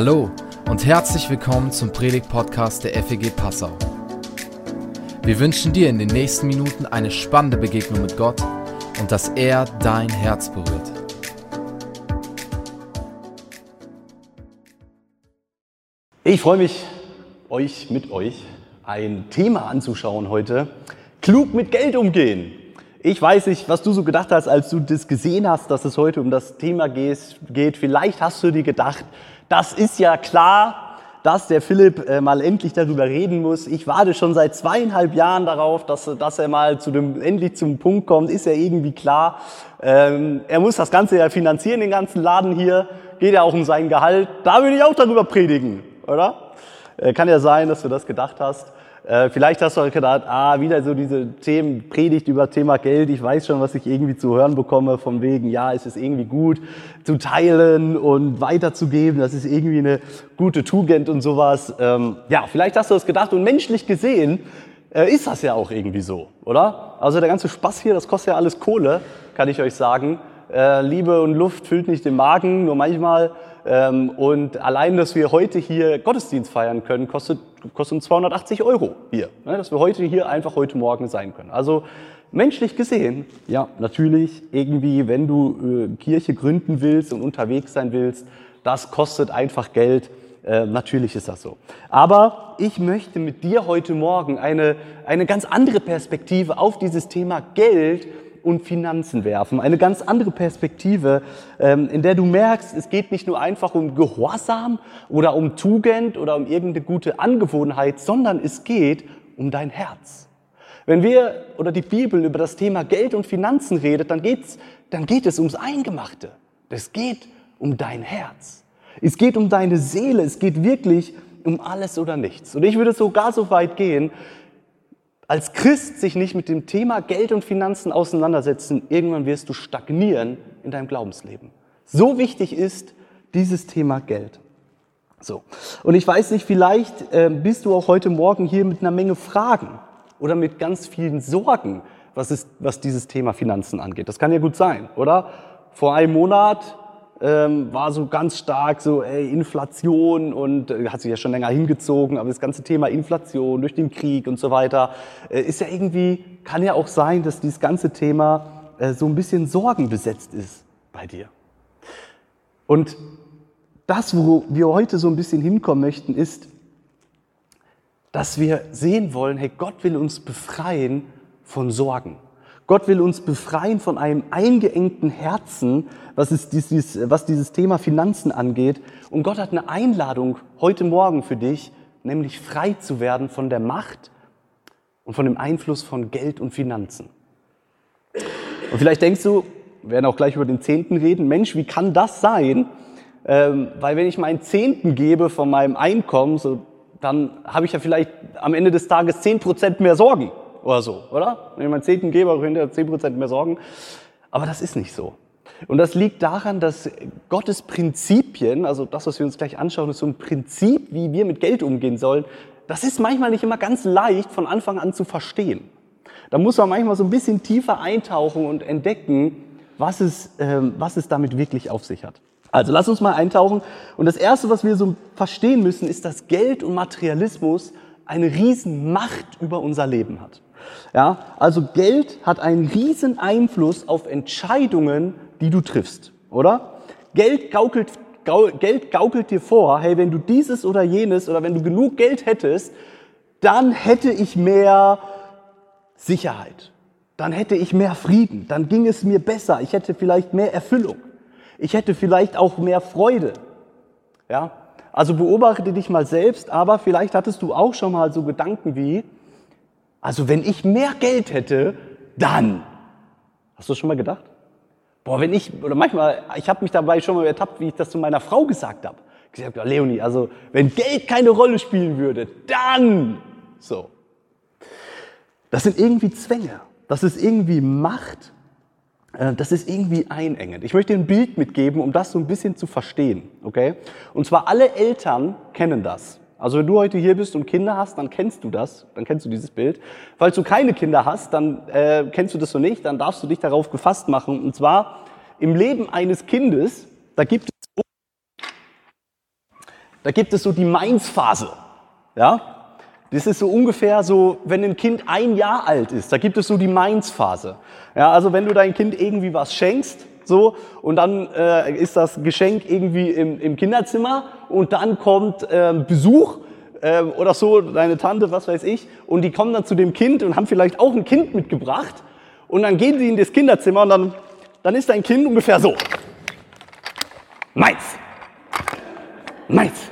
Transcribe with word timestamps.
Hallo 0.00 0.30
und 0.70 0.86
herzlich 0.86 1.28
willkommen 1.28 1.72
zum 1.72 1.90
Predigt-Podcast 1.90 2.84
der 2.84 3.02
FEG 3.02 3.34
Passau. 3.34 3.76
Wir 5.24 5.40
wünschen 5.40 5.72
dir 5.72 5.88
in 5.88 5.98
den 5.98 6.06
nächsten 6.06 6.46
Minuten 6.46 6.86
eine 6.86 7.10
spannende 7.10 7.56
Begegnung 7.56 8.02
mit 8.02 8.16
Gott 8.16 8.40
und 9.00 9.10
dass 9.10 9.30
er 9.30 9.64
dein 9.80 10.08
Herz 10.08 10.50
berührt. 10.50 10.92
Ich 16.22 16.40
freue 16.42 16.58
mich, 16.58 16.84
euch 17.48 17.90
mit 17.90 18.12
euch 18.12 18.44
ein 18.84 19.24
Thema 19.30 19.66
anzuschauen 19.66 20.28
heute. 20.28 20.68
Klug 21.22 21.52
mit 21.54 21.72
Geld 21.72 21.96
umgehen. 21.96 22.52
Ich 23.00 23.20
weiß 23.20 23.48
nicht, 23.48 23.68
was 23.68 23.82
du 23.82 23.92
so 23.92 24.04
gedacht 24.04 24.30
hast, 24.30 24.46
als 24.46 24.70
du 24.70 24.78
das 24.78 25.08
gesehen 25.08 25.48
hast, 25.48 25.72
dass 25.72 25.84
es 25.84 25.96
heute 25.96 26.20
um 26.20 26.30
das 26.30 26.56
Thema 26.56 26.88
geht. 26.88 27.76
Vielleicht 27.76 28.20
hast 28.20 28.44
du 28.44 28.52
dir 28.52 28.62
gedacht, 28.62 29.04
das 29.48 29.72
ist 29.72 29.98
ja 29.98 30.16
klar, 30.16 30.88
dass 31.22 31.48
der 31.48 31.60
Philipp 31.60 32.08
äh, 32.08 32.20
mal 32.20 32.40
endlich 32.40 32.72
darüber 32.72 33.04
reden 33.04 33.42
muss. 33.42 33.66
Ich 33.66 33.86
warte 33.86 34.14
schon 34.14 34.34
seit 34.34 34.54
zweieinhalb 34.54 35.14
Jahren 35.14 35.46
darauf, 35.46 35.84
dass, 35.84 36.08
dass 36.18 36.38
er 36.38 36.48
mal 36.48 36.80
zu 36.80 36.90
dem, 36.90 37.20
endlich 37.20 37.56
zum 37.56 37.78
Punkt 37.78 38.06
kommt. 38.06 38.30
Ist 38.30 38.46
ja 38.46 38.52
irgendwie 38.52 38.92
klar. 38.92 39.38
Ähm, 39.82 40.42
er 40.48 40.60
muss 40.60 40.76
das 40.76 40.90
Ganze 40.90 41.18
ja 41.18 41.28
finanzieren, 41.28 41.80
den 41.80 41.90
ganzen 41.90 42.22
Laden 42.22 42.54
hier. 42.54 42.88
Geht 43.18 43.34
ja 43.34 43.42
auch 43.42 43.52
um 43.52 43.64
sein 43.64 43.88
Gehalt. 43.88 44.28
Da 44.44 44.62
würde 44.62 44.76
ich 44.76 44.82
auch 44.82 44.94
darüber 44.94 45.24
predigen, 45.24 45.82
oder? 46.06 46.52
Äh, 46.96 47.12
kann 47.12 47.28
ja 47.28 47.40
sein, 47.40 47.68
dass 47.68 47.82
du 47.82 47.88
das 47.88 48.06
gedacht 48.06 48.36
hast. 48.38 48.72
Äh, 49.08 49.30
vielleicht 49.30 49.62
hast 49.62 49.78
du 49.78 49.80
auch 49.80 49.90
gedacht, 49.90 50.24
ah, 50.26 50.60
wieder 50.60 50.82
so 50.82 50.92
diese 50.92 51.28
Themen, 51.40 51.88
Predigt 51.88 52.28
über 52.28 52.50
Thema 52.50 52.76
Geld. 52.76 53.08
Ich 53.08 53.22
weiß 53.22 53.46
schon, 53.46 53.58
was 53.58 53.74
ich 53.74 53.86
irgendwie 53.86 54.14
zu 54.14 54.36
hören 54.36 54.54
bekomme, 54.54 54.98
von 54.98 55.22
wegen, 55.22 55.48
ja, 55.48 55.72
es 55.72 55.86
ist 55.86 55.96
irgendwie 55.96 56.26
gut 56.26 56.60
zu 57.04 57.16
teilen 57.16 57.96
und 57.96 58.42
weiterzugeben. 58.42 59.18
Das 59.18 59.32
ist 59.32 59.46
irgendwie 59.46 59.78
eine 59.78 60.00
gute 60.36 60.62
Tugend 60.62 61.08
und 61.08 61.22
sowas. 61.22 61.74
Ähm, 61.80 62.16
ja, 62.28 62.44
vielleicht 62.52 62.76
hast 62.76 62.90
du 62.90 62.94
das 62.94 63.06
gedacht 63.06 63.32
und 63.32 63.42
menschlich 63.44 63.86
gesehen 63.86 64.40
äh, 64.94 65.10
ist 65.10 65.26
das 65.26 65.40
ja 65.40 65.54
auch 65.54 65.70
irgendwie 65.70 66.02
so, 66.02 66.28
oder? 66.44 66.96
Also 67.00 67.18
der 67.18 67.30
ganze 67.30 67.48
Spaß 67.48 67.80
hier, 67.80 67.94
das 67.94 68.08
kostet 68.08 68.32
ja 68.32 68.34
alles 68.34 68.60
Kohle, 68.60 69.00
kann 69.34 69.48
ich 69.48 69.62
euch 69.62 69.72
sagen. 69.72 70.18
Äh, 70.52 70.82
Liebe 70.82 71.22
und 71.22 71.32
Luft 71.32 71.66
füllt 71.66 71.88
nicht 71.88 72.04
den 72.04 72.14
Magen, 72.14 72.66
nur 72.66 72.74
manchmal 72.74 73.30
und 73.68 74.56
allein, 74.56 74.96
dass 74.96 75.14
wir 75.14 75.30
heute 75.30 75.58
hier 75.58 75.98
Gottesdienst 75.98 76.50
feiern 76.50 76.84
können, 76.84 77.06
kostet, 77.06 77.38
kostet 77.74 77.96
uns 77.96 78.04
280 78.04 78.62
Euro 78.62 78.94
hier. 79.10 79.28
Ne? 79.44 79.56
Dass 79.58 79.70
wir 79.70 79.78
heute 79.78 80.04
hier 80.04 80.28
einfach 80.28 80.56
heute 80.56 80.78
Morgen 80.78 81.08
sein 81.08 81.34
können. 81.34 81.50
Also 81.50 81.84
menschlich 82.32 82.76
gesehen, 82.76 83.26
ja, 83.46 83.68
natürlich 83.78 84.42
irgendwie, 84.52 85.06
wenn 85.06 85.26
du 85.26 85.88
äh, 85.92 85.96
Kirche 85.96 86.32
gründen 86.34 86.80
willst 86.80 87.12
und 87.12 87.20
unterwegs 87.20 87.72
sein 87.74 87.92
willst, 87.92 88.26
das 88.62 88.90
kostet 88.90 89.30
einfach 89.30 89.72
Geld. 89.72 90.10
Äh, 90.44 90.66
natürlich 90.66 91.14
ist 91.14 91.28
das 91.28 91.42
so. 91.42 91.58
Aber 91.90 92.56
ich 92.58 92.78
möchte 92.78 93.18
mit 93.18 93.44
dir 93.44 93.66
heute 93.66 93.94
Morgen 93.94 94.38
eine, 94.38 94.76
eine 95.04 95.26
ganz 95.26 95.44
andere 95.44 95.80
Perspektive 95.80 96.58
auf 96.58 96.78
dieses 96.78 97.08
Thema 97.08 97.42
Geld 97.54 98.06
und 98.48 98.62
Finanzen 98.62 99.24
werfen. 99.24 99.60
Eine 99.60 99.76
ganz 99.76 100.00
andere 100.00 100.30
Perspektive, 100.30 101.20
ähm, 101.60 101.86
in 101.90 102.00
der 102.00 102.14
du 102.14 102.24
merkst, 102.24 102.74
es 102.74 102.88
geht 102.88 103.12
nicht 103.12 103.26
nur 103.26 103.38
einfach 103.38 103.74
um 103.74 103.94
Gehorsam 103.94 104.78
oder 105.10 105.36
um 105.36 105.54
Tugend 105.54 106.16
oder 106.16 106.34
um 106.34 106.46
irgendeine 106.46 106.82
gute 106.82 107.18
Angewohnheit, 107.18 108.00
sondern 108.00 108.40
es 108.42 108.64
geht 108.64 109.04
um 109.36 109.50
dein 109.50 109.68
Herz. 109.68 110.30
Wenn 110.86 111.02
wir 111.02 111.44
oder 111.58 111.72
die 111.72 111.82
Bibel 111.82 112.24
über 112.24 112.38
das 112.38 112.56
Thema 112.56 112.84
Geld 112.84 113.12
und 113.12 113.26
Finanzen 113.26 113.76
redet, 113.76 114.10
dann, 114.10 114.22
geht's, 114.22 114.58
dann 114.88 115.04
geht 115.04 115.26
es 115.26 115.38
ums 115.38 115.54
Eingemachte. 115.54 116.30
Es 116.70 116.94
geht 116.94 117.28
um 117.58 117.76
dein 117.76 118.00
Herz. 118.00 118.64
Es 119.02 119.18
geht 119.18 119.36
um 119.36 119.50
deine 119.50 119.76
Seele. 119.76 120.22
Es 120.22 120.38
geht 120.38 120.64
wirklich 120.64 121.12
um 121.44 121.60
alles 121.60 121.98
oder 121.98 122.16
nichts. 122.16 122.56
Und 122.56 122.62
ich 122.62 122.76
würde 122.78 122.94
sogar 122.94 123.32
so 123.32 123.50
weit 123.50 123.76
gehen, 123.76 124.10
als 125.28 125.52
Christ 125.52 126.00
sich 126.00 126.16
nicht 126.16 126.34
mit 126.34 126.48
dem 126.48 126.64
Thema 126.66 127.00
Geld 127.00 127.32
und 127.32 127.44
Finanzen 127.44 127.92
auseinandersetzen, 127.92 128.82
irgendwann 128.88 129.26
wirst 129.26 129.48
du 129.48 129.52
stagnieren 129.52 130.38
in 130.64 130.70
deinem 130.70 130.88
Glaubensleben. 130.88 131.50
So 131.84 132.18
wichtig 132.18 132.54
ist 132.54 132.94
dieses 133.34 133.66
Thema 133.66 134.00
Geld. 134.00 134.40
So. 135.20 135.42
Und 135.82 135.94
ich 135.94 136.06
weiß 136.06 136.30
nicht, 136.30 136.46
vielleicht 136.46 137.12
äh, 137.12 137.28
bist 137.28 137.66
du 137.66 137.74
auch 137.74 137.88
heute 137.88 138.08
Morgen 138.08 138.46
hier 138.46 138.64
mit 138.64 138.80
einer 138.80 138.90
Menge 138.90 139.14
Fragen 139.14 139.78
oder 140.18 140.34
mit 140.34 140.58
ganz 140.58 140.86
vielen 140.86 141.20
Sorgen, 141.20 141.82
was, 142.14 142.30
ist, 142.30 142.48
was 142.58 142.80
dieses 142.80 143.06
Thema 143.06 143.34
Finanzen 143.34 143.80
angeht. 143.80 144.08
Das 144.08 144.18
kann 144.18 144.32
ja 144.32 144.38
gut 144.38 144.56
sein, 144.56 144.88
oder? 144.96 145.28
Vor 145.72 145.94
einem 145.94 146.14
Monat 146.14 146.76
ähm, 147.20 147.72
war 147.72 147.92
so 147.92 148.06
ganz 148.06 148.38
stark 148.38 148.80
so 148.80 149.02
ey, 149.02 149.28
Inflation 149.30 150.32
und 150.32 150.70
äh, 150.70 150.88
hat 150.88 151.00
sich 151.00 151.10
ja 151.10 151.16
schon 151.16 151.32
länger 151.32 151.48
hingezogen, 151.48 152.18
aber 152.18 152.28
das 152.28 152.40
ganze 152.40 152.62
Thema 152.62 152.88
Inflation 152.88 153.60
durch 153.60 153.74
den 153.74 153.90
Krieg 153.90 154.26
und 154.26 154.38
so 154.38 154.50
weiter 154.50 154.90
äh, 155.28 155.40
ist 155.40 155.60
ja 155.60 155.66
irgendwie, 155.68 156.24
kann 156.44 156.62
ja 156.62 156.74
auch 156.74 156.86
sein, 156.86 157.22
dass 157.22 157.40
dieses 157.40 157.60
ganze 157.60 157.90
Thema 157.90 158.72
äh, 158.78 158.92
so 158.92 159.06
ein 159.06 159.14
bisschen 159.14 159.46
sorgenbesetzt 159.46 160.32
ist 160.34 160.64
bei 160.92 161.06
dir. 161.06 161.28
Und 162.66 162.96
das, 163.86 164.16
wo 164.16 164.44
wir 164.48 164.68
heute 164.68 164.98
so 164.98 165.08
ein 165.08 165.16
bisschen 165.16 165.40
hinkommen 165.40 165.80
möchten, 165.80 166.14
ist, 166.14 166.48
dass 168.12 168.38
wir 168.38 168.62
sehen 168.72 169.14
wollen, 169.14 169.38
hey, 169.38 169.50
Gott 169.56 169.82
will 169.82 169.96
uns 169.96 170.20
befreien 170.20 171.04
von 171.42 171.70
Sorgen. 171.70 172.16
Gott 172.68 172.86
will 172.86 173.00
uns 173.00 173.22
befreien 173.22 173.80
von 173.80 173.96
einem 173.96 174.24
eingeengten 174.30 175.08
Herzen, 175.08 175.88
was, 176.14 176.30
ist 176.30 176.52
dieses, 176.52 176.98
was 177.08 177.24
dieses 177.24 177.52
Thema 177.52 177.78
Finanzen 177.78 178.30
angeht. 178.30 178.82
Und 179.08 179.22
Gott 179.22 179.38
hat 179.38 179.52
eine 179.52 179.70
Einladung 179.70 180.36
heute 180.60 180.84
Morgen 180.84 181.22
für 181.22 181.36
dich, 181.36 181.72
nämlich 182.02 182.38
frei 182.38 182.74
zu 182.74 183.00
werden 183.00 183.30
von 183.30 183.48
der 183.48 183.58
Macht 183.58 184.10
und 185.04 185.14
von 185.14 185.24
dem 185.24 185.38
Einfluss 185.38 185.82
von 185.82 186.10
Geld 186.10 186.40
und 186.40 186.50
Finanzen. 186.50 187.08
Und 188.70 188.78
vielleicht 188.78 189.00
denkst 189.00 189.22
du, 189.22 189.44
wir 189.80 189.92
werden 189.92 190.04
auch 190.04 190.16
gleich 190.16 190.36
über 190.36 190.44
den 190.44 190.60
Zehnten 190.60 190.98
reden, 190.98 191.26
Mensch, 191.26 191.56
wie 191.56 191.64
kann 191.64 191.94
das 191.94 192.20
sein? 192.20 192.66
Ähm, 193.24 193.68
weil 193.80 193.96
wenn 193.96 194.06
ich 194.06 194.18
meinen 194.18 194.42
Zehnten 194.42 194.94
gebe 194.94 195.30
von 195.30 195.48
meinem 195.48 195.74
Einkommen, 195.74 196.36
so, 196.36 196.66
dann 197.00 197.30
habe 197.44 197.64
ich 197.64 197.72
ja 197.72 197.78
vielleicht 197.78 198.10
am 198.34 198.52
Ende 198.52 198.70
des 198.70 198.88
Tages 198.88 199.22
zehn 199.22 199.38
Prozent 199.38 199.80
mehr 199.80 199.96
Sorgen 199.96 200.30
oder 200.68 200.82
so, 200.82 201.04
oder? 201.10 201.52
Wenn 201.56 201.64
ich 201.64 201.70
meinen 201.70 201.82
zehnten 201.82 202.10
gebe, 202.10 202.30
habe 202.30 202.40
ich 202.40 202.44
hinterher 202.44 202.70
10% 202.70 203.10
mehr 203.10 203.28
Sorgen. 203.28 203.58
Aber 204.30 204.44
das 204.44 204.60
ist 204.60 204.76
nicht 204.76 204.92
so. 204.92 205.14
Und 205.66 205.78
das 205.78 205.94
liegt 205.94 206.22
daran, 206.22 206.60
dass 206.60 206.90
Gottes 207.30 207.62
Prinzipien, 207.62 208.66
also 208.66 208.84
das, 208.84 209.06
was 209.06 209.18
wir 209.18 209.24
uns 209.24 209.38
gleich 209.38 209.58
anschauen, 209.58 209.88
ist 209.88 209.98
so 209.98 210.06
ein 210.06 210.14
Prinzip, 210.14 210.88
wie 210.90 211.10
wir 211.10 211.24
mit 211.24 211.40
Geld 211.40 211.62
umgehen 211.62 211.96
sollen. 211.96 212.26
Das 212.66 212.84
ist 212.84 213.00
manchmal 213.00 213.30
nicht 213.30 213.42
immer 213.42 213.56
ganz 213.56 213.84
leicht 213.84 214.30
von 214.30 214.46
Anfang 214.46 214.78
an 214.78 214.92
zu 214.92 215.04
verstehen. 215.04 215.70
Da 216.28 216.36
muss 216.36 216.58
man 216.58 216.68
manchmal 216.68 216.96
so 216.96 217.04
ein 217.04 217.10
bisschen 217.10 217.42
tiefer 217.42 217.80
eintauchen 217.80 218.44
und 218.44 218.62
entdecken, 218.62 219.42
was 219.78 220.00
es, 220.00 220.32
ähm, 220.38 220.74
was 220.76 220.98
es 220.98 221.08
damit 221.08 221.38
wirklich 221.38 221.70
auf 221.70 221.86
sich 221.86 222.04
hat. 222.04 222.20
Also 222.52 222.72
lass 222.72 222.88
uns 222.90 223.00
mal 223.00 223.14
eintauchen. 223.14 223.62
Und 223.96 224.04
das 224.04 224.16
Erste, 224.16 224.50
was 224.50 224.64
wir 224.64 224.76
so 224.76 224.96
verstehen 225.14 225.62
müssen, 225.62 225.88
ist, 225.88 226.04
dass 226.04 226.26
Geld 226.28 226.62
und 226.62 226.74
Materialismus 226.74 227.72
eine 228.04 228.26
riesen 228.26 228.92
Macht 228.92 229.40
über 229.40 229.60
unser 229.60 229.86
Leben 229.86 230.20
hat. 230.20 230.42
Ja, 230.94 231.18
also 231.38 231.62
Geld 231.74 232.18
hat 232.22 232.40
einen 232.40 232.66
riesen 232.66 233.18
Einfluss 233.18 233.88
auf 233.88 234.06
Entscheidungen, 234.06 235.14
die 235.40 235.50
du 235.50 235.60
triffst, 235.60 236.12
oder? 236.30 236.78
Geld 237.14 237.50
gaukelt, 237.50 237.92
Geld 238.60 238.90
gaukelt 238.90 239.30
dir 239.30 239.40
vor, 239.40 239.80
hey, 239.80 239.96
wenn 239.96 240.10
du 240.10 240.18
dieses 240.18 240.64
oder 240.64 240.82
jenes 240.82 241.28
oder 241.28 241.42
wenn 241.42 241.54
du 241.54 241.62
genug 241.62 241.96
Geld 241.96 242.26
hättest, 242.26 242.72
dann 243.40 243.72
hätte 243.72 244.10
ich 244.10 244.36
mehr 244.36 244.98
Sicherheit, 245.96 246.72
dann 247.16 247.32
hätte 247.32 247.54
ich 247.54 247.72
mehr 247.72 247.94
Frieden, 247.94 248.46
dann 248.48 248.68
ging 248.68 248.86
es 248.86 249.04
mir 249.04 249.18
besser, 249.18 249.60
ich 249.60 249.72
hätte 249.72 249.94
vielleicht 249.94 250.34
mehr 250.34 250.52
Erfüllung, 250.52 250.96
ich 251.58 251.74
hätte 251.74 251.94
vielleicht 251.94 252.36
auch 252.36 252.58
mehr 252.58 252.80
Freude. 252.80 253.32
Ja? 254.28 254.52
Also 254.92 255.14
beobachte 255.14 255.72
dich 255.72 255.90
mal 255.90 256.06
selbst, 256.06 256.50
aber 256.50 256.78
vielleicht 256.78 257.14
hattest 257.14 257.42
du 257.42 257.54
auch 257.54 257.74
schon 257.74 257.92
mal 257.92 258.12
so 258.12 258.22
Gedanken 258.22 258.74
wie, 258.74 259.04
also 260.08 260.26
wenn 260.26 260.42
ich 260.42 260.64
mehr 260.64 260.94
Geld 260.98 261.34
hätte, 261.34 261.74
dann. 262.16 262.62
Hast 263.56 263.68
du 263.68 263.72
das 263.72 263.78
schon 263.78 263.88
mal 263.88 263.96
gedacht? 263.98 264.24
Boah, 265.04 265.20
wenn 265.20 265.34
ich, 265.34 265.52
oder 265.62 265.74
manchmal, 265.74 266.22
ich 266.36 266.48
habe 266.48 266.64
mich 266.64 266.70
dabei 266.70 267.02
schon 267.02 267.14
mal 267.14 267.26
ertappt, 267.26 267.60
wie 267.60 267.68
ich 267.68 267.74
das 267.74 267.90
zu 267.90 267.98
meiner 267.98 268.18
Frau 268.18 268.46
gesagt 268.46 268.86
habe. 268.86 268.96
Ich 269.26 269.32
gesagt, 269.32 269.62
Leonie, 269.68 270.00
also 270.00 270.30
wenn 270.50 270.74
Geld 270.74 271.08
keine 271.08 271.28
Rolle 271.28 271.58
spielen 271.58 271.98
würde, 271.98 272.26
dann. 272.46 273.18
So. 273.58 273.90
Das 275.50 275.64
sind 275.64 275.78
irgendwie 275.78 276.08
Zwänge. 276.08 276.62
Das 276.86 277.02
ist 277.02 277.22
irgendwie 277.22 277.60
Macht. 277.60 278.32
Äh, 279.12 279.34
das 279.34 279.52
ist 279.52 279.68
irgendwie 279.68 280.06
einengend. 280.08 280.64
Ich 280.64 280.72
möchte 280.72 280.94
ein 280.94 281.06
Bild 281.06 281.36
mitgeben, 281.36 281.82
um 281.82 281.92
das 281.92 282.12
so 282.12 282.18
ein 282.18 282.26
bisschen 282.26 282.56
zu 282.56 282.66
verstehen. 282.66 283.24
Okay? 283.42 283.74
Und 284.14 284.24
zwar 284.24 284.48
alle 284.48 284.74
Eltern 284.74 285.36
kennen 285.52 285.82
das. 285.82 286.18
Also 286.38 286.58
wenn 286.58 286.66
du 286.66 286.78
heute 286.78 286.98
hier 286.98 287.16
bist 287.16 287.34
und 287.34 287.46
Kinder 287.46 287.76
hast, 287.76 287.98
dann 287.98 288.10
kennst 288.10 288.44
du 288.44 288.50
das, 288.50 288.86
dann 288.94 289.04
kennst 289.04 289.26
du 289.26 289.30
dieses 289.30 289.50
Bild. 289.50 289.80
Falls 290.16 290.36
du 290.36 290.44
keine 290.44 290.72
Kinder 290.72 291.04
hast, 291.04 291.34
dann 291.34 291.68
äh, 291.68 292.04
kennst 292.12 292.32
du 292.32 292.38
das 292.38 292.52
so 292.52 292.58
nicht, 292.58 292.84
dann 292.84 292.98
darfst 292.98 293.22
du 293.22 293.26
dich 293.26 293.40
darauf 293.40 293.70
gefasst 293.70 294.08
machen. 294.08 294.44
Und 294.44 294.54
zwar 294.54 295.04
im 295.40 295.56
Leben 295.56 295.88
eines 295.90 296.26
Kindes, 296.26 296.86
da 297.16 297.24
gibt 297.24 297.44
es 297.44 297.82
Da 300.04 300.12
gibt 300.12 300.32
es 300.32 300.42
so 300.44 300.52
die 300.52 300.64
Mainz-Phase. 300.64 301.50
Ja? 302.16 302.40
Das 303.10 303.26
ist 303.26 303.40
so 303.40 303.48
ungefähr 303.48 304.02
so, 304.02 304.38
wenn 304.44 304.64
ein 304.64 304.76
Kind 304.76 305.04
ein 305.06 305.36
Jahr 305.36 305.66
alt 305.66 305.92
ist, 305.92 306.12
da 306.12 306.18
gibt 306.18 306.36
es 306.38 306.46
so 306.46 306.56
die 306.56 306.68
Mainz-Phase. 306.68 307.56
Ja, 307.94 308.12
also 308.12 308.32
wenn 308.32 308.46
du 308.46 308.54
dein 308.54 308.74
Kind 308.74 308.98
irgendwie 308.98 309.34
was 309.34 309.52
schenkst, 309.52 310.06
so, 310.28 310.56
und 310.82 310.96
dann 310.96 311.28
äh, 311.34 311.72
ist 311.72 311.96
das 311.96 312.22
Geschenk 312.22 312.64
irgendwie 312.68 313.10
im, 313.10 313.40
im 313.40 313.56
Kinderzimmer 313.56 314.24
und 314.48 314.72
dann 314.72 314.98
kommt 314.98 315.42
äh, 315.50 315.74
Besuch 315.86 316.38
äh, 316.80 317.02
oder 317.02 317.34
so, 317.34 317.60
deine 317.60 317.96
Tante, 317.96 318.30
was 318.30 318.46
weiß 318.46 318.62
ich, 318.64 318.86
und 319.06 319.22
die 319.22 319.32
kommen 319.32 319.52
dann 319.52 319.64
zu 319.64 319.74
dem 319.74 319.92
Kind 319.92 320.22
und 320.22 320.36
haben 320.36 320.46
vielleicht 320.46 320.78
auch 320.78 320.94
ein 320.94 321.04
Kind 321.04 321.34
mitgebracht 321.34 321.94
und 322.46 322.62
dann 322.62 322.76
gehen 322.76 322.98
sie 322.98 323.08
in 323.08 323.16
das 323.16 323.32
Kinderzimmer 323.32 323.82
und 323.82 323.88
dann, 323.88 324.14
dann 324.62 324.74
ist 324.74 324.88
dein 324.88 325.02
Kind 325.02 325.26
ungefähr 325.26 325.58
so. 325.58 325.74
Meins. 327.54 327.82
Meins. 329.48 329.90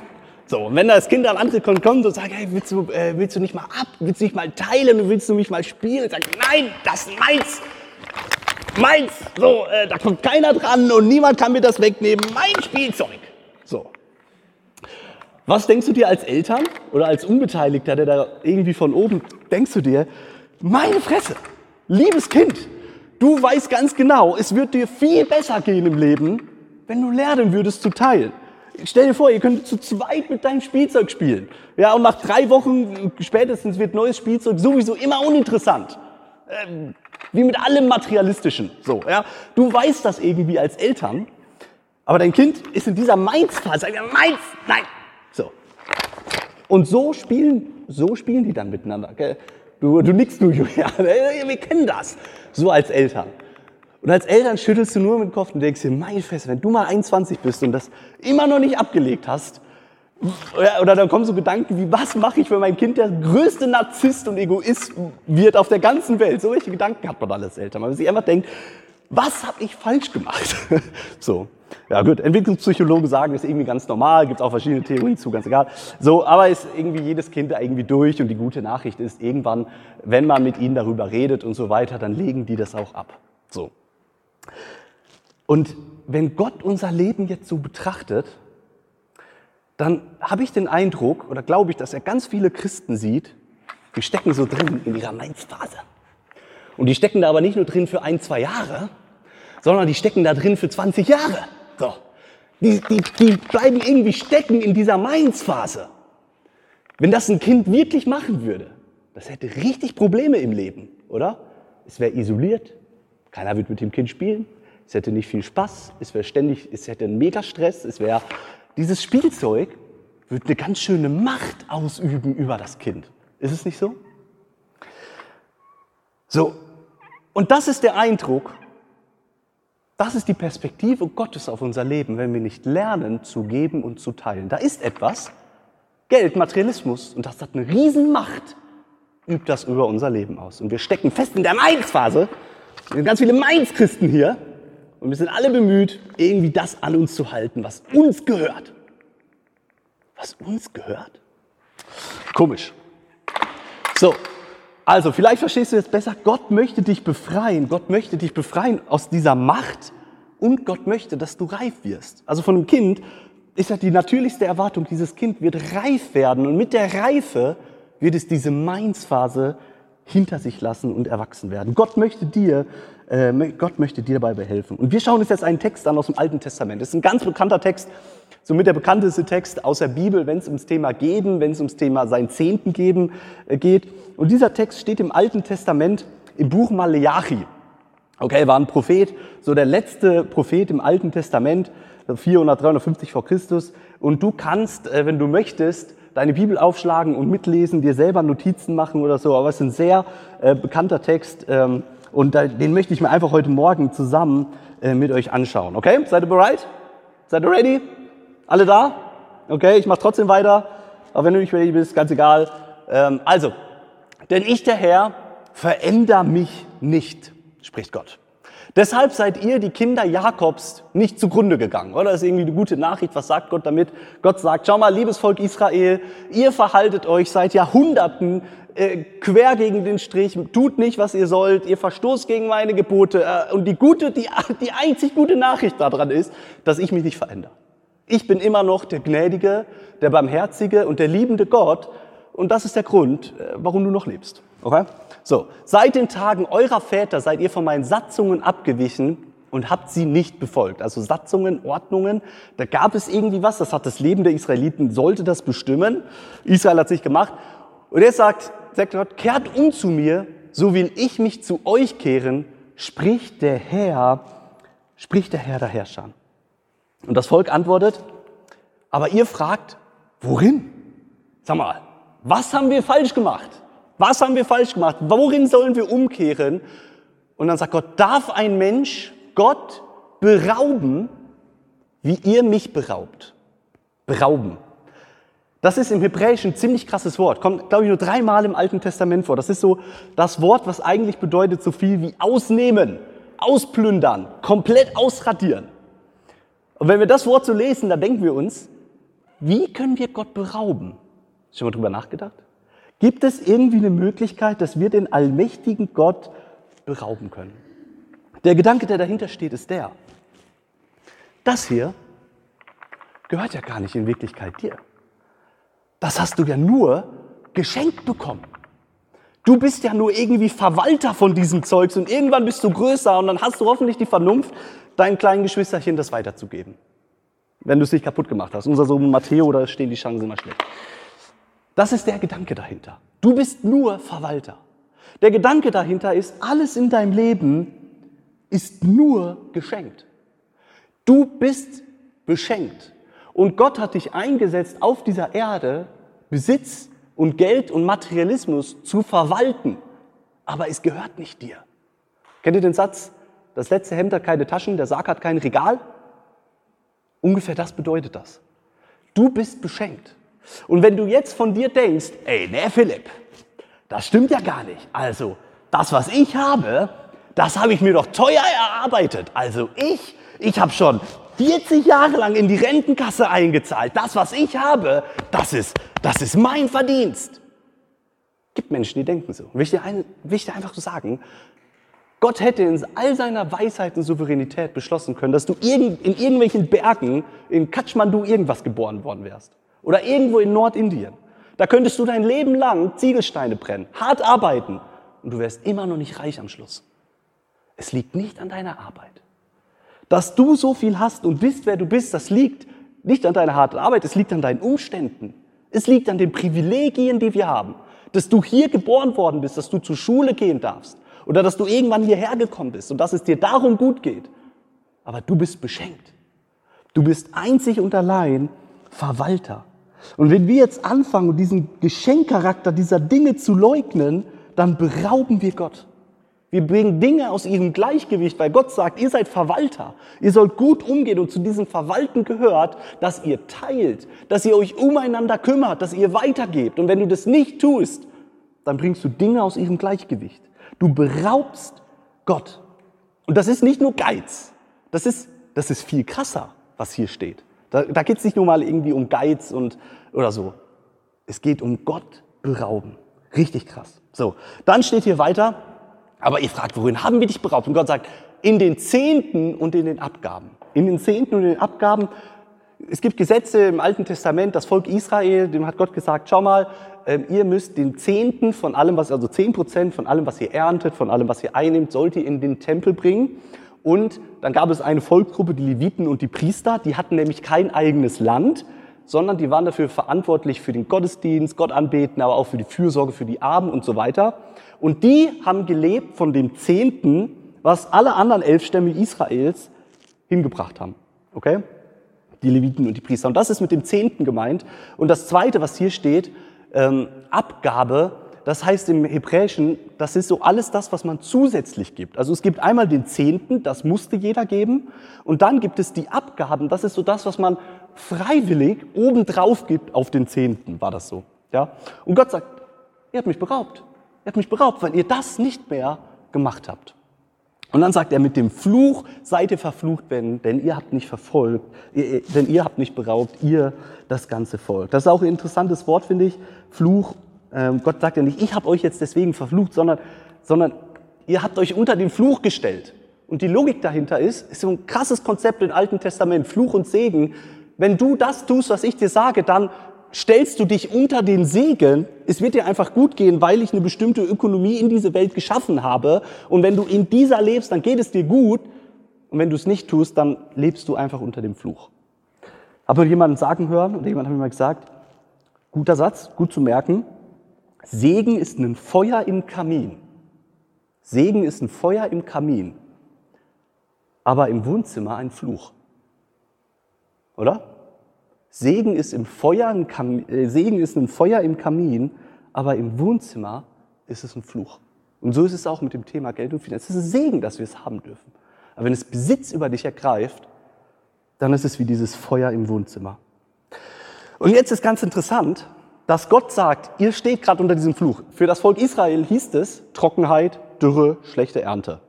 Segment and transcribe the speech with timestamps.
[0.48, 3.34] So, und wenn das Kind dann andere kommt, und sagt, hey, willst du, äh, willst
[3.34, 6.08] du nicht mal ab, willst du nicht mal teilen, willst du mich mal spielen?
[6.08, 7.60] Sagt, nein, das ist meins.
[8.78, 9.12] Meins.
[9.38, 12.24] So, äh, da kommt keiner dran und niemand kann mir das wegnehmen.
[12.34, 13.18] Mein Spielzeug.
[13.64, 13.90] So.
[15.46, 19.72] Was denkst du dir als Eltern oder als Unbeteiligter, der da irgendwie von oben, denkst
[19.74, 20.06] du dir,
[20.60, 21.36] meine Fresse,
[21.88, 22.68] liebes Kind,
[23.18, 26.48] du weißt ganz genau, es wird dir viel besser gehen im Leben,
[26.86, 28.32] wenn du lernen würdest zu teilen.
[28.84, 31.48] Stell dir vor, ihr könnt zu zweit mit deinem Spielzeug spielen.
[31.76, 35.98] Ja, und nach drei Wochen spätestens wird neues Spielzeug sowieso immer uninteressant.
[36.48, 36.94] Ähm,
[37.32, 38.70] wie mit allem Materialistischen.
[38.82, 39.24] So, ja.
[39.54, 41.26] Du weißt das irgendwie als Eltern,
[42.04, 43.80] aber dein Kind ist in dieser Mainz-Phase.
[43.80, 44.38] Sagt, Mainz,
[44.68, 44.82] nein.
[45.32, 45.52] So.
[46.68, 49.12] Und so spielen, so spielen die dann miteinander.
[49.16, 49.36] Gell?
[49.80, 50.92] Du, du nix, du, Julian.
[50.98, 52.16] Wir kennen das.
[52.52, 53.26] So als Eltern.
[54.02, 56.60] Und als Eltern schüttelst du nur mit dem Kopf und denkst dir, mein Fest, wenn
[56.60, 57.90] du mal 21 bist und das
[58.20, 59.60] immer noch nicht abgelegt hast,
[60.80, 64.26] oder dann kommen so Gedanken wie, was mache ich, wenn mein Kind der größte Narzisst
[64.28, 64.92] und Egoist
[65.26, 66.40] wird auf der ganzen Welt?
[66.40, 67.82] So welche Gedanken hat man als Eltern.
[67.82, 68.48] Man sich einfach denkt,
[69.10, 70.56] was habe ich falsch gemacht?
[71.20, 71.48] so.
[71.90, 75.66] Ja gut, Entwicklungspsychologen sagen, ist irgendwie ganz normal, gibt auch verschiedene Theorien zu, ganz egal.
[76.00, 79.66] So, aber ist irgendwie jedes Kind da irgendwie durch und die gute Nachricht ist, irgendwann,
[80.04, 83.18] wenn man mit ihnen darüber redet und so weiter, dann legen die das auch ab.
[83.50, 83.70] So.
[85.46, 85.76] Und
[86.06, 88.26] wenn Gott unser Leben jetzt so betrachtet,
[89.76, 93.34] dann habe ich den Eindruck oder glaube ich, dass er ganz viele Christen sieht,
[93.94, 95.76] die stecken so drin in ihrer Mainz-Phase.
[96.76, 98.90] Und die stecken da aber nicht nur drin für ein, zwei Jahre,
[99.62, 101.38] sondern die stecken da drin für 20 Jahre.
[101.78, 101.94] So.
[102.60, 105.88] Die, die, die bleiben irgendwie stecken in dieser Mainz-Phase.
[106.98, 108.70] Wenn das ein Kind wirklich machen würde,
[109.14, 111.38] das hätte richtig Probleme im Leben, oder?
[111.86, 112.72] Es wäre isoliert,
[113.30, 114.46] keiner wird mit dem Kind spielen.
[114.86, 115.92] Es hätte nicht viel Spaß.
[116.00, 117.84] Es wäre ständig, es hätte einen Megastress.
[117.84, 118.22] Es wäre,
[118.76, 119.76] dieses Spielzeug
[120.28, 123.10] wird eine ganz schöne Macht ausüben über das Kind.
[123.38, 123.94] Ist es nicht so?
[126.28, 126.54] So.
[127.32, 128.54] Und das ist der Eindruck,
[129.96, 134.00] das ist die Perspektive Gottes auf unser Leben, wenn wir nicht lernen zu geben und
[134.00, 134.48] zu teilen.
[134.48, 135.30] Da ist etwas,
[136.08, 138.56] Geld, Materialismus, und das hat eine Riesenmacht,
[139.26, 140.60] übt das über unser Leben aus.
[140.60, 142.28] Und wir stecken fest in der Mainz-Phase
[143.04, 144.36] ganz viele Mainz-Christen hier
[145.00, 148.72] und wir sind alle bemüht, irgendwie das an uns zu halten, was uns gehört.
[150.16, 151.20] Was uns gehört?
[152.34, 152.72] Komisch.
[153.98, 154.14] So,
[154.84, 157.68] also vielleicht verstehst du jetzt besser, Gott möchte dich befreien.
[157.68, 159.92] Gott möchte dich befreien aus dieser Macht
[160.38, 162.22] und Gott möchte, dass du reif wirst.
[162.26, 163.00] Also von einem Kind
[163.56, 167.56] ist ja die natürlichste Erwartung, dieses Kind wird reif werden und mit der Reife
[168.00, 169.56] wird es diese Mainz-Phase
[170.06, 171.74] hinter sich lassen und erwachsen werden.
[171.74, 172.64] Gott möchte dir,
[173.08, 174.76] äh, Gott möchte dir dabei behelfen.
[174.76, 176.80] Und wir schauen uns jetzt einen Text an aus dem Alten Testament.
[176.80, 177.88] Das ist ein ganz bekannter Text,
[178.44, 181.74] somit der bekannteste Text aus der Bibel, wenn es ums Thema Geben, wenn es ums
[181.74, 183.12] Thema sein Zehnten geben
[183.46, 183.88] äh, geht.
[184.16, 187.44] Und dieser Text steht im Alten Testament im Buch Maleachi.
[188.20, 191.72] Okay, war ein Prophet, so der letzte Prophet im Alten Testament,
[192.14, 193.72] 400, 350 vor Christus.
[193.98, 198.74] Und du kannst, äh, wenn du möchtest, deine Bibel aufschlagen und mitlesen, dir selber Notizen
[198.74, 199.36] machen oder so.
[199.36, 200.06] Aber es ist ein sehr
[200.40, 204.46] äh, bekannter Text ähm, und da, den möchte ich mir einfach heute Morgen zusammen
[204.80, 205.76] äh, mit euch anschauen.
[205.76, 205.98] Okay?
[206.06, 206.66] Seid ihr bereit?
[207.26, 207.82] Seid ihr ready?
[208.46, 208.92] Alle da?
[209.48, 210.66] Okay, ich mache trotzdem weiter.
[211.12, 212.48] Aber wenn du nicht ready bist, ganz egal.
[212.88, 213.52] Ähm, also,
[214.30, 215.12] denn ich, der Herr,
[215.52, 218.18] veränder mich nicht, spricht Gott.
[218.76, 221.94] Deshalb seid ihr, die Kinder Jakobs, nicht zugrunde gegangen.
[221.94, 223.14] Oder das ist irgendwie eine gute Nachricht.
[223.14, 223.88] Was sagt Gott damit?
[224.20, 228.42] Gott sagt, schau mal, liebes Volk Israel, ihr verhaltet euch seit Jahrhunderten
[228.74, 233.24] äh, quer gegen den Strich, tut nicht, was ihr sollt, ihr verstoßt gegen meine Gebote.
[233.24, 234.28] Äh, und die gute, die,
[234.60, 236.30] die einzig gute Nachricht daran ist,
[236.64, 237.52] dass ich mich nicht verändere.
[238.06, 239.64] Ich bin immer noch der gnädige,
[240.02, 241.88] der barmherzige und der liebende Gott.
[242.34, 244.42] Und das ist der Grund, äh, warum du noch lebst.
[244.62, 244.84] Okay?
[245.26, 250.04] So, seit den Tagen eurer Väter seid ihr von meinen Satzungen abgewichen und habt sie
[250.04, 250.80] nicht befolgt.
[250.80, 252.22] Also Satzungen, Ordnungen,
[252.56, 256.04] da gab es irgendwie was, das hat das Leben der Israeliten, sollte das bestimmen.
[256.44, 257.32] Israel hat sich gemacht.
[257.90, 261.98] Und er sagt, sagt Gott, kehrt um zu mir, so will ich mich zu euch
[261.98, 262.44] kehren,
[262.76, 264.20] spricht der Herr,
[264.94, 266.10] spricht der Herr der Herrscher.
[267.04, 267.98] Und das Volk antwortet,
[268.92, 269.76] aber ihr fragt,
[270.20, 270.70] Worin?
[271.42, 271.80] Sag mal,
[272.22, 273.50] was haben wir falsch gemacht?
[273.98, 274.96] Was haben wir falsch gemacht?
[275.00, 276.60] Worin sollen wir umkehren?
[277.36, 279.82] Und dann sagt Gott, darf ein Mensch Gott
[280.20, 281.08] berauben,
[282.02, 283.34] wie ihr mich beraubt?
[284.06, 284.58] Berauben.
[285.60, 287.40] Das ist im Hebräischen ein ziemlich krasses Wort.
[287.40, 289.36] Kommt, glaube ich, nur dreimal im Alten Testament vor.
[289.36, 289.80] Das ist so
[290.14, 292.98] das Wort, was eigentlich bedeutet so viel wie ausnehmen,
[293.38, 295.68] ausplündern, komplett ausradieren.
[296.78, 298.68] Und wenn wir das Wort so lesen, dann denken wir uns,
[299.40, 300.96] wie können wir Gott berauben?
[301.52, 302.45] Schon mal drüber nachgedacht?
[302.98, 306.30] Gibt es irgendwie eine Möglichkeit, dass wir den allmächtigen Gott
[306.86, 307.52] berauben können?
[308.44, 309.92] Der Gedanke, der dahinter steht, ist der.
[311.44, 311.94] Das hier
[313.28, 314.76] gehört ja gar nicht in Wirklichkeit dir.
[316.00, 317.04] Das hast du ja nur
[317.54, 318.44] geschenkt bekommen.
[319.44, 323.28] Du bist ja nur irgendwie Verwalter von diesem Zeugs und irgendwann bist du größer und
[323.28, 324.52] dann hast du hoffentlich die Vernunft,
[324.96, 326.74] deinen kleinen Geschwisterchen das weiterzugeben.
[327.60, 328.66] Wenn du es nicht kaputt gemacht hast.
[328.66, 330.64] Unser Sohn Matteo, da stehen die Chancen immer schlecht.
[331.76, 332.98] Das ist der Gedanke dahinter.
[333.20, 334.58] Du bist nur Verwalter.
[335.22, 337.72] Der Gedanke dahinter ist, alles in deinem Leben
[338.50, 340.06] ist nur geschenkt.
[341.04, 341.82] Du bist
[342.24, 342.92] beschenkt.
[343.32, 345.86] Und Gott hat dich eingesetzt, auf dieser Erde
[346.30, 349.76] Besitz und Geld und Materialismus zu verwalten.
[350.46, 351.58] Aber es gehört nicht dir.
[352.42, 353.12] Kennt ihr den Satz?
[353.54, 355.78] Das letzte Hemd hat keine Taschen, der Sarg hat kein Regal.
[357.20, 358.40] Ungefähr das bedeutet das.
[359.14, 360.14] Du bist beschenkt.
[360.68, 363.08] Und wenn du jetzt von dir denkst, ey, ne Philipp,
[363.88, 364.88] das stimmt ja gar nicht.
[364.92, 365.36] Also,
[365.70, 366.88] das, was ich habe,
[367.34, 369.30] das habe ich mir doch teuer erarbeitet.
[369.34, 371.00] Also ich, ich habe schon
[371.36, 373.92] 40 Jahre lang in die Rentenkasse eingezahlt.
[373.94, 377.40] Das, was ich habe, das ist, das ist mein Verdienst.
[378.54, 379.50] Gibt Menschen, die denken so.
[379.52, 381.20] Will ich dir, ein, will ich dir einfach so sagen,
[382.20, 387.22] Gott hätte in all seiner Weisheit und Souveränität beschlossen können, dass du in irgendwelchen Bergen
[387.50, 389.52] in Kathmandu irgendwas geboren worden wärst.
[389.86, 391.12] Oder irgendwo in Nordindien.
[391.56, 394.80] Da könntest du dein Leben lang Ziegelsteine brennen, hart arbeiten
[395.22, 396.84] und du wärst immer noch nicht reich am Schluss.
[397.76, 399.22] Es liegt nicht an deiner Arbeit.
[400.08, 402.66] Dass du so viel hast und bist, wer du bist, das liegt
[403.04, 405.34] nicht an deiner harten Arbeit, es liegt an deinen Umständen.
[405.70, 407.76] Es liegt an den Privilegien, die wir haben.
[408.10, 411.66] Dass du hier geboren worden bist, dass du zur Schule gehen darfst, oder dass du
[411.66, 414.28] irgendwann hierher gekommen bist und dass es dir darum gut geht.
[415.04, 416.12] Aber du bist beschenkt.
[416.92, 418.48] Du bist einzig und allein
[418.90, 419.64] Verwalter.
[420.16, 424.24] Und wenn wir jetzt anfangen, diesen Geschenkcharakter dieser Dinge zu leugnen,
[424.54, 425.86] dann berauben wir Gott.
[426.50, 429.94] Wir bringen Dinge aus ihrem Gleichgewicht, weil Gott sagt, ihr seid Verwalter.
[430.20, 434.76] Ihr sollt gut umgehen und zu diesem Verwalten gehört, dass ihr teilt, dass ihr euch
[434.76, 436.78] umeinander kümmert, dass ihr weitergebt.
[436.78, 438.06] Und wenn du das nicht tust,
[438.64, 440.42] dann bringst du Dinge aus ihrem Gleichgewicht.
[440.78, 441.82] Du beraubst
[442.24, 442.62] Gott.
[443.26, 444.52] Und das ist nicht nur Geiz.
[444.92, 447.44] Das ist, das ist viel krasser, was hier steht.
[447.76, 449.76] Da, da geht es nicht nur mal irgendwie um Geiz und,
[450.14, 450.54] oder so.
[451.26, 452.96] Es geht um Gott berauben.
[453.36, 454.00] Richtig krass.
[454.12, 455.56] So, dann steht hier weiter,
[456.18, 457.68] aber ihr fragt, worin haben wir dich beraubt?
[457.68, 458.08] Und Gott sagt,
[458.40, 460.52] in den Zehnten und in den Abgaben.
[460.72, 462.08] In den Zehnten und in den Abgaben.
[462.90, 466.68] Es gibt Gesetze im Alten Testament, das Volk Israel, dem hat Gott gesagt, schau mal,
[467.06, 470.54] ähm, ihr müsst den Zehnten von allem, was, also zehn Prozent von allem, was ihr
[470.54, 473.42] erntet, von allem, was ihr einnimmt, sollt ihr in den Tempel bringen.
[473.86, 477.72] Und dann gab es eine Volksgruppe, die Leviten und die Priester, die hatten nämlich kein
[477.72, 478.66] eigenes Land,
[479.04, 483.12] sondern die waren dafür verantwortlich für den Gottesdienst, Gott anbeten, aber auch für die Fürsorge
[483.12, 484.38] für die Armen und so weiter.
[484.80, 487.30] Und die haben gelebt von dem Zehnten,
[487.62, 489.70] was alle anderen elf Stämme Israels
[490.28, 490.96] hingebracht haben.
[491.32, 491.60] Okay?
[492.42, 493.28] Die Leviten und die Priester.
[493.28, 494.66] Und das ist mit dem Zehnten gemeint.
[494.96, 496.32] Und das Zweite, was hier steht,
[496.74, 502.16] ähm, Abgabe, das heißt im Hebräischen, das ist so alles das, was man zusätzlich gibt.
[502.16, 504.86] Also es gibt einmal den Zehnten, das musste jeder geben,
[505.24, 507.56] und dann gibt es die Abgaben, das ist so das, was man
[507.96, 511.24] freiwillig obendrauf gibt auf den Zehnten, war das so.
[511.52, 511.72] Ja?
[512.04, 512.46] Und Gott sagt,
[513.10, 513.82] ihr habt mich beraubt.
[514.24, 515.98] Ihr habt mich beraubt, weil ihr das nicht mehr
[516.30, 516.94] gemacht habt.
[517.72, 521.08] Und dann sagt er, mit dem Fluch seid ihr verflucht, wenn, denn ihr habt nicht
[521.08, 521.64] verfolgt,
[521.96, 523.72] denn ihr habt nicht beraubt, ihr
[524.06, 524.92] das ganze Volk.
[524.92, 526.38] Das ist auch ein interessantes Wort, finde ich.
[526.70, 527.16] Fluch.
[527.56, 529.98] Ähm, Gott sagt ja nicht, ich habe euch jetzt deswegen verflucht, sondern,
[530.42, 530.72] sondern
[531.26, 532.94] ihr habt euch unter den Fluch gestellt.
[533.26, 536.86] Und die Logik dahinter ist, ist so ein krasses Konzept im Alten Testament, Fluch und
[536.86, 537.34] Segen.
[537.78, 539.70] Wenn du das tust, was ich dir sage, dann
[540.14, 543.80] stellst du dich unter den Segen, es wird dir einfach gut gehen, weil ich eine
[543.80, 546.22] bestimmte Ökonomie in diese Welt geschaffen habe.
[546.48, 548.60] Und wenn du in dieser lebst, dann geht es dir gut.
[549.30, 551.90] Und wenn du es nicht tust, dann lebst du einfach unter dem Fluch.
[552.86, 554.88] Habe jemanden sagen hören und jemand hat mir mal gesagt,
[555.72, 557.04] guter Satz, gut zu merken,
[557.86, 559.98] Segen ist ein Feuer im Kamin.
[561.02, 562.74] Segen ist ein Feuer im Kamin,
[564.24, 565.72] aber im Wohnzimmer ein Fluch.
[567.36, 567.62] Oder?
[568.50, 572.10] Segen ist, im Feuer ein Kam äh, Segen ist ein Feuer im Kamin,
[572.52, 573.64] aber im Wohnzimmer
[574.08, 574.80] ist es ein Fluch.
[575.20, 576.92] Und so ist es auch mit dem Thema Geld und Finanzen.
[576.92, 578.32] Es ist ein Segen, dass wir es haben dürfen.
[578.74, 580.48] Aber wenn es Besitz über dich ergreift,
[581.38, 583.18] dann ist es wie dieses Feuer im Wohnzimmer.
[584.38, 585.68] Und jetzt ist ganz interessant,
[586.06, 588.22] dass Gott sagt, ihr steht gerade unter diesem Fluch.
[588.30, 592.00] Für das Volk Israel hieß es Trockenheit, Dürre, schlechte Ernte.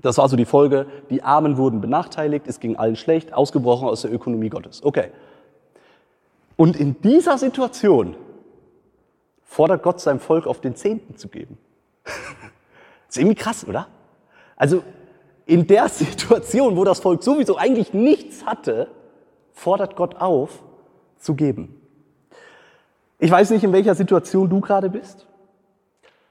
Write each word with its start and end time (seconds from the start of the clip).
Das 0.00 0.16
war 0.16 0.28
so 0.28 0.36
die 0.36 0.46
Folge, 0.46 0.86
die 1.10 1.22
Armen 1.22 1.58
wurden 1.58 1.82
benachteiligt, 1.82 2.46
es 2.46 2.60
ging 2.60 2.76
allen 2.76 2.96
schlecht, 2.96 3.34
ausgebrochen 3.34 3.88
aus 3.88 4.02
der 4.02 4.12
Ökonomie 4.12 4.48
Gottes. 4.48 4.82
Okay. 4.82 5.10
Und 6.56 6.76
in 6.76 7.00
dieser 7.02 7.36
Situation 7.36 8.16
fordert 9.44 9.82
Gott 9.82 10.00
seinem 10.00 10.20
Volk 10.20 10.46
auf 10.46 10.60
den 10.60 10.76
Zehnten 10.76 11.16
zu 11.16 11.28
geben. 11.28 11.58
ist 13.08 13.18
irgendwie 13.18 13.34
krass, 13.34 13.66
oder? 13.68 13.88
Also 14.56 14.82
in 15.44 15.66
der 15.66 15.88
Situation, 15.90 16.76
wo 16.76 16.84
das 16.84 17.00
Volk 17.00 17.22
sowieso 17.22 17.56
eigentlich 17.58 17.92
nichts 17.92 18.46
hatte, 18.46 18.88
fordert 19.52 19.96
Gott 19.96 20.16
auf, 20.16 20.62
zu 21.18 21.34
geben. 21.34 21.81
Ich 23.22 23.30
weiß 23.30 23.50
nicht, 23.50 23.62
in 23.62 23.72
welcher 23.72 23.94
Situation 23.94 24.50
du 24.50 24.60
gerade 24.60 24.90
bist, 24.90 25.28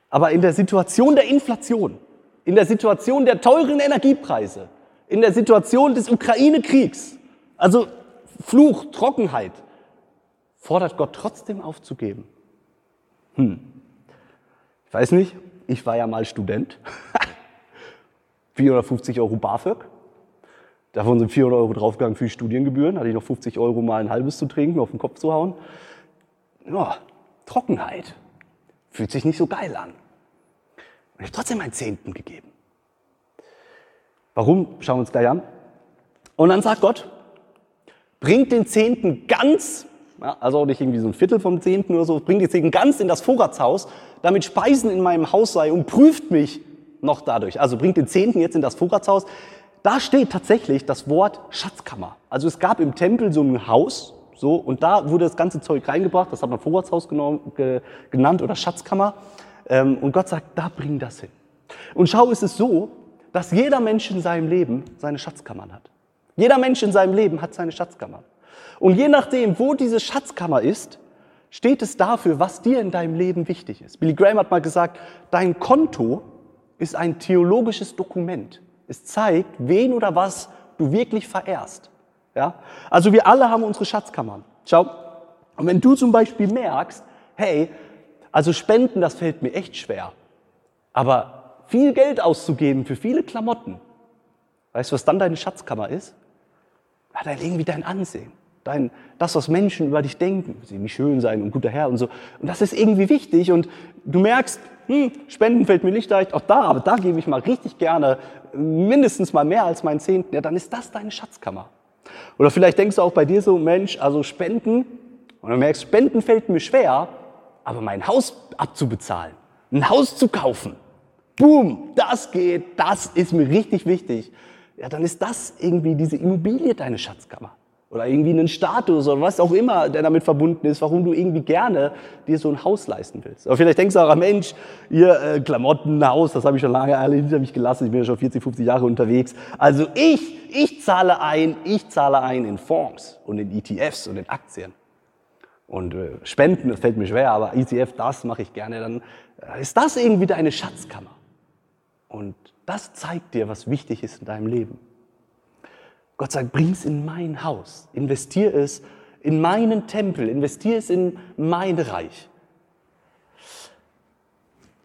aber 0.09 0.31
in 0.31 0.41
der 0.41 0.51
Situation 0.51 1.15
der 1.15 1.23
Inflation, 1.23 1.97
in 2.43 2.55
der 2.55 2.65
Situation 2.65 3.23
der 3.23 3.39
teuren 3.39 3.79
Energiepreise, 3.79 4.67
in 5.07 5.21
der 5.21 5.31
Situation 5.31 5.95
des 5.95 6.09
Ukraine-Kriegs, 6.09 7.17
also 7.55 7.87
Fluch, 8.41 8.91
Trockenheit, 8.91 9.53
fordert 10.57 10.97
Gott 10.97 11.13
trotzdem 11.13 11.61
aufzugeben. 11.61 12.25
Hm. 13.35 13.61
Ich 14.85 14.93
weiß 14.93 15.13
nicht, 15.13 15.33
ich 15.67 15.85
war 15.85 15.95
ja 15.95 16.07
mal 16.07 16.25
Student. 16.25 16.77
450 18.55 19.17
Euro 19.21 19.37
BAföG. 19.37 19.85
Davon 20.91 21.19
sind 21.19 21.31
400 21.31 21.57
Euro 21.57 21.71
draufgegangen 21.71 22.17
für 22.17 22.25
die 22.25 22.31
Studiengebühren. 22.31 22.99
Hatte 22.99 23.07
ich 23.07 23.13
noch 23.13 23.23
50 23.23 23.57
Euro 23.59 23.81
mal 23.81 24.01
ein 24.01 24.09
halbes 24.09 24.37
zu 24.37 24.45
trinken, 24.45 24.81
auf 24.81 24.91
den 24.91 24.99
Kopf 24.99 25.19
zu 25.19 25.31
hauen. 25.31 25.53
Ja, 26.65 26.97
Trockenheit. 27.45 28.15
Fühlt 28.91 29.11
sich 29.11 29.25
nicht 29.25 29.37
so 29.37 29.47
geil 29.47 29.75
an. 29.75 29.89
Und 29.89 29.95
ich 31.19 31.23
habe 31.25 31.31
trotzdem 31.31 31.61
einen 31.61 31.73
Zehnten 31.73 32.13
gegeben. 32.13 32.51
Warum? 34.33 34.75
Schauen 34.79 34.97
wir 34.97 35.01
uns 35.01 35.11
gleich 35.11 35.27
an. 35.27 35.41
Und 36.35 36.49
dann 36.49 36.61
sagt 36.61 36.81
Gott, 36.81 37.09
bringt 38.19 38.51
den 38.51 38.65
Zehnten 38.65 39.27
ganz, 39.27 39.85
ja, 40.21 40.37
also 40.39 40.65
nicht 40.65 40.81
irgendwie 40.81 40.99
so 40.99 41.07
ein 41.07 41.13
Viertel 41.13 41.39
vom 41.39 41.61
Zehnten 41.61 41.93
oder 41.95 42.05
so, 42.05 42.19
bringt 42.19 42.41
den 42.41 42.49
Zehnten 42.49 42.71
ganz 42.71 42.99
in 42.99 43.07
das 43.07 43.21
Vorratshaus, 43.21 43.87
damit 44.21 44.45
Speisen 44.45 44.89
in 44.89 45.01
meinem 45.01 45.31
Haus 45.31 45.53
sei 45.53 45.71
und 45.71 45.85
prüft 45.87 46.31
mich 46.31 46.61
noch 47.01 47.21
dadurch. 47.21 47.59
Also 47.59 47.77
bringt 47.77 47.97
den 47.97 48.07
Zehnten 48.07 48.39
jetzt 48.39 48.55
in 48.55 48.61
das 48.61 48.75
Vorratshaus. 48.75 49.25
Da 49.83 49.99
steht 49.99 50.31
tatsächlich 50.31 50.85
das 50.85 51.09
Wort 51.09 51.39
Schatzkammer. 51.49 52.17
Also 52.29 52.47
es 52.47 52.59
gab 52.59 52.79
im 52.79 52.95
Tempel 52.95 53.33
so 53.33 53.41
ein 53.41 53.67
Haus, 53.67 54.13
so, 54.41 54.55
und 54.55 54.81
da 54.81 55.07
wurde 55.07 55.25
das 55.25 55.37
ganze 55.37 55.61
Zeug 55.61 55.87
reingebracht, 55.87 56.31
das 56.31 56.41
hat 56.41 56.49
man 56.49 56.57
Vorratshaus 56.57 57.07
genannt 57.07 58.41
oder 58.41 58.55
Schatzkammer. 58.55 59.13
Ähm, 59.69 59.99
und 59.99 60.13
Gott 60.13 60.29
sagt, 60.29 60.57
da 60.57 60.71
bring 60.75 60.97
das 60.97 61.19
hin. 61.19 61.29
Und 61.93 62.09
schau, 62.09 62.31
es 62.31 62.41
ist 62.41 62.57
so, 62.57 62.89
dass 63.33 63.51
jeder 63.51 63.79
Mensch 63.79 64.09
in 64.09 64.19
seinem 64.19 64.49
Leben 64.49 64.83
seine 64.97 65.19
Schatzkammern 65.19 65.71
hat. 65.71 65.91
Jeder 66.37 66.57
Mensch 66.57 66.81
in 66.81 66.91
seinem 66.91 67.13
Leben 67.13 67.39
hat 67.39 67.53
seine 67.53 67.71
Schatzkammer. 67.71 68.23
Und 68.79 68.95
je 68.95 69.09
nachdem, 69.09 69.59
wo 69.59 69.75
diese 69.75 69.99
Schatzkammer 69.99 70.63
ist, 70.63 70.97
steht 71.51 71.83
es 71.83 71.95
dafür, 71.95 72.39
was 72.39 72.63
dir 72.63 72.81
in 72.81 72.89
deinem 72.89 73.13
Leben 73.13 73.47
wichtig 73.47 73.83
ist. 73.83 73.99
Billy 73.99 74.15
Graham 74.15 74.39
hat 74.39 74.49
mal 74.49 74.59
gesagt, 74.59 74.99
dein 75.29 75.59
Konto 75.59 76.23
ist 76.79 76.95
ein 76.95 77.19
theologisches 77.19 77.95
Dokument. 77.95 78.59
Es 78.87 79.05
zeigt, 79.05 79.53
wen 79.59 79.93
oder 79.93 80.15
was 80.15 80.49
du 80.79 80.91
wirklich 80.91 81.27
verehrst. 81.27 81.91
Ja? 82.35 82.55
Also 82.89 83.11
wir 83.13 83.27
alle 83.27 83.49
haben 83.49 83.63
unsere 83.63 83.85
Schatzkammern. 83.85 84.43
Schau, 84.65 84.89
und 85.57 85.67
wenn 85.67 85.81
du 85.81 85.95
zum 85.95 86.11
Beispiel 86.11 86.51
merkst, 86.51 87.03
hey, 87.35 87.69
also 88.31 88.53
Spenden, 88.53 89.01
das 89.01 89.15
fällt 89.15 89.41
mir 89.41 89.53
echt 89.53 89.75
schwer, 89.75 90.13
aber 90.93 91.55
viel 91.67 91.93
Geld 91.93 92.21
auszugeben 92.21 92.85
für 92.85 92.95
viele 92.95 93.23
Klamotten, 93.23 93.79
weißt 94.73 94.91
du, 94.91 94.93
was 94.93 95.05
dann 95.05 95.19
deine 95.19 95.37
Schatzkammer 95.37 95.89
ist? 95.89 96.15
Ja, 97.13 97.21
dann 97.23 97.39
irgendwie 97.39 97.65
dein 97.65 97.83
Ansehen 97.83 98.31
dein, 98.63 98.91
das, 99.17 99.35
was 99.35 99.47
Menschen 99.47 99.87
über 99.87 100.01
dich 100.01 100.17
denken, 100.17 100.61
sie 100.63 100.77
nicht 100.77 100.93
schön 100.93 101.21
sein 101.21 101.41
und 101.41 101.51
guter 101.51 101.69
Herr 101.69 101.89
und 101.89 101.97
so. 101.97 102.09
Und 102.39 102.47
das 102.47 102.61
ist 102.61 102.73
irgendwie 102.73 103.09
wichtig 103.09 103.51
und 103.51 103.67
du 104.05 104.19
merkst, 104.19 104.59
hm, 104.87 105.11
Spenden 105.27 105.65
fällt 105.65 105.83
mir 105.83 105.91
nicht 105.91 106.09
leicht, 106.09 106.33
auch 106.33 106.41
da, 106.41 106.61
aber 106.61 106.79
da 106.79 106.95
gebe 106.95 107.19
ich 107.19 107.27
mal 107.27 107.39
richtig 107.39 107.77
gerne 107.77 108.17
mindestens 108.53 109.33
mal 109.33 109.45
mehr 109.45 109.65
als 109.65 109.83
meinen 109.83 109.99
Zehnten, 109.99 110.35
ja, 110.35 110.41
dann 110.41 110.55
ist 110.55 110.71
das 110.73 110.91
deine 110.91 111.11
Schatzkammer. 111.11 111.69
Oder 112.37 112.51
vielleicht 112.51 112.77
denkst 112.77 112.95
du 112.95 113.01
auch 113.01 113.11
bei 113.11 113.25
dir 113.25 113.41
so, 113.41 113.57
Mensch, 113.57 113.97
also 113.99 114.23
Spenden, 114.23 114.85
und 115.41 115.49
du 115.49 115.57
merkst, 115.57 115.81
Spenden 115.81 116.21
fällt 116.21 116.49
mir 116.49 116.59
schwer, 116.59 117.07
aber 117.63 117.81
mein 117.81 118.05
Haus 118.07 118.35
abzubezahlen, 118.57 119.33
ein 119.71 119.89
Haus 119.89 120.15
zu 120.17 120.27
kaufen, 120.27 120.75
boom, 121.37 121.89
das 121.95 122.31
geht, 122.31 122.79
das 122.79 123.07
ist 123.07 123.33
mir 123.33 123.47
richtig 123.49 123.85
wichtig. 123.85 124.31
Ja, 124.77 124.89
dann 124.89 125.03
ist 125.03 125.21
das 125.21 125.53
irgendwie 125.59 125.95
diese 125.95 126.15
Immobilie 126.15 126.73
deine 126.75 126.97
Schatzkammer 126.97 127.55
oder 127.91 128.07
irgendwie 128.07 128.29
einen 128.29 128.47
Status 128.47 129.07
oder 129.07 129.19
was 129.19 129.39
auch 129.39 129.51
immer, 129.51 129.89
der 129.89 130.01
damit 130.01 130.23
verbunden 130.23 130.65
ist, 130.65 130.81
warum 130.81 131.03
du 131.03 131.11
irgendwie 131.11 131.41
gerne 131.41 131.91
dir 132.25 132.39
so 132.39 132.49
ein 132.49 132.63
Haus 132.63 132.87
leisten 132.87 133.21
willst. 133.23 133.45
Aber 133.47 133.57
vielleicht 133.57 133.77
denkst 133.77 133.93
du 133.93 133.99
auch, 133.99 134.15
Mensch, 134.15 134.55
ihr 134.89 135.21
äh, 135.21 135.39
Klamotten, 135.41 136.07
Haus, 136.07 136.31
das 136.31 136.45
habe 136.45 136.55
ich 136.55 136.61
schon 136.61 136.71
lange 136.71 136.97
alle 136.97 137.17
hinter 137.17 137.37
mich 137.37 137.51
gelassen, 137.51 137.85
ich 137.85 137.91
bin 137.91 137.99
ja 137.99 138.05
schon 138.05 138.17
40, 138.17 138.41
50 138.41 138.65
Jahre 138.65 138.85
unterwegs. 138.85 139.35
Also 139.57 139.87
ich, 139.93 140.49
ich 140.49 140.81
zahle 140.81 141.21
ein, 141.21 141.57
ich 141.65 141.89
zahle 141.89 142.21
ein 142.21 142.45
in 142.45 142.57
Fonds 142.57 143.19
und 143.25 143.39
in 143.39 143.51
ETFs 143.51 144.07
und 144.07 144.15
in 144.15 144.29
Aktien. 144.29 144.73
Und 145.67 145.93
äh, 145.93 146.11
Spenden, 146.23 146.69
das 146.69 146.79
fällt 146.79 146.95
mir 146.95 147.07
schwer, 147.07 147.31
aber 147.31 147.55
ETF, 147.55 147.93
das 147.97 148.23
mache 148.23 148.41
ich 148.41 148.53
gerne. 148.53 148.79
Dann 148.79 149.01
äh, 149.41 149.61
ist 149.61 149.75
das 149.75 149.97
irgendwie 149.97 150.27
deine 150.27 150.53
Schatzkammer. 150.53 151.11
Und 152.07 152.35
das 152.65 152.93
zeigt 152.93 153.33
dir, 153.33 153.49
was 153.49 153.69
wichtig 153.69 154.01
ist 154.01 154.19
in 154.21 154.25
deinem 154.25 154.47
Leben. 154.47 154.79
Gott 156.21 156.33
sagt, 156.33 156.51
bring 156.51 156.69
es 156.69 156.85
in 156.85 157.03
mein 157.03 157.43
Haus, 157.43 157.89
investier 157.93 158.53
es 158.53 158.83
in 159.21 159.41
meinen 159.41 159.87
Tempel, 159.87 160.29
investier 160.29 160.77
es 160.77 160.91
in 160.91 161.17
mein 161.35 161.79
Reich. 161.79 162.29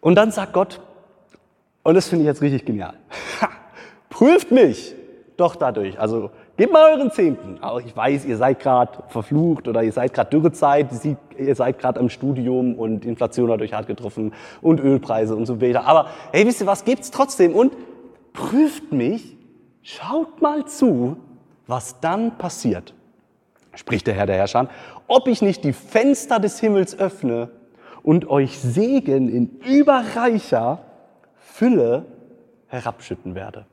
Und 0.01 0.15
dann 0.15 0.31
sagt 0.31 0.53
Gott, 0.53 0.81
und 1.83 1.93
das 1.93 2.07
finde 2.07 2.23
ich 2.23 2.27
jetzt 2.27 2.41
richtig 2.41 2.65
genial, 2.65 2.95
prüft 4.09 4.49
mich 4.49 4.95
doch 5.37 5.55
dadurch. 5.55 5.99
Also 5.99 6.31
gebt 6.57 6.73
mal 6.73 6.91
euren 6.91 7.11
Zehnten. 7.11 7.61
Auch 7.61 7.81
ich 7.81 7.95
weiß, 7.95 8.25
ihr 8.25 8.37
seid 8.37 8.59
gerade 8.59 9.03
verflucht 9.09 9.67
oder 9.67 9.83
ihr 9.83 9.91
seid 9.91 10.15
gerade 10.15 10.31
Dürrezeit, 10.31 10.87
ihr 11.37 11.53
seid 11.53 11.77
gerade 11.77 11.99
am 11.99 12.09
Studium 12.09 12.73
und 12.73 13.05
Inflation 13.05 13.51
hat 13.51 13.61
euch 13.61 13.73
hart 13.73 13.85
getroffen 13.85 14.33
und 14.63 14.79
Ölpreise 14.79 15.35
und 15.35 15.45
so 15.45 15.61
weiter. 15.61 15.85
Aber 15.85 16.07
hey, 16.31 16.47
wisst 16.47 16.61
ihr 16.61 16.65
was, 16.65 16.83
gebt's 16.83 17.11
trotzdem 17.11 17.53
und 17.53 17.73
prüft 18.33 18.91
mich, 18.91 19.37
schaut 19.83 20.41
mal 20.41 20.65
zu, 20.65 21.17
was 21.67 21.99
dann 21.99 22.37
passiert, 22.37 22.93
spricht 23.75 24.07
der 24.07 24.13
Herr 24.15 24.25
der 24.25 24.37
Herrscher, 24.37 24.69
ob 25.07 25.27
ich 25.27 25.41
nicht 25.41 25.63
die 25.63 25.73
Fenster 25.73 26.39
des 26.39 26.59
Himmels 26.59 26.97
öffne 26.97 27.49
und 28.03 28.29
euch 28.29 28.57
Segen 28.59 29.29
in 29.29 29.59
überreicher 29.59 30.79
Fülle 31.35 32.05
herabschütten 32.67 33.35
werde. 33.35 33.65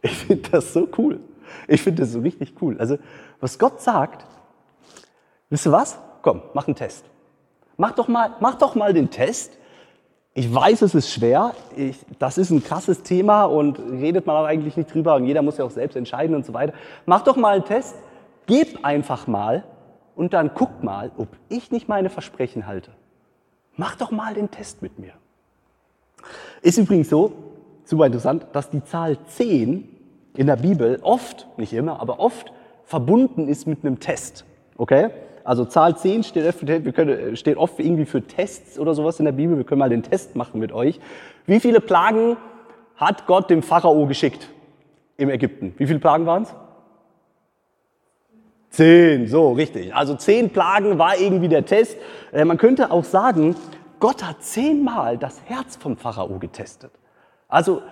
Ich 0.00 0.16
finde 0.16 0.50
das 0.50 0.72
so 0.72 0.88
cool. 0.98 1.20
Ich 1.68 1.82
finde 1.82 2.02
das 2.02 2.12
so 2.12 2.20
richtig 2.20 2.54
cool. 2.60 2.76
Also, 2.78 2.98
was 3.40 3.58
Gott 3.58 3.80
sagt, 3.80 4.24
wisst 5.50 5.66
ihr 5.66 5.72
was? 5.72 5.98
Komm, 6.22 6.42
mach 6.54 6.66
einen 6.66 6.76
Test. 6.76 7.04
Mach 7.76 7.92
doch 7.92 8.08
mal, 8.08 8.34
mach 8.40 8.56
doch 8.56 8.74
mal 8.74 8.92
den 8.92 9.10
Test, 9.10 9.58
ich 10.34 10.52
weiß, 10.52 10.82
es 10.82 10.94
ist 10.94 11.10
schwer. 11.10 11.54
Ich, 11.76 11.98
das 12.18 12.38
ist 12.38 12.50
ein 12.50 12.64
krasses 12.64 13.02
Thema 13.02 13.44
und 13.44 13.78
redet 13.78 14.26
man 14.26 14.36
auch 14.36 14.46
eigentlich 14.46 14.76
nicht 14.76 14.92
drüber 14.92 15.16
und 15.16 15.26
jeder 15.26 15.42
muss 15.42 15.58
ja 15.58 15.64
auch 15.64 15.70
selbst 15.70 15.96
entscheiden 15.96 16.34
und 16.34 16.46
so 16.46 16.54
weiter. 16.54 16.72
Mach 17.04 17.22
doch 17.22 17.36
mal 17.36 17.54
einen 17.54 17.64
Test, 17.64 17.94
gib 18.46 18.84
einfach 18.84 19.26
mal 19.26 19.64
und 20.14 20.32
dann 20.32 20.52
guck 20.54 20.82
mal, 20.82 21.10
ob 21.18 21.28
ich 21.48 21.70
nicht 21.70 21.88
meine 21.88 22.08
Versprechen 22.08 22.66
halte. 22.66 22.92
Mach 23.76 23.96
doch 23.96 24.10
mal 24.10 24.34
den 24.34 24.50
Test 24.50 24.80
mit 24.82 24.98
mir. 24.98 25.12
Ist 26.62 26.78
übrigens 26.78 27.10
so, 27.10 27.32
super 27.84 28.06
interessant, 28.06 28.46
dass 28.52 28.70
die 28.70 28.84
Zahl 28.84 29.18
10 29.26 29.88
in 30.36 30.46
der 30.46 30.56
Bibel 30.56 30.98
oft, 31.02 31.46
nicht 31.58 31.72
immer, 31.72 32.00
aber 32.00 32.20
oft 32.20 32.52
verbunden 32.84 33.48
ist 33.48 33.66
mit 33.66 33.84
einem 33.84 34.00
Test. 34.00 34.44
Okay? 34.76 35.10
Also 35.44 35.64
Zahl 35.64 35.96
10 35.96 36.24
steht, 36.24 36.84
wir 36.84 36.92
können, 36.92 37.36
steht 37.36 37.56
oft 37.56 37.78
irgendwie 37.78 38.04
für 38.04 38.22
Tests 38.22 38.78
oder 38.78 38.94
sowas 38.94 39.18
in 39.18 39.24
der 39.24 39.32
Bibel. 39.32 39.56
Wir 39.56 39.64
können 39.64 39.80
mal 39.80 39.88
den 39.88 40.02
Test 40.02 40.36
machen 40.36 40.60
mit 40.60 40.72
euch. 40.72 41.00
Wie 41.46 41.60
viele 41.60 41.80
Plagen 41.80 42.36
hat 42.96 43.26
Gott 43.26 43.50
dem 43.50 43.62
Pharao 43.62 44.06
geschickt 44.06 44.48
im 45.16 45.28
Ägypten? 45.30 45.74
Wie 45.78 45.86
viele 45.86 45.98
Plagen 45.98 46.26
waren 46.26 46.44
es? 46.44 46.54
Zehn, 48.70 49.26
so 49.26 49.52
richtig. 49.52 49.94
Also 49.94 50.14
zehn 50.14 50.50
Plagen 50.50 50.98
war 50.98 51.18
irgendwie 51.18 51.48
der 51.48 51.66
Test. 51.66 51.98
Äh, 52.32 52.46
man 52.46 52.56
könnte 52.56 52.90
auch 52.90 53.04
sagen, 53.04 53.54
Gott 54.00 54.24
hat 54.24 54.42
zehnmal 54.42 55.18
das 55.18 55.42
Herz 55.44 55.76
vom 55.76 55.96
Pharao 55.96 56.38
getestet. 56.38 56.90
Also 57.48 57.82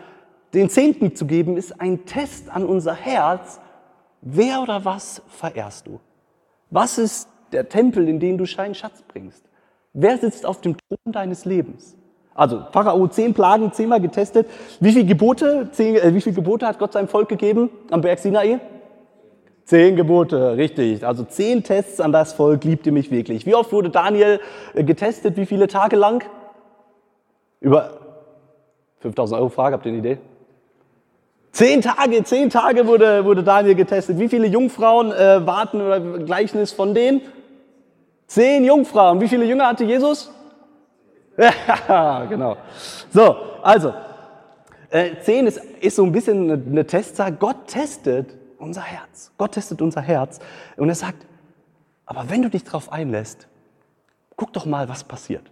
den 0.54 0.70
Zehnten 0.70 1.14
zu 1.14 1.26
geben, 1.26 1.56
ist 1.56 1.80
ein 1.80 2.06
Test 2.06 2.50
an 2.50 2.64
unser 2.64 2.94
Herz. 2.94 3.60
Wer 4.22 4.62
oder 4.62 4.84
was 4.84 5.22
verehrst 5.28 5.86
du? 5.86 6.00
Was 6.70 6.98
ist 6.98 7.28
der 7.52 7.68
Tempel, 7.68 8.08
in 8.08 8.20
den 8.20 8.38
du 8.38 8.44
deinen 8.44 8.74
Schatz 8.74 9.02
bringst? 9.06 9.44
Wer 9.92 10.18
sitzt 10.18 10.46
auf 10.46 10.60
dem 10.60 10.76
Thron 10.76 11.12
deines 11.12 11.44
Lebens? 11.44 11.96
Also 12.34 12.62
Pharao 12.72 13.08
zehn 13.08 13.34
Plagen, 13.34 13.72
zehnmal 13.72 14.00
getestet. 14.00 14.46
Wie 14.78 14.92
viele 14.92 15.04
Gebote, 15.04 15.68
zehn, 15.72 15.96
äh, 15.96 16.14
wie 16.14 16.20
viele 16.20 16.36
Gebote 16.36 16.66
hat 16.66 16.78
Gott 16.78 16.92
seinem 16.92 17.08
Volk 17.08 17.28
gegeben 17.28 17.70
am 17.90 18.00
Berg 18.00 18.18
Sinai? 18.18 18.60
Zehn 19.64 19.96
Gebote, 19.96 20.56
richtig. 20.56 21.04
Also 21.04 21.24
zehn 21.24 21.62
Tests 21.62 22.00
an 22.00 22.12
das 22.12 22.32
Volk, 22.32 22.64
liebt 22.64 22.86
ihr 22.86 22.92
mich 22.92 23.10
wirklich. 23.10 23.46
Wie 23.46 23.54
oft 23.54 23.72
wurde 23.72 23.90
Daniel 23.90 24.40
äh, 24.74 24.84
getestet? 24.84 25.36
Wie 25.36 25.46
viele 25.46 25.66
Tage 25.66 25.96
lang? 25.96 26.24
Über 27.60 27.98
5000 29.00 29.38
Euro 29.38 29.48
Frage, 29.48 29.74
habt 29.74 29.86
ihr 29.86 29.92
eine 29.92 29.98
Idee? 29.98 30.18
Zehn 31.52 31.82
Tage, 31.82 32.22
zehn 32.22 32.48
Tage 32.48 32.86
wurde, 32.86 33.24
wurde 33.24 33.42
Daniel 33.42 33.74
getestet. 33.74 34.18
Wie 34.18 34.28
viele 34.28 34.46
Jungfrauen 34.46 35.12
äh, 35.12 35.44
warten 35.46 35.80
oder 35.80 36.00
Gleichnis 36.00 36.72
von 36.72 36.94
denen? 36.94 37.22
Zehn 38.30 38.64
Jungfrauen. 38.64 39.20
Wie 39.20 39.26
viele 39.26 39.44
Jünger 39.44 39.66
hatte 39.66 39.84
Jesus? 39.84 40.30
Ja, 41.88 42.26
genau. 42.26 42.56
So, 43.10 43.34
also, 43.62 43.92
äh, 44.90 45.16
zehn 45.22 45.46
ist, 45.48 45.56
ist 45.80 45.96
so 45.96 46.04
ein 46.04 46.12
bisschen 46.12 46.50
eine, 46.50 46.62
eine 46.64 46.86
Testzahl. 46.86 47.32
Gott 47.32 47.66
testet 47.66 48.36
unser 48.58 48.82
Herz. 48.82 49.32
Gott 49.36 49.52
testet 49.52 49.82
unser 49.82 50.02
Herz. 50.02 50.38
Und 50.76 50.88
er 50.90 50.94
sagt, 50.94 51.26
aber 52.06 52.28
wenn 52.28 52.42
du 52.42 52.50
dich 52.50 52.62
darauf 52.62 52.92
einlässt, 52.92 53.48
guck 54.36 54.52
doch 54.52 54.66
mal, 54.66 54.88
was 54.88 55.02
passiert. 55.02 55.50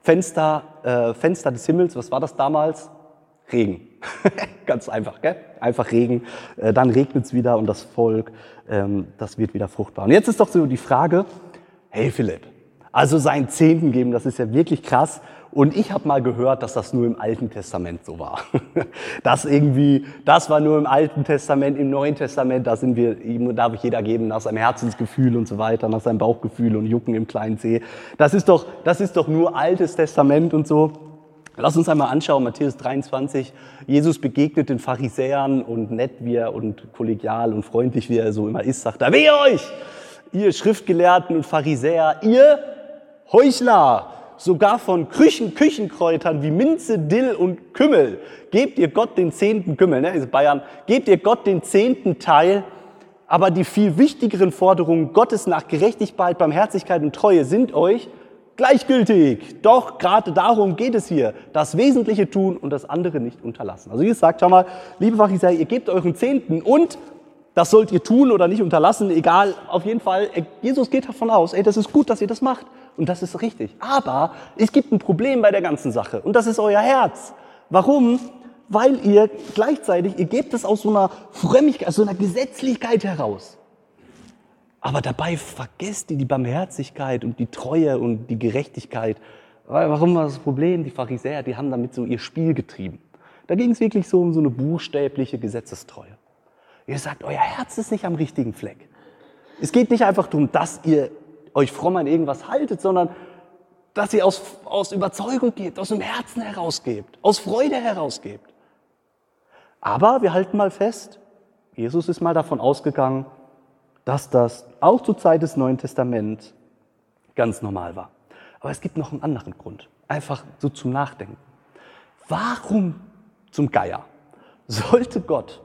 Fenster, 0.00 0.62
äh, 0.82 1.14
Fenster 1.14 1.52
des 1.52 1.66
Himmels, 1.66 1.94
was 1.94 2.10
war 2.10 2.18
das 2.18 2.34
damals? 2.34 2.90
Regen. 3.52 3.88
Ganz 4.66 4.88
einfach, 4.88 5.20
gell? 5.20 5.36
Einfach 5.60 5.92
Regen. 5.92 6.24
Äh, 6.56 6.72
dann 6.72 6.90
regnet 6.90 7.26
es 7.26 7.32
wieder 7.32 7.58
und 7.58 7.66
das 7.66 7.82
Volk, 7.82 8.32
ähm, 8.68 9.08
das 9.18 9.38
wird 9.38 9.54
wieder 9.54 9.68
fruchtbar. 9.68 10.06
Und 10.06 10.10
jetzt 10.10 10.26
ist 10.26 10.40
doch 10.40 10.48
so 10.48 10.66
die 10.66 10.76
Frage, 10.76 11.26
hey 11.94 12.10
Philipp, 12.10 12.46
also 12.90 13.18
seinen 13.18 13.50
Zehnten 13.50 13.92
geben, 13.92 14.12
das 14.12 14.24
ist 14.24 14.38
ja 14.38 14.50
wirklich 14.50 14.82
krass. 14.82 15.20
Und 15.50 15.76
ich 15.76 15.92
habe 15.92 16.08
mal 16.08 16.22
gehört, 16.22 16.62
dass 16.62 16.72
das 16.72 16.94
nur 16.94 17.04
im 17.04 17.20
Alten 17.20 17.50
Testament 17.50 18.06
so 18.06 18.18
war. 18.18 18.40
Das 19.22 19.44
irgendwie, 19.44 20.06
das 20.24 20.48
war 20.48 20.60
nur 20.60 20.78
im 20.78 20.86
Alten 20.86 21.22
Testament, 21.22 21.78
im 21.78 21.90
Neuen 21.90 22.14
Testament, 22.14 22.66
da 22.66 22.76
sind 22.76 22.96
wir, 22.96 23.16
darf 23.52 23.74
ich 23.74 23.82
jeder 23.82 24.02
geben 24.02 24.28
nach 24.28 24.40
seinem 24.40 24.56
Herzensgefühl 24.56 25.36
und 25.36 25.46
so 25.46 25.58
weiter, 25.58 25.88
nach 25.90 26.00
seinem 26.00 26.16
Bauchgefühl 26.16 26.76
und 26.76 26.86
Jucken 26.86 27.14
im 27.14 27.26
kleinen 27.26 27.58
See. 27.58 27.82
Das 28.16 28.32
ist 28.32 28.48
doch, 28.48 28.64
das 28.84 29.02
ist 29.02 29.16
doch 29.18 29.28
nur 29.28 29.54
Altes 29.54 29.94
Testament 29.94 30.54
und 30.54 30.66
so. 30.66 30.92
Lass 31.58 31.76
uns 31.76 31.90
einmal 31.90 32.08
anschauen, 32.10 32.42
Matthäus 32.42 32.78
23. 32.78 33.52
Jesus 33.86 34.18
begegnet 34.18 34.70
den 34.70 34.78
Pharisäern 34.78 35.60
und 35.62 35.90
nett 35.90 36.12
wie 36.20 36.36
er 36.36 36.54
und 36.54 36.94
kollegial 36.94 37.52
und 37.52 37.62
freundlich 37.64 38.08
wie 38.08 38.16
er 38.16 38.32
so 38.32 38.48
immer 38.48 38.64
ist, 38.64 38.80
sagt 38.80 39.02
er, 39.02 39.12
wehe 39.12 39.30
euch, 39.46 39.70
ihr 40.32 40.52
Schriftgelehrten 40.52 41.36
und 41.36 41.46
Pharisäer, 41.46 42.20
ihr 42.22 42.58
Heuchler, 43.32 44.12
sogar 44.36 44.78
von 44.78 45.08
Küchen, 45.08 45.54
Küchenkräutern 45.54 46.42
wie 46.42 46.50
Minze, 46.50 46.98
Dill 46.98 47.34
und 47.34 47.74
Kümmel, 47.74 48.18
gebt 48.50 48.78
ihr 48.78 48.88
Gott 48.88 49.16
den 49.16 49.32
zehnten 49.32 49.76
Kümmel, 49.76 50.00
ne, 50.00 50.14
ist 50.14 50.30
Bayern, 50.30 50.62
gebt 50.86 51.08
ihr 51.08 51.18
Gott 51.18 51.46
den 51.46 51.62
zehnten 51.62 52.18
Teil, 52.18 52.64
aber 53.26 53.50
die 53.50 53.64
viel 53.64 53.96
wichtigeren 53.98 54.52
Forderungen 54.52 55.12
Gottes 55.12 55.46
nach 55.46 55.68
Gerechtigkeit, 55.68 56.38
Barmherzigkeit 56.38 57.02
und 57.02 57.14
Treue 57.14 57.44
sind 57.44 57.72
euch 57.72 58.08
gleichgültig. 58.56 59.62
Doch 59.62 59.98
gerade 59.98 60.32
darum 60.32 60.76
geht 60.76 60.94
es 60.94 61.08
hier. 61.08 61.32
Das 61.52 61.76
Wesentliche 61.76 62.28
tun 62.28 62.56
und 62.56 62.70
das 62.70 62.88
andere 62.88 63.20
nicht 63.20 63.42
unterlassen. 63.42 63.90
Also 63.90 64.02
Jesus 64.02 64.20
sagt, 64.20 64.40
schau 64.40 64.48
mal, 64.48 64.66
liebe 64.98 65.16
Pharisäer, 65.16 65.52
ihr 65.52 65.64
gebt 65.64 65.88
euren 65.88 66.14
Zehnten 66.14 66.62
und 66.62 66.98
das 67.54 67.70
sollt 67.70 67.92
ihr 67.92 68.02
tun 68.02 68.30
oder 68.30 68.48
nicht 68.48 68.62
unterlassen, 68.62 69.10
egal, 69.10 69.54
auf 69.68 69.84
jeden 69.84 70.00
Fall, 70.00 70.30
Jesus 70.62 70.90
geht 70.90 71.08
davon 71.08 71.30
aus, 71.30 71.52
ey, 71.52 71.62
das 71.62 71.76
ist 71.76 71.92
gut, 71.92 72.08
dass 72.08 72.20
ihr 72.20 72.26
das 72.26 72.40
macht 72.40 72.66
und 72.96 73.08
das 73.08 73.22
ist 73.22 73.40
richtig. 73.42 73.74
Aber 73.78 74.32
es 74.56 74.72
gibt 74.72 74.92
ein 74.92 74.98
Problem 74.98 75.42
bei 75.42 75.50
der 75.50 75.62
ganzen 75.62 75.92
Sache 75.92 76.20
und 76.22 76.34
das 76.34 76.46
ist 76.46 76.58
euer 76.58 76.80
Herz. 76.80 77.34
Warum? 77.68 78.20
Weil 78.68 79.04
ihr 79.04 79.28
gleichzeitig, 79.54 80.18
ihr 80.18 80.24
gebt 80.24 80.54
es 80.54 80.64
aus 80.64 80.82
so 80.82 80.90
einer 80.90 81.10
Frömmigkeit, 81.30 81.88
aus 81.88 81.96
so 81.96 82.02
einer 82.02 82.14
Gesetzlichkeit 82.14 83.04
heraus. 83.04 83.58
Aber 84.80 85.00
dabei 85.00 85.36
vergesst 85.36 86.10
ihr 86.10 86.16
die 86.16 86.24
Barmherzigkeit 86.24 87.22
und 87.24 87.38
die 87.38 87.46
Treue 87.46 87.98
und 87.98 88.26
die 88.28 88.38
Gerechtigkeit. 88.38 89.18
Warum 89.66 90.14
war 90.14 90.24
das 90.24 90.38
Problem? 90.38 90.84
Die 90.84 90.90
Pharisäer, 90.90 91.42
die 91.42 91.56
haben 91.56 91.70
damit 91.70 91.94
so 91.94 92.04
ihr 92.04 92.18
Spiel 92.18 92.52
getrieben. 92.52 92.98
Da 93.46 93.54
ging 93.54 93.70
es 93.70 93.80
wirklich 93.80 94.08
so 94.08 94.20
um 94.20 94.32
so 94.32 94.40
eine 94.40 94.50
buchstäbliche 94.50 95.38
Gesetzestreue. 95.38 96.11
Ihr 96.92 96.98
sagt, 96.98 97.24
euer 97.24 97.38
Herz 97.38 97.78
ist 97.78 97.90
nicht 97.90 98.04
am 98.04 98.16
richtigen 98.16 98.52
Fleck. 98.52 98.86
Es 99.62 99.72
geht 99.72 99.90
nicht 99.90 100.04
einfach 100.04 100.26
darum, 100.26 100.52
dass 100.52 100.80
ihr 100.84 101.10
euch 101.54 101.72
fromm 101.72 101.96
an 101.96 102.06
irgendwas 102.06 102.48
haltet, 102.48 102.82
sondern 102.82 103.08
dass 103.94 104.12
ihr 104.12 104.26
aus, 104.26 104.42
aus 104.66 104.92
Überzeugung 104.92 105.54
gebt, 105.54 105.78
aus 105.78 105.88
dem 105.88 106.02
Herzen 106.02 106.42
herausgebt, 106.42 107.18
aus 107.22 107.38
Freude 107.38 107.76
herausgebt. 107.76 108.52
Aber 109.80 110.20
wir 110.20 110.34
halten 110.34 110.58
mal 110.58 110.70
fest, 110.70 111.18
Jesus 111.74 112.10
ist 112.10 112.20
mal 112.20 112.34
davon 112.34 112.60
ausgegangen, 112.60 113.24
dass 114.04 114.28
das 114.28 114.66
auch 114.80 115.00
zur 115.00 115.16
Zeit 115.16 115.40
des 115.40 115.56
Neuen 115.56 115.78
Testaments 115.78 116.52
ganz 117.34 117.62
normal 117.62 117.96
war. 117.96 118.10
Aber 118.60 118.70
es 118.70 118.82
gibt 118.82 118.98
noch 118.98 119.12
einen 119.12 119.22
anderen 119.22 119.56
Grund, 119.56 119.88
einfach 120.08 120.44
so 120.58 120.68
zum 120.68 120.90
Nachdenken. 120.90 121.38
Warum 122.28 123.00
zum 123.50 123.70
Geier 123.70 124.04
sollte 124.68 125.22
Gott 125.22 125.62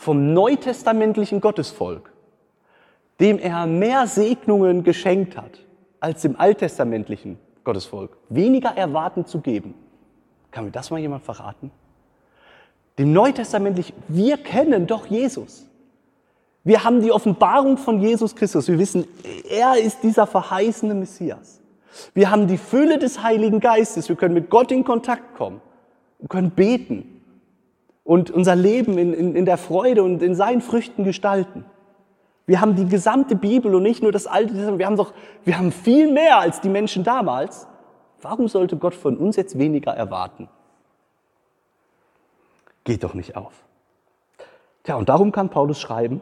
vom 0.00 0.32
neutestamentlichen 0.32 1.40
Gottesvolk 1.40 2.10
dem 3.20 3.38
er 3.38 3.66
mehr 3.66 4.06
Segnungen 4.06 4.82
geschenkt 4.82 5.36
hat 5.36 5.60
als 6.00 6.22
dem 6.22 6.40
alttestamentlichen 6.40 7.38
Gottesvolk, 7.62 8.16
weniger 8.30 8.70
erwarten 8.70 9.26
zu 9.26 9.40
geben. 9.40 9.74
Kann 10.50 10.64
mir 10.64 10.70
das 10.70 10.90
mal 10.90 10.98
jemand 10.98 11.22
verraten? 11.22 11.70
Dem 12.98 13.12
Neutestamentlich, 13.12 13.92
wir 14.08 14.38
kennen 14.38 14.86
doch 14.86 15.06
Jesus. 15.06 15.66
Wir 16.64 16.84
haben 16.84 17.02
die 17.02 17.12
Offenbarung 17.12 17.76
von 17.76 18.00
Jesus 18.00 18.34
Christus. 18.34 18.68
Wir 18.68 18.78
wissen, 18.78 19.06
er 19.48 19.78
ist 19.78 20.02
dieser 20.02 20.26
verheißene 20.26 20.94
Messias. 20.94 21.60
Wir 22.14 22.30
haben 22.30 22.48
die 22.48 22.58
Fülle 22.58 22.98
des 22.98 23.22
Heiligen 23.22 23.60
Geistes. 23.60 24.08
Wir 24.08 24.16
können 24.16 24.34
mit 24.34 24.48
Gott 24.48 24.72
in 24.72 24.84
Kontakt 24.84 25.36
kommen 25.36 25.60
und 26.18 26.28
können 26.28 26.50
beten 26.50 27.19
und 28.10 28.28
unser 28.32 28.56
Leben 28.56 28.98
in, 28.98 29.12
in, 29.12 29.36
in 29.36 29.44
der 29.44 29.56
Freude 29.56 30.02
und 30.02 30.20
in 30.20 30.34
seinen 30.34 30.62
Früchten 30.62 31.04
gestalten. 31.04 31.64
Wir 32.44 32.60
haben 32.60 32.74
die 32.74 32.88
gesamte 32.88 33.36
Bibel 33.36 33.72
und 33.72 33.84
nicht 33.84 34.02
nur 34.02 34.10
das 34.10 34.26
Alte 34.26 34.52
Testament. 34.52 34.80
Wir 34.80 34.86
haben 34.86 34.96
doch, 34.96 35.14
wir 35.44 35.56
haben 35.56 35.70
viel 35.70 36.12
mehr 36.12 36.40
als 36.40 36.60
die 36.60 36.70
Menschen 36.70 37.04
damals. 37.04 37.68
Warum 38.20 38.48
sollte 38.48 38.76
Gott 38.76 38.96
von 38.96 39.16
uns 39.16 39.36
jetzt 39.36 39.56
weniger 39.60 39.92
erwarten? 39.92 40.48
Geht 42.82 43.04
doch 43.04 43.14
nicht 43.14 43.36
auf. 43.36 43.52
Tja, 44.82 44.96
und 44.96 45.08
darum 45.08 45.30
kann 45.30 45.48
Paulus 45.48 45.78
schreiben, 45.78 46.20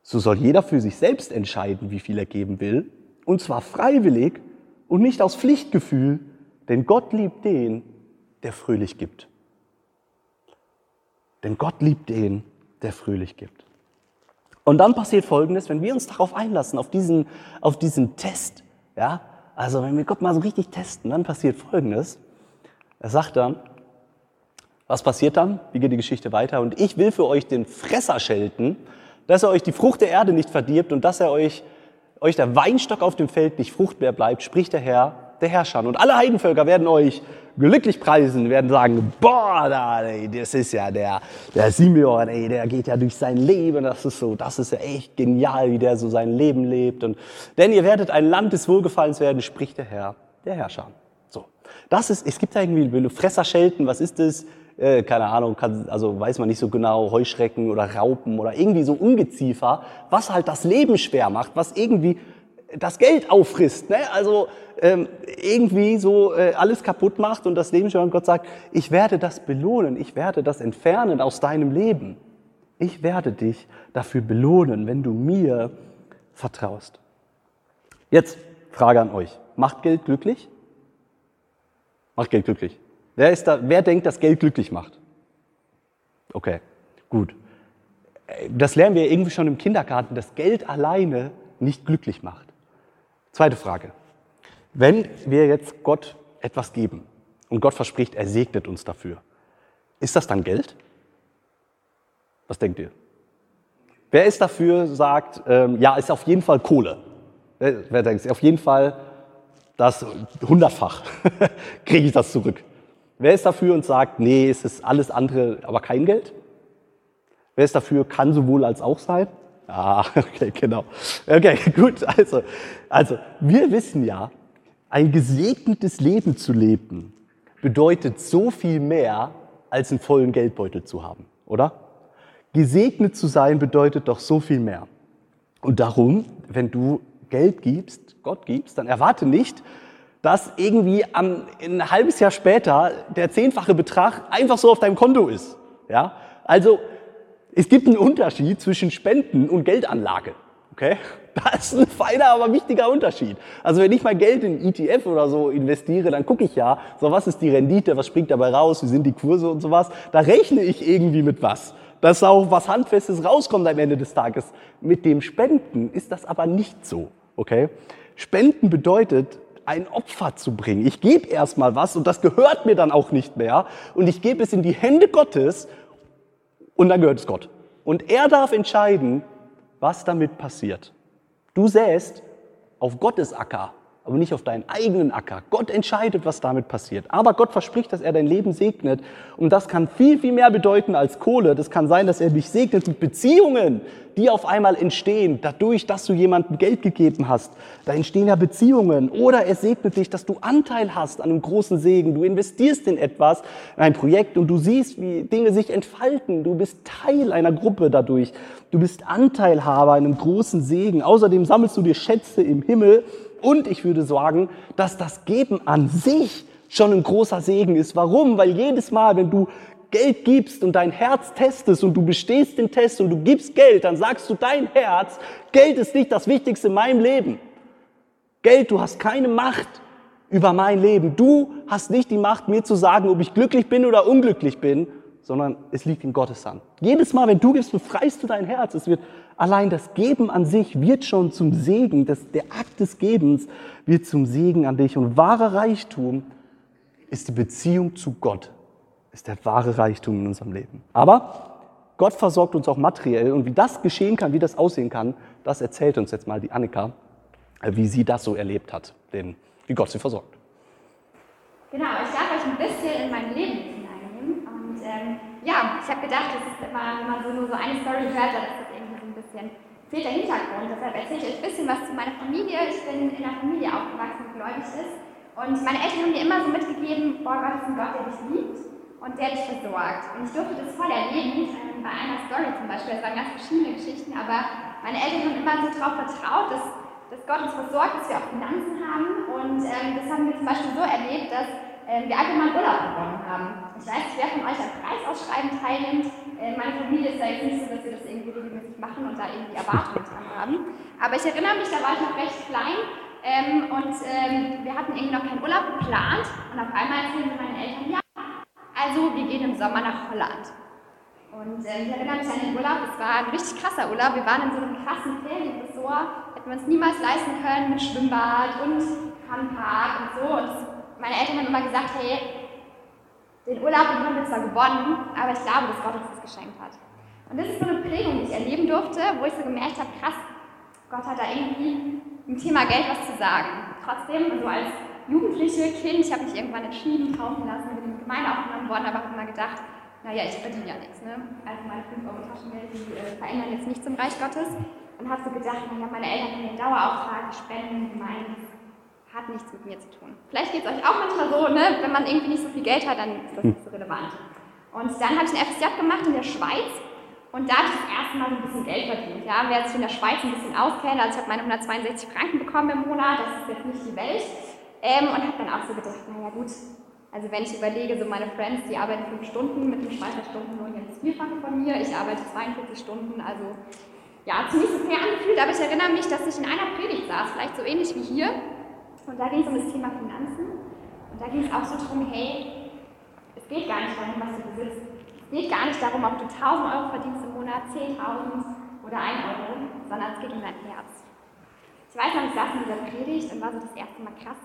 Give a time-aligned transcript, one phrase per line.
[0.00, 2.90] so soll jeder für sich selbst entscheiden, wie viel er geben will,
[3.26, 4.40] und zwar freiwillig
[4.88, 6.20] und nicht aus Pflichtgefühl,
[6.70, 7.82] denn Gott liebt den,
[8.42, 9.28] der fröhlich gibt.
[11.42, 12.44] Denn Gott liebt den,
[12.82, 13.64] der fröhlich gibt.
[14.64, 17.26] Und dann passiert Folgendes, wenn wir uns darauf einlassen, auf diesen,
[17.60, 18.62] auf diesen Test,
[18.96, 19.20] ja,
[19.56, 22.18] also wenn wir Gott mal so richtig testen, dann passiert Folgendes.
[22.98, 23.56] Er sagt dann,
[24.86, 25.60] was passiert dann?
[25.72, 26.60] Wie geht die Geschichte weiter?
[26.60, 28.76] Und ich will für euch den Fresser schelten,
[29.26, 31.62] dass er euch die Frucht der Erde nicht verdirbt und dass er euch,
[32.20, 35.80] euch der Weinstock auf dem Feld nicht fruchtbar bleibt, spricht der Herr, der Herrscher.
[35.80, 37.22] Und alle Heidenvölker werden euch
[37.60, 41.20] glücklich preisen, werden sagen, boah, da, ey, das ist ja der,
[41.54, 44.78] der Simeon, ey, der geht ja durch sein Leben, das ist so, das ist ja
[44.78, 47.04] echt genial, wie der so sein Leben lebt.
[47.04, 47.16] Und,
[47.56, 50.88] denn ihr werdet ein Land des Wohlgefallens werden, spricht der Herr, der Herrscher.
[51.28, 51.44] So.
[51.88, 54.44] Das ist, es gibt da irgendwie, wenn du Fresserschelten, was ist das?
[54.76, 58.82] Äh, keine Ahnung, kann, also weiß man nicht so genau, Heuschrecken oder Raupen oder irgendwie
[58.82, 62.16] so Ungeziefer, was halt das Leben schwer macht, was irgendwie
[62.78, 63.98] das Geld auffrisst, ne?
[64.12, 64.48] also
[64.80, 65.08] ähm,
[65.42, 69.40] irgendwie so äh, alles kaputt macht und das Leben und Gott sagt, ich werde das
[69.40, 72.16] belohnen, ich werde das entfernen aus deinem Leben.
[72.78, 75.70] Ich werde dich dafür belohnen, wenn du mir
[76.32, 76.98] vertraust.
[78.10, 78.38] Jetzt
[78.70, 79.38] Frage an euch.
[79.56, 80.48] Macht Geld glücklich?
[82.16, 82.78] Macht Geld glücklich.
[83.16, 84.98] Wer, ist da, wer denkt, dass Geld glücklich macht?
[86.32, 86.60] Okay,
[87.10, 87.34] gut.
[88.48, 92.46] Das lernen wir irgendwie schon im Kindergarten, dass Geld alleine nicht glücklich macht.
[93.32, 93.92] Zweite Frage.
[94.72, 97.06] Wenn wir jetzt Gott etwas geben
[97.48, 99.18] und Gott verspricht, er segnet uns dafür,
[99.98, 100.76] ist das dann Geld?
[102.48, 102.90] Was denkt ihr?
[104.10, 106.98] Wer ist dafür, sagt, ähm, ja, ist auf jeden Fall Kohle.
[107.58, 108.96] Wer denkt, auf jeden Fall
[109.76, 110.04] das
[110.46, 111.02] hundertfach
[111.84, 112.62] kriege ich das zurück.
[113.18, 116.32] Wer ist dafür und sagt, nee, es ist alles andere, aber kein Geld?
[117.54, 119.26] Wer ist dafür, kann sowohl als auch sein?
[119.66, 120.84] Ah, okay, genau.
[121.26, 122.02] Okay, gut.
[122.04, 122.42] Also,
[122.88, 124.30] also, wir wissen ja,
[124.90, 127.12] ein gesegnetes Leben zu leben
[127.62, 129.30] bedeutet so viel mehr,
[129.70, 131.72] als einen vollen Geldbeutel zu haben, oder?
[132.52, 134.88] Gesegnet zu sein bedeutet doch so viel mehr.
[135.60, 139.62] Und darum, wenn du Geld gibst, Gott gibst, dann erwarte nicht,
[140.22, 145.28] dass irgendwie am, ein halbes Jahr später der zehnfache Betrag einfach so auf deinem Konto
[145.28, 145.56] ist.
[145.88, 146.16] Ja?
[146.44, 146.80] Also
[147.54, 150.34] es gibt einen Unterschied zwischen Spenden und Geldanlage.
[150.72, 150.96] Okay?
[151.52, 153.36] Das ist ein feiner, aber wichtiger Unterschied.
[153.62, 157.10] Also wenn ich mein Geld in ETF oder so investiere, dann gucke ich ja, so
[157.10, 159.90] was ist die Rendite, was springt dabei raus, wie sind die Kurse und sowas.
[160.12, 164.52] Da rechne ich irgendwie mit was dass auch was Handfestes rauskommt am Ende des Tages.
[164.80, 167.08] Mit dem Spenden ist das aber nicht so.
[167.36, 167.68] Okay?
[168.16, 170.86] Spenden bedeutet, ein Opfer zu bringen.
[170.86, 174.42] Ich gebe erstmal was und das gehört mir dann auch nicht mehr und ich gebe
[174.42, 175.68] es in die Hände Gottes
[176.74, 177.48] und dann gehört es Gott.
[177.84, 179.22] Und er darf entscheiden,
[179.78, 180.92] was damit passiert.
[181.60, 182.22] Du säst
[182.78, 185.42] auf Gottes Acker aber nicht auf deinen eigenen Acker.
[185.50, 187.04] Gott entscheidet, was damit passiert.
[187.08, 189.00] Aber Gott verspricht, dass er dein Leben segnet.
[189.36, 191.54] Und das kann viel, viel mehr bedeuten als Kohle.
[191.54, 193.82] Das kann sein, dass er dich segnet mit Beziehungen,
[194.16, 197.52] die auf einmal entstehen, dadurch, dass du jemandem Geld gegeben hast.
[197.84, 199.10] Da entstehen ja Beziehungen.
[199.10, 202.14] Oder er segnet dich, dass du Anteil hast an einem großen Segen.
[202.14, 203.42] Du investierst in etwas,
[203.76, 206.42] in ein Projekt und du siehst, wie Dinge sich entfalten.
[206.42, 208.32] Du bist Teil einer Gruppe dadurch.
[208.70, 211.02] Du bist Anteilhaber an einem großen Segen.
[211.02, 213.04] Außerdem sammelst du dir Schätze im Himmel
[213.42, 217.96] und ich würde sagen, dass das Geben an sich schon ein großer Segen ist.
[217.96, 218.38] Warum?
[218.38, 219.48] Weil jedes Mal, wenn du
[219.90, 223.84] Geld gibst und dein Herz testest und du bestehst den Test und du gibst Geld,
[223.84, 225.18] dann sagst du dein Herz,
[225.50, 227.40] Geld ist nicht das Wichtigste in meinem Leben.
[228.42, 229.68] Geld, du hast keine Macht
[230.30, 231.16] über mein Leben.
[231.16, 234.86] Du hast nicht die Macht, mir zu sagen, ob ich glücklich bin oder unglücklich bin,
[235.22, 236.62] sondern es liegt in Gottes Hand.
[236.80, 238.74] Jedes Mal, wenn du gibst, befreist du dein Herz.
[238.74, 239.00] Es wird
[239.40, 243.46] Allein das Geben an sich wird schon zum Segen, das, der Akt des Gebens
[243.86, 244.98] wird zum Segen an dich.
[244.98, 246.24] Und wahrer Reichtum
[247.08, 248.50] ist die Beziehung zu Gott,
[249.12, 250.82] ist der wahre Reichtum in unserem Leben.
[250.92, 251.56] Aber
[251.96, 255.62] Gott versorgt uns auch materiell und wie das geschehen kann, wie das aussehen kann, das
[255.62, 256.92] erzählt uns jetzt mal die Annika,
[257.62, 260.36] wie sie das so erlebt hat, denn wie Gott sie versorgt.
[261.70, 263.69] Genau, ich darf euch ein bisschen in mein Leben
[265.44, 268.34] ja, ich habe gedacht, das ist immer, wenn man so nur so eine Story hört,
[268.34, 268.70] dann ist das
[269.30, 269.50] bisschen
[269.90, 270.70] fehlt der Hintergrund.
[270.70, 272.58] Deshalb erzähle ich euch ein bisschen was zu meiner Familie.
[272.70, 274.96] Ich bin in einer Familie aufgewachsen, die gläubig ist.
[275.34, 278.20] Und meine Eltern haben mir immer so mitgegeben, boah, Gott ist ein Gott, der dich
[278.30, 278.58] liebt
[279.00, 280.04] und der dich versorgt.
[280.14, 283.30] Und ich durfte das voll erleben, ähm, bei einer Story zum Beispiel, das waren ganz
[283.40, 284.44] verschiedene Geschichten, aber
[284.84, 286.66] meine Eltern haben immer so darauf vertraut, dass,
[287.08, 289.08] dass Gott uns versorgt, dass wir auch Finanzen haben.
[289.32, 291.48] Und ähm, das haben wir zum Beispiel so erlebt, dass
[291.88, 293.46] ähm, wir einfach mal Urlaub begonnen haben.
[293.80, 294.29] Ich weiß nicht, wer
[295.20, 296.06] Preisausschreiben teilnimmt.
[296.40, 299.18] Äh, meine Familie ist da jetzt nicht so, dass wir das irgendwie regelmäßig machen und
[299.18, 300.56] da irgendwie Erwartungen dran haben.
[301.00, 302.78] Aber ich erinnere mich, da war ich noch recht klein
[303.22, 307.58] ähm, und ähm, wir hatten irgendwie noch keinen Urlaub geplant und auf einmal erzählen meine
[307.60, 308.00] Eltern, ja,
[308.72, 310.52] also wir gehen im Sommer nach Holland.
[311.32, 314.14] Und äh, ich erinnere mich an den Urlaub, das war ein richtig krasser Urlaub.
[314.14, 318.60] Wir waren in so einem krassen Ferienresort, hätten wir uns niemals leisten können mit Schwimmbad
[318.64, 318.80] und
[319.28, 320.34] Funpark und so.
[320.34, 322.39] Und meine Eltern haben immer gesagt, hey,
[323.46, 326.72] den Urlaub haben wir zwar gewonnen, aber ich glaube, dass Gott uns das geschenkt hat.
[327.30, 329.88] Und das ist so eine Prägung, die ich erleben durfte, wo ich so gemerkt habe,
[330.00, 330.18] krass,
[330.90, 333.70] Gott hat da irgendwie im Thema Geld was zu sagen.
[333.84, 334.70] Trotzdem, so als
[335.08, 338.98] jugendliche Kind, ich habe mich irgendwann entschieden, taufen lassen, mit dem Gemeinde aufgenommen worden, aber
[338.98, 339.62] habe immer gedacht,
[340.02, 341.02] naja, ich verdiene ja nichts.
[341.02, 341.14] Ne?
[341.44, 344.48] Also meine 5 Euro Taschengeld, die äh, verändern jetzt nicht zum Reich Gottes.
[344.98, 348.36] Und habe so gedacht, naja, meine Eltern haben den Dauerauftrag, Spenden, Gemeinden,
[349.14, 350.14] hat nichts mit mir zu tun.
[350.28, 351.78] Vielleicht geht es euch auch manchmal so, ne?
[351.80, 354.12] wenn man irgendwie nicht so viel Geld hat, dann ist das nicht so relevant.
[354.72, 356.70] Und dann habe ich ein FSJ gemacht in der Schweiz
[357.32, 359.26] und da habe ich das erste Mal so ein bisschen Geld verdient.
[359.26, 359.46] Ja?
[359.48, 362.70] Wer sich in der Schweiz ein bisschen auskennt, also ich habe meine 162 Franken bekommen
[362.70, 364.22] im Monat, das ist jetzt nicht die Welt.
[364.82, 366.48] Ähm, und habe dann auch so gedacht, naja gut,
[367.12, 370.74] also wenn ich überlege, so meine Friends, die arbeiten fünf Stunden mit einem Schweizer Stundenlohn
[370.78, 373.58] jetzt Vielfache von mir, ich arbeite 42 Stunden, also
[374.24, 377.32] ja, ziemlich so fair angefühlt, aber ich erinnere mich, dass ich in einer Predigt saß,
[377.34, 378.30] vielleicht so ähnlich wie hier,
[379.10, 380.46] und da ging es um das Thema Finanzen.
[381.10, 382.70] Und da ging es auch so darum, hey,
[383.34, 384.86] es geht gar nicht darum, was du besitzt.
[385.26, 389.18] Es geht gar nicht darum, ob du 1000 Euro verdienst im Monat, 10.000 oder 1
[389.26, 389.50] Euro,
[389.88, 391.02] sondern es geht um dein Herz.
[391.90, 394.38] Ich weiß noch, ich saß in dieser Predigt und war so das erste Mal krass.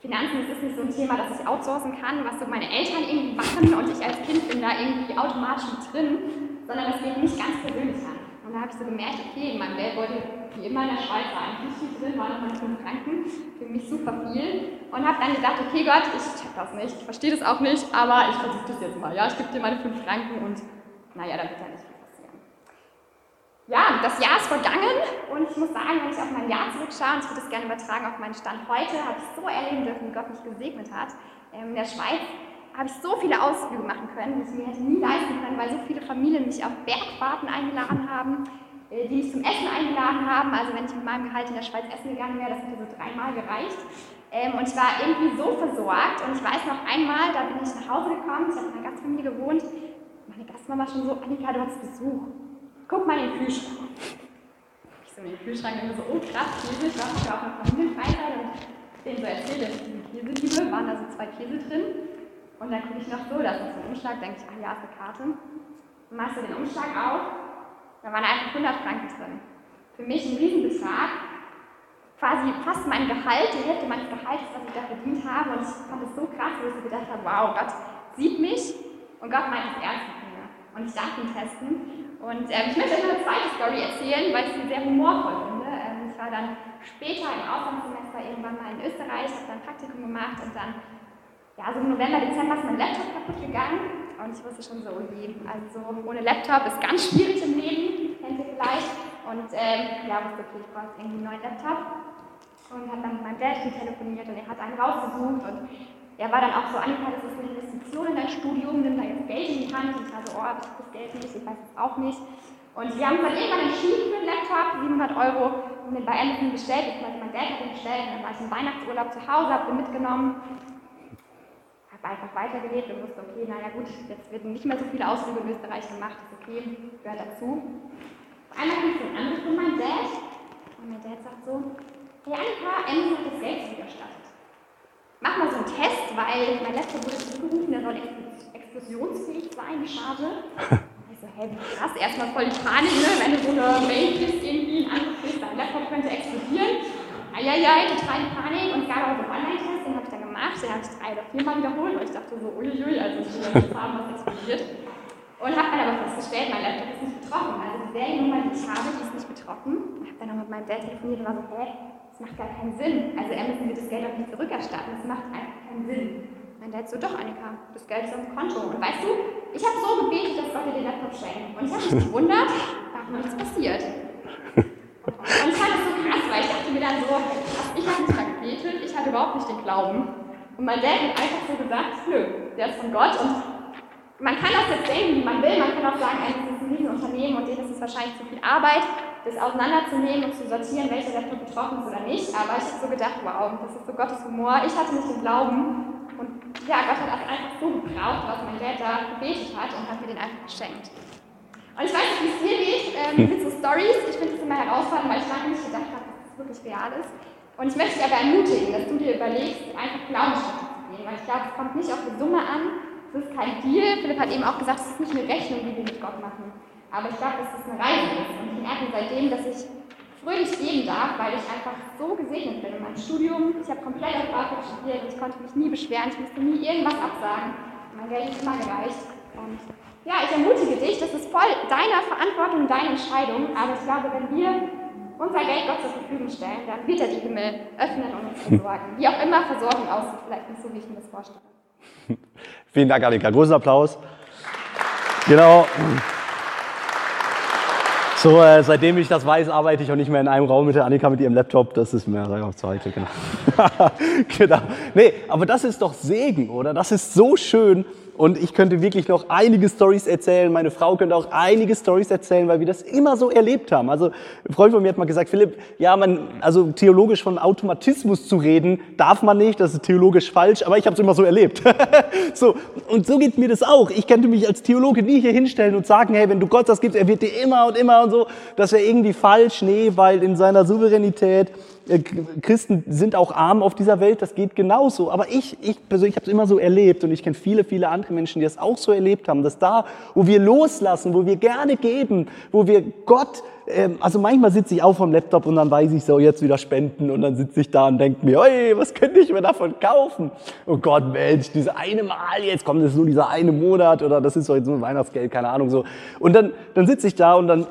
[0.00, 3.04] Finanzen das ist nicht so ein Thema, das ich outsourcen kann, was so meine Eltern
[3.04, 7.18] irgendwie machen und ich als Kind bin da irgendwie automatisch mit drin, sondern das geht
[7.20, 8.19] mich ganz persönlich an.
[8.50, 11.30] Und da habe ich so gemerkt, okay, in meinem Geldbeutel, wie immer in der Schweiz,
[11.30, 14.82] war eigentlich viel drin, waren nochmal 5 Franken, für mich super viel.
[14.90, 17.86] Und habe dann gedacht, okay Gott, ich check das nicht, ich verstehe das auch nicht,
[17.94, 19.14] aber ich versuche das jetzt mal.
[19.14, 20.58] Ja, ich gebe dir meine 5 Franken und
[21.14, 22.34] naja, da wird ja nicht viel passieren.
[23.70, 24.98] Ja, das Jahr ist vergangen
[25.30, 27.66] und ich muss sagen, wenn ich auf mein Jahr zurückschaue, und ich würde das gerne
[27.70, 31.14] übertragen auf meinen Stand heute, habe ich so erleben dürfen, wie Gott mich gesegnet hat.
[31.54, 32.26] Ähm, in der Schweiz
[32.80, 35.68] habe ich so viele Ausflüge machen können, die ich mir hätte nie leisten können, weil
[35.68, 38.44] so viele Familien mich auf Bergfahrten eingeladen haben,
[38.88, 40.50] äh, die mich zum Essen eingeladen haben.
[40.54, 42.88] Also wenn ich mit meinem Gehalt in der Schweiz essen gegangen wäre, das hätte so
[42.96, 43.76] dreimal gereicht.
[44.32, 46.24] Ähm, und ich war irgendwie so versorgt.
[46.24, 48.88] Und ich weiß noch einmal, da bin ich nach Hause gekommen, ich habe in einer
[48.88, 49.64] Gastfamilie gewohnt.
[50.28, 52.32] Meine Gastmama schon so, Annika, du hast Besuch.
[52.88, 53.92] Guck mal in den Kühlschrank.
[55.04, 56.88] Ich so in den Kühlschrank und so, oh krass, Käse.
[56.88, 61.26] Ich war auf einer Familienfreizeit und denen so erzählt, dass Käse waren da so zwei
[61.36, 62.09] Käse drin.
[62.60, 64.84] Und dann gucke ich noch so, da ist ein Umschlag, denke ich, ach ja, ist
[64.84, 65.22] eine Karte.
[65.24, 67.20] Dann machst du den Umschlag auf,
[68.02, 69.40] da waren einfach 100 Franken drin.
[69.96, 71.10] Für mich ein Riesenbetrag,
[72.20, 75.56] quasi fast mein Gehalt, die Hälfte meines Gehalts, was ich da verdient habe.
[75.56, 77.72] Und ich fand es so krass, wo ich gedacht habe, wow, Gott
[78.16, 78.76] sieht mich
[79.20, 80.44] und Gott meint es ernst mit mir.
[80.76, 82.20] Und ich darf ihn testen.
[82.20, 85.48] Und ähm, ich möchte euch noch eine zweite Story erzählen, weil ich sie sehr humorvoll
[85.48, 85.72] finde.
[85.72, 90.36] Ähm, ich war dann später im Auslandssemester irgendwann mal in Österreich, habe dann Praktikum gemacht
[90.44, 90.76] und dann
[91.60, 94.96] ja, so im November, Dezember ist mein Laptop kaputt gegangen und ich wusste schon so,
[94.96, 95.76] oh je, also
[96.08, 98.88] ohne Laptop ist ganz schwierig im Leben, kennt ihr vielleicht.
[99.28, 101.80] Und ähm, ja, wusste, okay, ich brauche irgendwie einen neuen Laptop
[102.72, 105.68] und habe dann mit meinem Dad telefoniert und er hat einen rausgesucht und
[106.16, 109.04] er war dann auch so, Annika, das ist eine Investition in dein Studium, nimm da
[109.04, 109.96] jetzt Geld in die Hand.
[109.96, 111.96] Und ich war so, oh, aber ich habe das Geld nicht, ich weiß es auch
[111.96, 112.20] nicht.
[112.76, 115.44] Und wir haben dann irgendwann entschieden für den Laptop, 700 Euro,
[115.88, 118.40] und den bei Amazon bestellt, beziehungsweise mein Dad hat den bestellt, und dann war ich
[118.44, 120.28] im Weihnachtsurlaub zu Hause, habe den mitgenommen
[122.02, 125.50] einfach weitergelebt und wusste, okay, naja gut, jetzt werden nicht mehr so viele Ausflüge in
[125.50, 127.62] Österreich gemacht, ist okay, gehört dazu.
[128.50, 130.08] Auf einmal kriegt ein Anruf von meinem Dad
[130.80, 131.76] und mein Dad sagt so,
[132.24, 134.24] hey Annika, Amazon hat das Geld zurückerstattet.
[135.20, 137.96] Mach mal so einen Test, weil mein Laptop wurde zugerufen, der soll
[138.54, 140.28] explosionsfähig sein, Charge.
[141.10, 143.10] Ich so, hey, krass, erstmal voll die Panik, ne?
[143.18, 146.86] wenn du so eine Mail kriegst, irgendwie einen Anruf kriegst, dein Laptop könnte explodieren.
[147.34, 150.29] Eieiei, total die Panik und es gab auch so einen Online-Test, den habe ich dann
[150.40, 153.28] gemacht, den habe ich drei oder viermal wiederholt, weil ich dachte so, uiuiui, also ich
[153.28, 154.64] will jetzt haben, was explodiert.
[155.40, 157.56] Und habe dann aber festgestellt, mein Laptop ist nicht betroffen.
[157.60, 159.72] Also die Seriennummer, die ich habe, die ist nicht betroffen.
[159.96, 161.64] Und habe dann noch mit meinem Dad telefoniert und war so, hä,
[162.12, 162.96] das macht gar keinen Sinn.
[163.16, 166.28] Also er müssen mir das Geld auch nicht zurückerstatten, das macht einfach keinen Sinn.
[166.60, 168.68] Mein Dad so, doch Annika, das Geld ist auf dem Konto.
[168.68, 169.10] Und weißt du,
[169.56, 171.56] ich habe so gebetet, dass Gott dir den Laptop schenkt.
[171.56, 173.82] Und ich habe mich gewundert, ist nichts passiert.
[174.60, 177.16] Und ich fand das so krass, weil ich dachte mir dann so,
[177.80, 180.20] ich habe nicht mal gebetet, ich hatte überhaupt nicht den Glauben.
[180.60, 183.32] Und mein Dad hat einfach so gesagt, nö, der ist von Gott und
[184.20, 186.76] man kann das jetzt sehen, wie man will, man kann auch sagen, das ist ein
[186.76, 188.84] Riesenunternehmen und denen ist es wahrscheinlich zu viel Arbeit,
[189.24, 192.28] das auseinanderzunehmen und zu sortieren, welcher davon betroffen ist oder nicht.
[192.36, 194.60] Aber ich habe so gedacht, wow, das ist so Gottes Humor.
[194.60, 196.28] Ich hatte nicht den Glauben und
[196.68, 199.96] ja, Gott hat das einfach so gebraucht, was mein Dad da gebetet hat und hat
[199.96, 200.92] mir den einfach geschenkt.
[200.92, 204.12] Und ich weiß nicht, wie es dir geht ähm, mit so Stories.
[204.12, 206.92] Ich finde es immer herausfordernd, weil ich lange nicht gedacht habe, dass es wirklich real
[207.00, 207.08] ist.
[207.60, 211.20] Und ich möchte dich aber ermutigen, dass du dir überlegst, einfach Glaubensschritte zu gehen, weil
[211.20, 212.62] ich glaube, es kommt nicht auf die Summe an,
[213.12, 214.00] es ist kein Deal.
[214.00, 216.56] Philipp hat eben auch gesagt, es ist nicht eine Rechnung, die wir mit Gott machen.
[216.88, 218.32] Aber ich glaube, dass es eine Reise ist.
[218.40, 219.60] Und ich merke seitdem, dass ich
[220.24, 223.52] fröhlich geben darf, weil ich einfach so gesegnet bin in meinem Studium.
[223.60, 226.96] Ich habe komplett auf BAföG studiert, ich konnte mich nie beschweren, ich musste nie irgendwas
[226.96, 227.60] absagen.
[227.92, 229.04] Mein Geld ist immer gereicht.
[229.36, 229.60] Und
[230.08, 233.52] ja, ich ermutige dich, das ist voll deine Verantwortung, deine Entscheidung.
[233.52, 234.79] Aber ich glaube, wenn wir
[235.20, 238.96] unser Geld Gott zur Verfügung stellen, dann wird er die Himmel öffnen und uns versorgen.
[238.96, 241.40] Wie auch immer Versorgung aussieht, vielleicht nicht so, wie ich mir das vorstelle.
[242.72, 243.28] Vielen Dank, Annika.
[243.28, 243.98] Großen Applaus.
[245.28, 245.66] Genau.
[248.16, 250.74] So, äh, seitdem ich das weiß, arbeite ich auch nicht mehr in einem Raum mit
[250.74, 251.74] der Annika mit ihrem Laptop.
[251.74, 253.06] Das ist mehr auf zweite, genau.
[254.38, 254.60] genau.
[254.94, 256.72] Nee, aber das ist doch Segen, oder?
[256.72, 257.84] Das ist so schön.
[258.20, 260.52] Und ich könnte wirklich noch einige Stories erzählen.
[260.52, 263.88] Meine Frau könnte auch einige Stories erzählen, weil wir das immer so erlebt haben.
[263.88, 264.10] Also
[264.46, 268.36] ein Freund von mir hat mal gesagt, Philipp, ja, man, also theologisch von Automatismus zu
[268.36, 269.58] reden, darf man nicht.
[269.58, 270.62] Das ist theologisch falsch.
[270.66, 271.62] Aber ich habe es immer so erlebt.
[272.34, 272.56] so
[272.88, 273.88] und so geht mir das auch.
[273.88, 276.82] Ich könnte mich als Theologe nie hier hinstellen und sagen, hey, wenn du Gott das
[276.82, 278.26] gibst, er wird dir immer und immer und so.
[278.54, 279.62] Das wäre irgendwie falsch.
[279.62, 281.52] Nee, weil in seiner Souveränität
[282.42, 285.10] Christen sind auch arm auf dieser Welt, das geht genauso.
[285.10, 288.12] Aber ich, ich persönlich habe es immer so erlebt und ich kenne viele, viele andere
[288.12, 291.76] Menschen, die das auch so erlebt haben, dass da, wo wir loslassen, wo wir gerne
[291.76, 295.92] geben, wo wir Gott, ähm, also manchmal sitze ich auch vom Laptop und dann weiß
[295.92, 298.94] ich so, jetzt wieder spenden und dann sitze ich da und denke mir, oi, was
[298.94, 300.30] könnte ich mir davon kaufen?
[300.66, 304.36] Oh Gott, Mensch, diese eine Mal, jetzt kommt es nur dieser eine Monat oder das
[304.36, 305.84] ist so jetzt nur Weihnachtsgeld, keine Ahnung so.
[306.18, 307.66] Und dann, dann sitze ich da und dann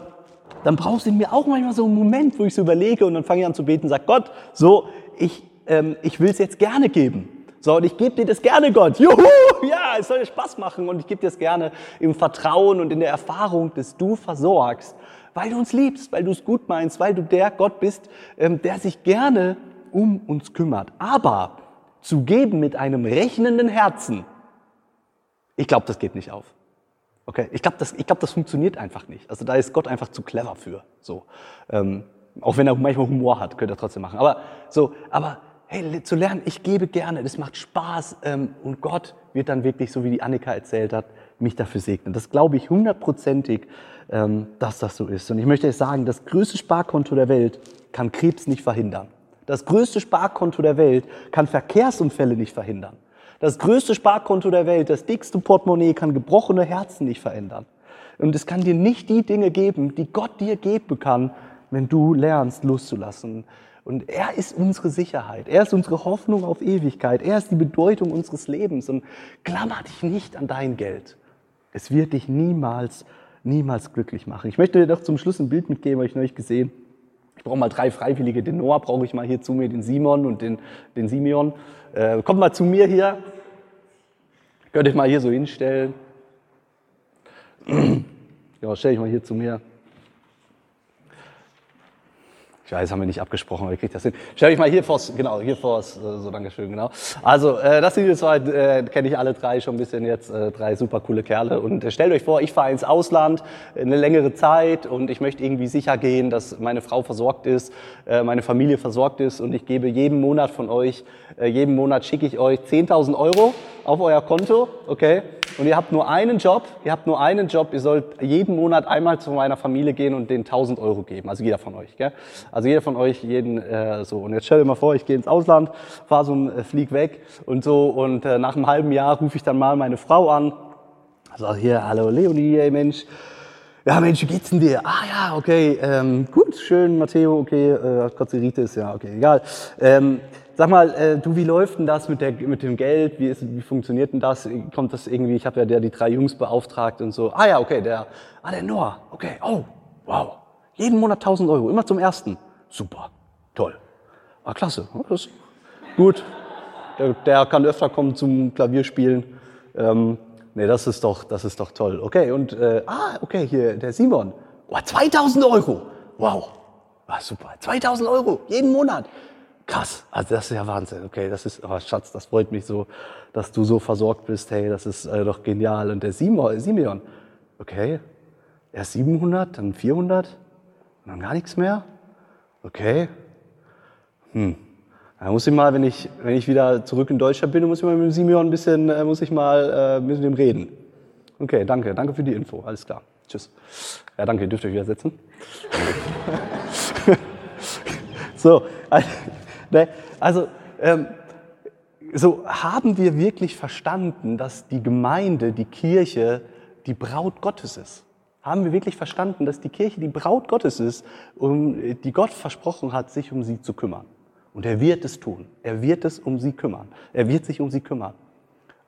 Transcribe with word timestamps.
dann 0.64 0.76
brauchst 0.76 1.06
du 1.06 1.10
in 1.10 1.18
mir 1.18 1.34
auch 1.34 1.48
manchmal 1.48 1.74
so 1.74 1.86
einen 1.86 1.96
Moment, 1.96 2.38
wo 2.40 2.46
ich 2.46 2.54
so 2.54 2.62
überlege 2.62 3.06
und 3.06 3.14
dann 3.14 3.24
fange 3.24 3.42
ich 3.42 3.46
an 3.46 3.54
zu 3.54 3.64
beten 3.64 3.84
und 3.84 3.90
sage, 3.90 4.04
Gott, 4.06 4.32
so, 4.54 4.88
ich, 5.18 5.44
ähm, 5.68 5.96
ich 6.02 6.20
will 6.20 6.30
es 6.30 6.38
jetzt 6.38 6.60
gerne 6.60 6.90
geben. 6.90 7.30
So, 7.62 7.76
und 7.76 7.84
ich 7.84 7.98
gebe 7.98 8.16
dir 8.16 8.26
das 8.26 8.42
gerne, 8.42 8.72
Gott. 8.72 9.00
Juhu, 9.00 9.22
ja, 9.64 9.96
es 10.00 10.08
soll 10.08 10.20
dir 10.20 10.26
Spaß 10.26 10.58
machen 10.58 10.88
und 10.88 11.00
ich 11.00 11.08
gebe 11.08 11.20
dir 11.20 11.28
das 11.28 11.38
gerne 11.38 11.72
im 12.00 12.16
Vertrauen 12.16 12.80
und 12.80 12.92
in 12.92 13.02
der 13.02 13.10
Erfahrung, 13.10 13.74
dass 13.74 13.98
du 13.98 14.16
versorgst, 14.16 14.96
weil 15.34 15.50
du 15.50 15.58
uns 15.58 15.74
liebst, 15.74 16.12
weil 16.12 16.24
du 16.24 16.32
es 16.32 16.44
gut 16.46 16.70
meinst, 16.70 17.00
weil 17.00 17.14
du 17.14 17.22
der 17.22 17.52
Gott 17.52 17.80
bist, 17.80 18.10
ähm, 18.38 18.62
der 18.62 18.80
sich 18.80 19.04
gerne 19.04 19.58
um 19.92 20.22
uns 20.28 20.54
kümmert. 20.54 20.94
Aber 21.00 21.58
zu 22.02 22.22
geben 22.24 22.60
mit 22.60 22.76
einem 22.78 23.04
rechnenden 23.06 23.68
Herzen, 23.68 24.26
ich 25.58 25.68
glaube, 25.68 25.86
das 25.86 26.00
geht 26.00 26.16
nicht 26.16 26.32
auf. 26.32 26.46
Okay, 27.30 27.48
ich 27.52 27.62
glaube, 27.62 27.78
das, 27.78 27.96
glaub, 27.96 28.20
das 28.22 28.32
funktioniert 28.32 28.76
einfach 28.80 29.08
nicht. 29.08 29.30
Also 29.30 29.46
da 29.46 29.54
ist 29.54 29.72
Gott 29.72 29.88
einfach 29.88 30.08
zu 30.08 30.24
clever 30.24 30.56
für. 30.56 30.84
So, 31.00 31.26
ähm, 31.70 32.06
auch 32.42 32.58
wenn 32.58 32.66
er 32.66 32.74
manchmal 32.74 33.06
Humor 33.06 33.40
hat, 33.40 33.56
könnte 33.56 33.76
er 33.76 33.78
trotzdem 33.78 34.02
machen. 34.02 34.18
Aber 34.18 34.38
so, 34.70 34.94
aber 35.12 35.38
hey, 35.68 36.02
zu 36.02 36.16
lernen, 36.16 36.42
ich 36.46 36.64
gebe 36.64 36.88
gerne, 36.88 37.22
das 37.22 37.38
macht 37.38 37.56
Spaß 37.56 38.18
ähm, 38.24 38.56
und 38.64 38.82
Gott 38.82 39.14
wird 39.34 39.48
dann 39.48 39.64
wirklich, 39.64 39.92
so 39.92 40.04
wie 40.04 40.10
die 40.10 40.24
Annika 40.24 40.52
erzählt 40.52 40.92
hat, 40.92 41.06
mich 41.38 41.56
dafür 41.56 41.80
segnen. 41.82 42.14
Das 42.14 42.32
glaube 42.32 42.58
ich 42.58 42.72
hundertprozentig, 42.72 43.68
ähm, 44.10 44.48
dass 44.58 44.80
das 44.80 44.98
so 44.98 45.06
ist. 45.06 45.30
Und 45.30 45.38
ich 45.38 45.46
möchte 45.46 45.68
euch 45.68 45.78
sagen, 45.78 46.08
das 46.08 46.26
größte 46.26 46.58
Sparkonto 46.58 47.14
der 47.14 47.30
Welt 47.30 47.60
kann 47.92 48.12
Krebs 48.12 48.48
nicht 48.48 48.64
verhindern. 48.64 49.08
Das 49.46 49.66
größte 49.66 50.00
Sparkonto 50.00 50.64
der 50.64 50.78
Welt 50.78 51.06
kann 51.32 51.46
Verkehrsunfälle 51.46 52.36
nicht 52.36 52.56
verhindern. 52.56 52.98
Das 53.40 53.58
größte 53.58 53.96
Sparkonto 53.96 54.52
der 54.52 54.66
Welt, 54.66 54.90
das 54.90 55.06
dickste 55.06 55.40
Portemonnaie 55.40 55.94
kann 55.94 56.14
gebrochene 56.14 56.66
Herzen 56.66 57.08
nicht 57.08 57.22
verändern. 57.22 57.66
Und 58.18 58.36
es 58.36 58.46
kann 58.46 58.62
dir 58.62 58.74
nicht 58.74 59.10
die 59.10 59.24
Dinge 59.24 59.50
geben, 59.50 59.96
die 59.96 60.12
Gott 60.12 60.42
dir 60.42 60.58
geben 60.58 61.00
kann, 61.00 61.32
wenn 61.72 61.88
du 61.88 62.14
lernst 62.14 62.66
loszulassen. 62.66 63.46
Und 63.86 64.10
er 64.10 64.38
ist 64.38 64.58
unsere 64.58 64.90
Sicherheit. 64.90 65.48
Er 65.48 65.64
ist 65.64 65.74
unsere 65.74 66.04
Hoffnung 66.04 66.44
auf 66.44 66.62
Ewigkeit. 66.62 67.22
Er 67.22 67.38
ist 67.38 67.50
die 67.50 67.56
Bedeutung 67.56 68.12
unseres 68.12 68.50
Lebens. 68.50 68.90
Und 68.90 69.06
klammer 69.46 69.82
dich 69.84 70.04
nicht 70.04 70.36
an 70.36 70.48
dein 70.48 70.76
Geld. 70.76 71.18
Es 71.72 71.92
wird 71.92 72.12
dich 72.12 72.28
niemals, 72.28 73.06
niemals 73.44 73.94
glücklich 73.94 74.28
machen. 74.28 74.50
Ich 74.50 74.58
möchte 74.58 74.80
dir 74.80 74.88
doch 74.88 75.02
zum 75.02 75.18
Schluss 75.18 75.40
ein 75.40 75.48
Bild 75.48 75.70
mitgeben, 75.70 76.00
habe 76.00 76.08
ich 76.08 76.16
neulich 76.16 76.36
gesehen. 76.36 76.72
Ich 77.40 77.46
brauche 77.46 77.58
mal 77.58 77.70
drei 77.70 77.90
Freiwillige. 77.90 78.44
Den 78.44 78.58
Noah 78.58 78.82
brauche 78.82 79.06
ich 79.06 79.14
mal 79.14 79.26
hier 79.26 79.42
zu 79.42 79.54
mir, 79.54 79.70
den 79.70 79.82
Simon 79.82 80.26
und 80.26 80.42
den, 80.42 80.60
den 80.98 81.08
Simeon. 81.08 81.54
Äh, 81.94 82.22
kommt 82.22 82.38
mal 82.38 82.52
zu 82.52 82.66
mir 82.66 82.86
hier. 82.86 83.24
Könnt 84.74 84.90
ihr 84.90 84.94
mal 84.94 85.08
hier 85.08 85.22
so 85.22 85.32
hinstellen. 85.32 85.94
Ja, 88.62 88.76
stell 88.76 88.92
dich 88.92 89.00
mal 89.00 89.08
hier 89.08 89.24
zu 89.24 89.34
mir. 89.36 89.62
Ich 92.70 92.74
weiß, 92.74 92.92
haben 92.92 93.00
wir 93.00 93.08
nicht 93.08 93.20
abgesprochen, 93.20 93.64
aber 93.64 93.74
ich 93.74 93.80
kriege 93.80 93.94
das 93.94 94.04
hin. 94.04 94.14
Stell 94.36 94.52
dich 94.52 94.60
mal 94.60 94.70
hier 94.70 94.84
vors, 94.84 95.12
genau, 95.18 95.42
hier 95.42 95.56
vors, 95.56 95.98
äh, 95.98 96.20
so 96.20 96.30
Dankeschön, 96.30 96.70
genau. 96.70 96.92
Also, 97.24 97.58
äh, 97.58 97.82
das 97.82 97.96
sind 97.96 98.06
jetzt 98.06 98.20
zwei, 98.20 98.38
äh, 98.38 98.84
kenne 98.84 99.08
ich 99.08 99.18
alle 99.18 99.34
drei 99.34 99.60
schon 99.60 99.74
ein 99.74 99.80
bisschen 99.80 100.06
jetzt, 100.06 100.30
äh, 100.30 100.52
drei 100.52 100.76
super 100.76 101.00
coole 101.00 101.24
Kerle. 101.24 101.62
Und 101.62 101.84
äh, 101.84 101.90
stellt 101.90 102.14
euch 102.14 102.22
vor, 102.22 102.42
ich 102.42 102.54
fahre 102.54 102.70
ins 102.70 102.84
Ausland 102.84 103.42
äh, 103.74 103.82
eine 103.82 103.96
längere 103.96 104.36
Zeit 104.36 104.86
und 104.86 105.10
ich 105.10 105.20
möchte 105.20 105.44
irgendwie 105.44 105.66
sicher 105.66 105.98
gehen, 105.98 106.30
dass 106.30 106.60
meine 106.60 106.82
Frau 106.82 107.02
versorgt 107.02 107.48
ist, 107.48 107.74
äh, 108.06 108.22
meine 108.22 108.44
Familie 108.44 108.78
versorgt 108.78 109.20
ist 109.20 109.42
und 109.42 109.52
ich 109.54 109.66
gebe 109.66 109.88
jeden 109.88 110.22
Monat 110.22 110.52
von 110.52 110.70
euch, 110.70 111.04
äh, 111.40 111.48
jeden 111.48 111.74
Monat 111.76 112.06
schicke 112.06 112.28
ich 112.28 112.38
euch 112.38 112.60
10.000 112.60 113.16
Euro 113.16 113.56
auf 113.90 114.00
euer 114.02 114.22
Konto, 114.22 114.70
okay? 114.86 115.24
Und 115.58 115.66
ihr 115.66 115.76
habt 115.76 115.92
nur 115.92 116.08
einen 116.08 116.38
Job, 116.38 116.62
ihr 116.86 116.92
habt 116.92 117.08
nur 117.08 117.20
einen 117.20 117.48
Job, 117.48 117.70
ihr 117.74 117.80
sollt 117.80 118.22
jeden 118.22 118.56
Monat 118.56 118.88
einmal 118.88 119.20
zu 119.20 119.32
meiner 119.32 119.58
Familie 119.58 119.94
gehen 119.94 120.14
und 120.14 120.30
denen 120.30 120.46
1000 120.46 120.78
Euro 120.78 121.02
geben, 121.02 121.28
also 121.28 121.44
jeder 121.44 121.58
von 121.58 121.74
euch, 121.74 121.98
gell? 121.98 122.12
Also 122.52 122.68
jeder 122.68 122.84
von 122.84 122.96
euch, 122.96 123.24
jeden 123.24 123.58
äh, 123.58 124.06
so. 124.06 124.20
Und 124.20 124.34
jetzt 124.34 124.46
stell 124.46 124.60
dir 124.60 124.66
mal 124.66 124.76
vor, 124.76 124.94
ich 124.94 125.08
gehe 125.08 125.16
ins 125.16 125.28
Ausland, 125.28 125.72
fahre 126.08 126.24
so 126.24 126.36
ein 126.36 126.60
äh, 126.60 126.64
Flieg 126.64 126.92
weg 126.92 127.22
und 127.48 127.64
so 127.64 127.90
und 127.90 128.26
äh, 128.26 128.38
nach 128.38 128.56
einem 128.56 128.68
halben 128.68 128.92
Jahr 128.92 129.18
rufe 129.18 129.38
ich 129.38 129.44
dann 129.44 129.58
mal 129.58 129.76
meine 129.76 129.98
Frau 129.98 130.30
an, 130.30 130.54
sag 131.36 131.56
hier, 131.58 131.88
hallo 131.88 132.12
Leonie, 132.12 132.58
ey 132.60 132.70
Mensch, 132.70 133.06
ja 133.86 134.00
Mensch, 134.00 134.22
wie 134.22 134.28
geht's 134.28 134.52
denn 134.52 134.60
dir? 134.60 134.82
Ah 134.84 135.04
ja, 135.12 135.36
okay, 135.36 135.80
ähm, 135.82 136.28
gut, 136.32 136.56
schön, 136.56 137.00
Matteo, 137.00 137.40
okay, 137.40 137.72
äh, 137.72 138.12
Kotzeritis, 138.12 138.76
ja, 138.76 138.94
okay, 138.94 139.16
egal. 139.16 139.42
Ähm, 139.82 140.20
Sag 140.60 140.70
mal, 140.70 140.94
äh, 140.94 141.18
du, 141.18 141.38
wie 141.38 141.46
läuft 141.46 141.80
denn 141.80 141.86
das 141.86 142.10
mit, 142.10 142.20
der, 142.20 142.34
mit 142.34 142.64
dem 142.64 142.76
Geld? 142.76 143.18
Wie, 143.18 143.30
ist, 143.30 143.42
wie 143.50 143.62
funktioniert 143.62 144.12
denn 144.12 144.20
das? 144.20 144.46
Kommt 144.76 144.92
das 144.92 145.08
irgendwie, 145.08 145.34
ich 145.34 145.46
habe 145.46 145.62
ja 145.62 145.66
der, 145.66 145.80
die 145.80 145.90
drei 145.90 146.10
Jungs 146.10 146.36
beauftragt 146.36 147.00
und 147.00 147.14
so. 147.14 147.32
Ah 147.32 147.48
ja, 147.48 147.60
okay, 147.62 147.82
der, 147.82 148.08
ah, 148.44 148.52
der 148.52 148.62
Noah, 148.64 149.00
okay, 149.10 149.38
oh, 149.42 149.64
wow. 150.06 150.34
Jeden 150.74 151.00
Monat 151.00 151.20
1000 151.20 151.50
Euro, 151.50 151.70
immer 151.70 151.86
zum 151.86 151.98
ersten. 151.98 152.38
Super, 152.68 153.10
toll. 153.56 153.74
Ah, 154.44 154.54
klasse, 154.54 154.86
das 155.08 155.30
gut. 155.96 156.26
Der, 156.98 157.14
der 157.14 157.46
kann 157.46 157.66
öfter 157.66 157.88
kommen 157.88 158.14
zum 158.18 158.54
Klavierspielen. 158.54 159.40
Ähm, 159.78 160.18
nee, 160.56 160.68
das 160.68 160.88
ist 160.88 161.06
doch, 161.06 161.24
das 161.24 161.46
ist 161.46 161.58
doch 161.62 161.72
toll. 161.72 162.02
Okay, 162.02 162.32
und, 162.32 162.52
äh, 162.52 162.84
ah, 162.86 163.18
okay, 163.22 163.48
hier, 163.48 163.78
der 163.78 163.94
Simon. 163.94 164.34
Oh, 164.68 164.78
2000 164.84 165.46
Euro. 165.46 165.84
Wow. 166.18 166.50
Ah, 167.08 167.22
super. 167.22 167.54
2000 167.60 168.10
Euro, 168.10 168.42
jeden 168.50 168.74
Monat. 168.74 169.06
Krass, 169.70 170.04
also 170.10 170.34
das 170.34 170.46
ist 170.46 170.56
ja 170.56 170.66
Wahnsinn. 170.66 171.06
Okay, 171.06 171.30
das 171.30 171.46
ist, 171.46 171.64
oh 171.64 171.80
Schatz, 171.80 172.12
das 172.12 172.26
freut 172.26 172.52
mich 172.52 172.66
so, 172.66 172.88
dass 173.34 173.52
du 173.52 173.64
so 173.64 173.78
versorgt 173.78 174.26
bist. 174.26 174.50
Hey, 174.50 174.68
das 174.68 174.88
ist 174.88 175.06
äh, 175.06 175.24
doch 175.24 175.44
genial. 175.44 175.92
Und 175.92 176.02
der 176.02 176.12
Simeon, 176.12 177.02
okay, 177.60 178.00
erst 178.74 178.94
700, 178.94 179.60
dann 179.60 179.74
400, 179.74 180.26
und 181.06 181.12
dann 181.12 181.20
gar 181.20 181.36
nichts 181.36 181.56
mehr. 181.56 181.84
Okay, 182.64 183.10
hm. 184.32 184.56
Da 185.20 185.32
muss 185.32 185.46
ich 185.46 185.54
mal, 185.54 185.72
wenn 185.72 185.84
ich, 185.84 186.10
wenn 186.24 186.36
ich 186.36 186.48
wieder 186.48 186.84
zurück 186.84 187.12
in 187.12 187.20
Deutschland 187.20 187.54
bin, 187.54 187.64
muss 187.66 187.80
ich 187.80 187.84
mal 187.84 187.96
mit 187.96 188.06
dem 188.06 188.12
Simeon 188.12 188.48
ein 188.48 188.50
bisschen, 188.50 188.90
äh, 188.90 189.04
muss 189.04 189.22
ich 189.22 189.30
mal 189.30 189.98
äh, 189.98 190.00
mit 190.00 190.24
dem 190.24 190.34
reden. 190.34 190.70
Okay, 191.38 191.64
danke, 191.64 191.94
danke 191.94 192.16
für 192.16 192.24
die 192.24 192.34
Info. 192.34 192.62
Alles 192.62 192.86
klar. 192.88 193.04
Tschüss. 193.28 193.52
Ja, 194.18 194.26
danke, 194.26 194.46
ihr 194.46 194.50
dürft 194.50 194.66
euch 194.66 194.72
wieder 194.72 194.86
setzen. 194.86 195.20
so, 198.36 198.64
also, 198.90 199.08
Ne? 199.72 199.88
Also, 200.20 200.48
ähm, 200.82 201.08
so 202.14 202.46
haben 202.46 202.98
wir 202.98 203.18
wirklich 203.18 203.56
verstanden, 203.56 204.38
dass 204.38 204.68
die 204.68 204.82
Gemeinde, 204.82 205.52
die 205.52 205.66
Kirche, 205.66 206.42
die 206.86 206.94
Braut 206.94 207.42
Gottes 207.42 207.78
ist. 207.78 208.06
Haben 208.42 208.64
wir 208.64 208.72
wirklich 208.72 208.96
verstanden, 208.96 209.46
dass 209.46 209.60
die 209.60 209.70
Kirche 209.70 210.00
die 210.00 210.08
Braut 210.08 210.48
Gottes 210.48 210.80
ist, 210.80 211.06
um, 211.36 211.76
die 212.02 212.12
Gott 212.12 212.32
versprochen 212.32 212.94
hat, 212.94 213.12
sich 213.12 213.32
um 213.32 213.44
sie 213.44 213.62
zu 213.62 213.74
kümmern. 213.74 214.06
Und 214.54 214.66
er 214.66 214.80
wird 214.80 215.06
es 215.06 215.20
tun. 215.20 215.46
Er 215.62 215.82
wird 215.82 216.06
es 216.06 216.20
um 216.20 216.40
sie 216.40 216.54
kümmern. 216.54 216.88
Er 217.14 217.28
wird 217.28 217.46
sich 217.46 217.62
um 217.62 217.70
sie 217.70 217.82
kümmern. 217.82 218.14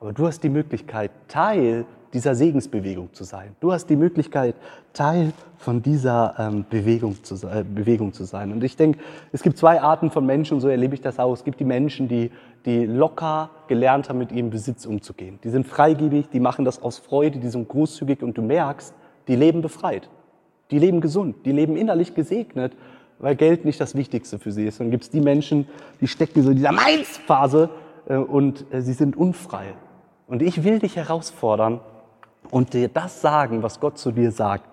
Aber 0.00 0.12
du 0.12 0.26
hast 0.26 0.42
die 0.42 0.48
Möglichkeit, 0.48 1.12
Teil 1.28 1.84
dieser 2.12 2.34
Segensbewegung 2.34 3.12
zu 3.12 3.24
sein. 3.24 3.56
Du 3.60 3.72
hast 3.72 3.86
die 3.86 3.96
Möglichkeit, 3.96 4.54
Teil 4.92 5.32
von 5.56 5.82
dieser 5.82 6.34
ähm, 6.38 6.64
Bewegung, 6.68 7.22
zu, 7.24 7.34
äh, 7.46 7.64
Bewegung 7.64 8.12
zu 8.12 8.24
sein. 8.24 8.52
Und 8.52 8.62
ich 8.62 8.76
denke, 8.76 8.98
es 9.32 9.42
gibt 9.42 9.56
zwei 9.56 9.80
Arten 9.80 10.10
von 10.10 10.26
Menschen, 10.26 10.60
so 10.60 10.68
erlebe 10.68 10.94
ich 10.94 11.00
das 11.00 11.18
auch. 11.18 11.32
Es 11.32 11.44
gibt 11.44 11.58
die 11.60 11.64
Menschen, 11.64 12.08
die, 12.08 12.30
die 12.66 12.84
locker 12.84 13.50
gelernt 13.68 14.08
haben, 14.08 14.18
mit 14.18 14.32
ihrem 14.32 14.50
Besitz 14.50 14.84
umzugehen. 14.84 15.38
Die 15.42 15.50
sind 15.50 15.66
freigebig, 15.66 16.28
die 16.28 16.40
machen 16.40 16.64
das 16.64 16.82
aus 16.82 16.98
Freude, 16.98 17.38
die 17.38 17.48
sind 17.48 17.68
großzügig 17.68 18.22
und 18.22 18.36
du 18.36 18.42
merkst, 18.42 18.94
die 19.28 19.36
leben 19.36 19.62
befreit. 19.62 20.08
die 20.72 20.78
leben 20.78 21.00
gesund, 21.00 21.36
die 21.44 21.52
leben 21.52 21.76
innerlich 21.76 22.14
gesegnet, 22.14 22.72
weil 23.18 23.36
Geld 23.36 23.64
nicht 23.64 23.80
das 23.80 23.94
Wichtigste 23.94 24.38
für 24.38 24.50
sie 24.50 24.66
ist. 24.66 24.80
Dann 24.80 24.90
gibt 24.90 25.04
es 25.04 25.10
die 25.10 25.20
Menschen, 25.20 25.68
die 26.00 26.08
stecken 26.08 26.42
so 26.42 26.50
in 26.50 26.56
dieser 26.56 26.72
Mainz-Phase 26.72 27.70
äh, 28.08 28.16
und 28.16 28.64
äh, 28.72 28.80
sie 28.80 28.94
sind 28.94 29.16
unfrei. 29.16 29.74
Und 30.26 30.42
ich 30.42 30.64
will 30.64 30.78
dich 30.78 30.96
herausfordern 30.96 31.80
und 32.50 32.74
dir 32.74 32.88
das 32.88 33.20
sagen, 33.20 33.62
was 33.62 33.80
Gott 33.80 33.98
zu 33.98 34.10
dir 34.12 34.32
sagt. 34.32 34.68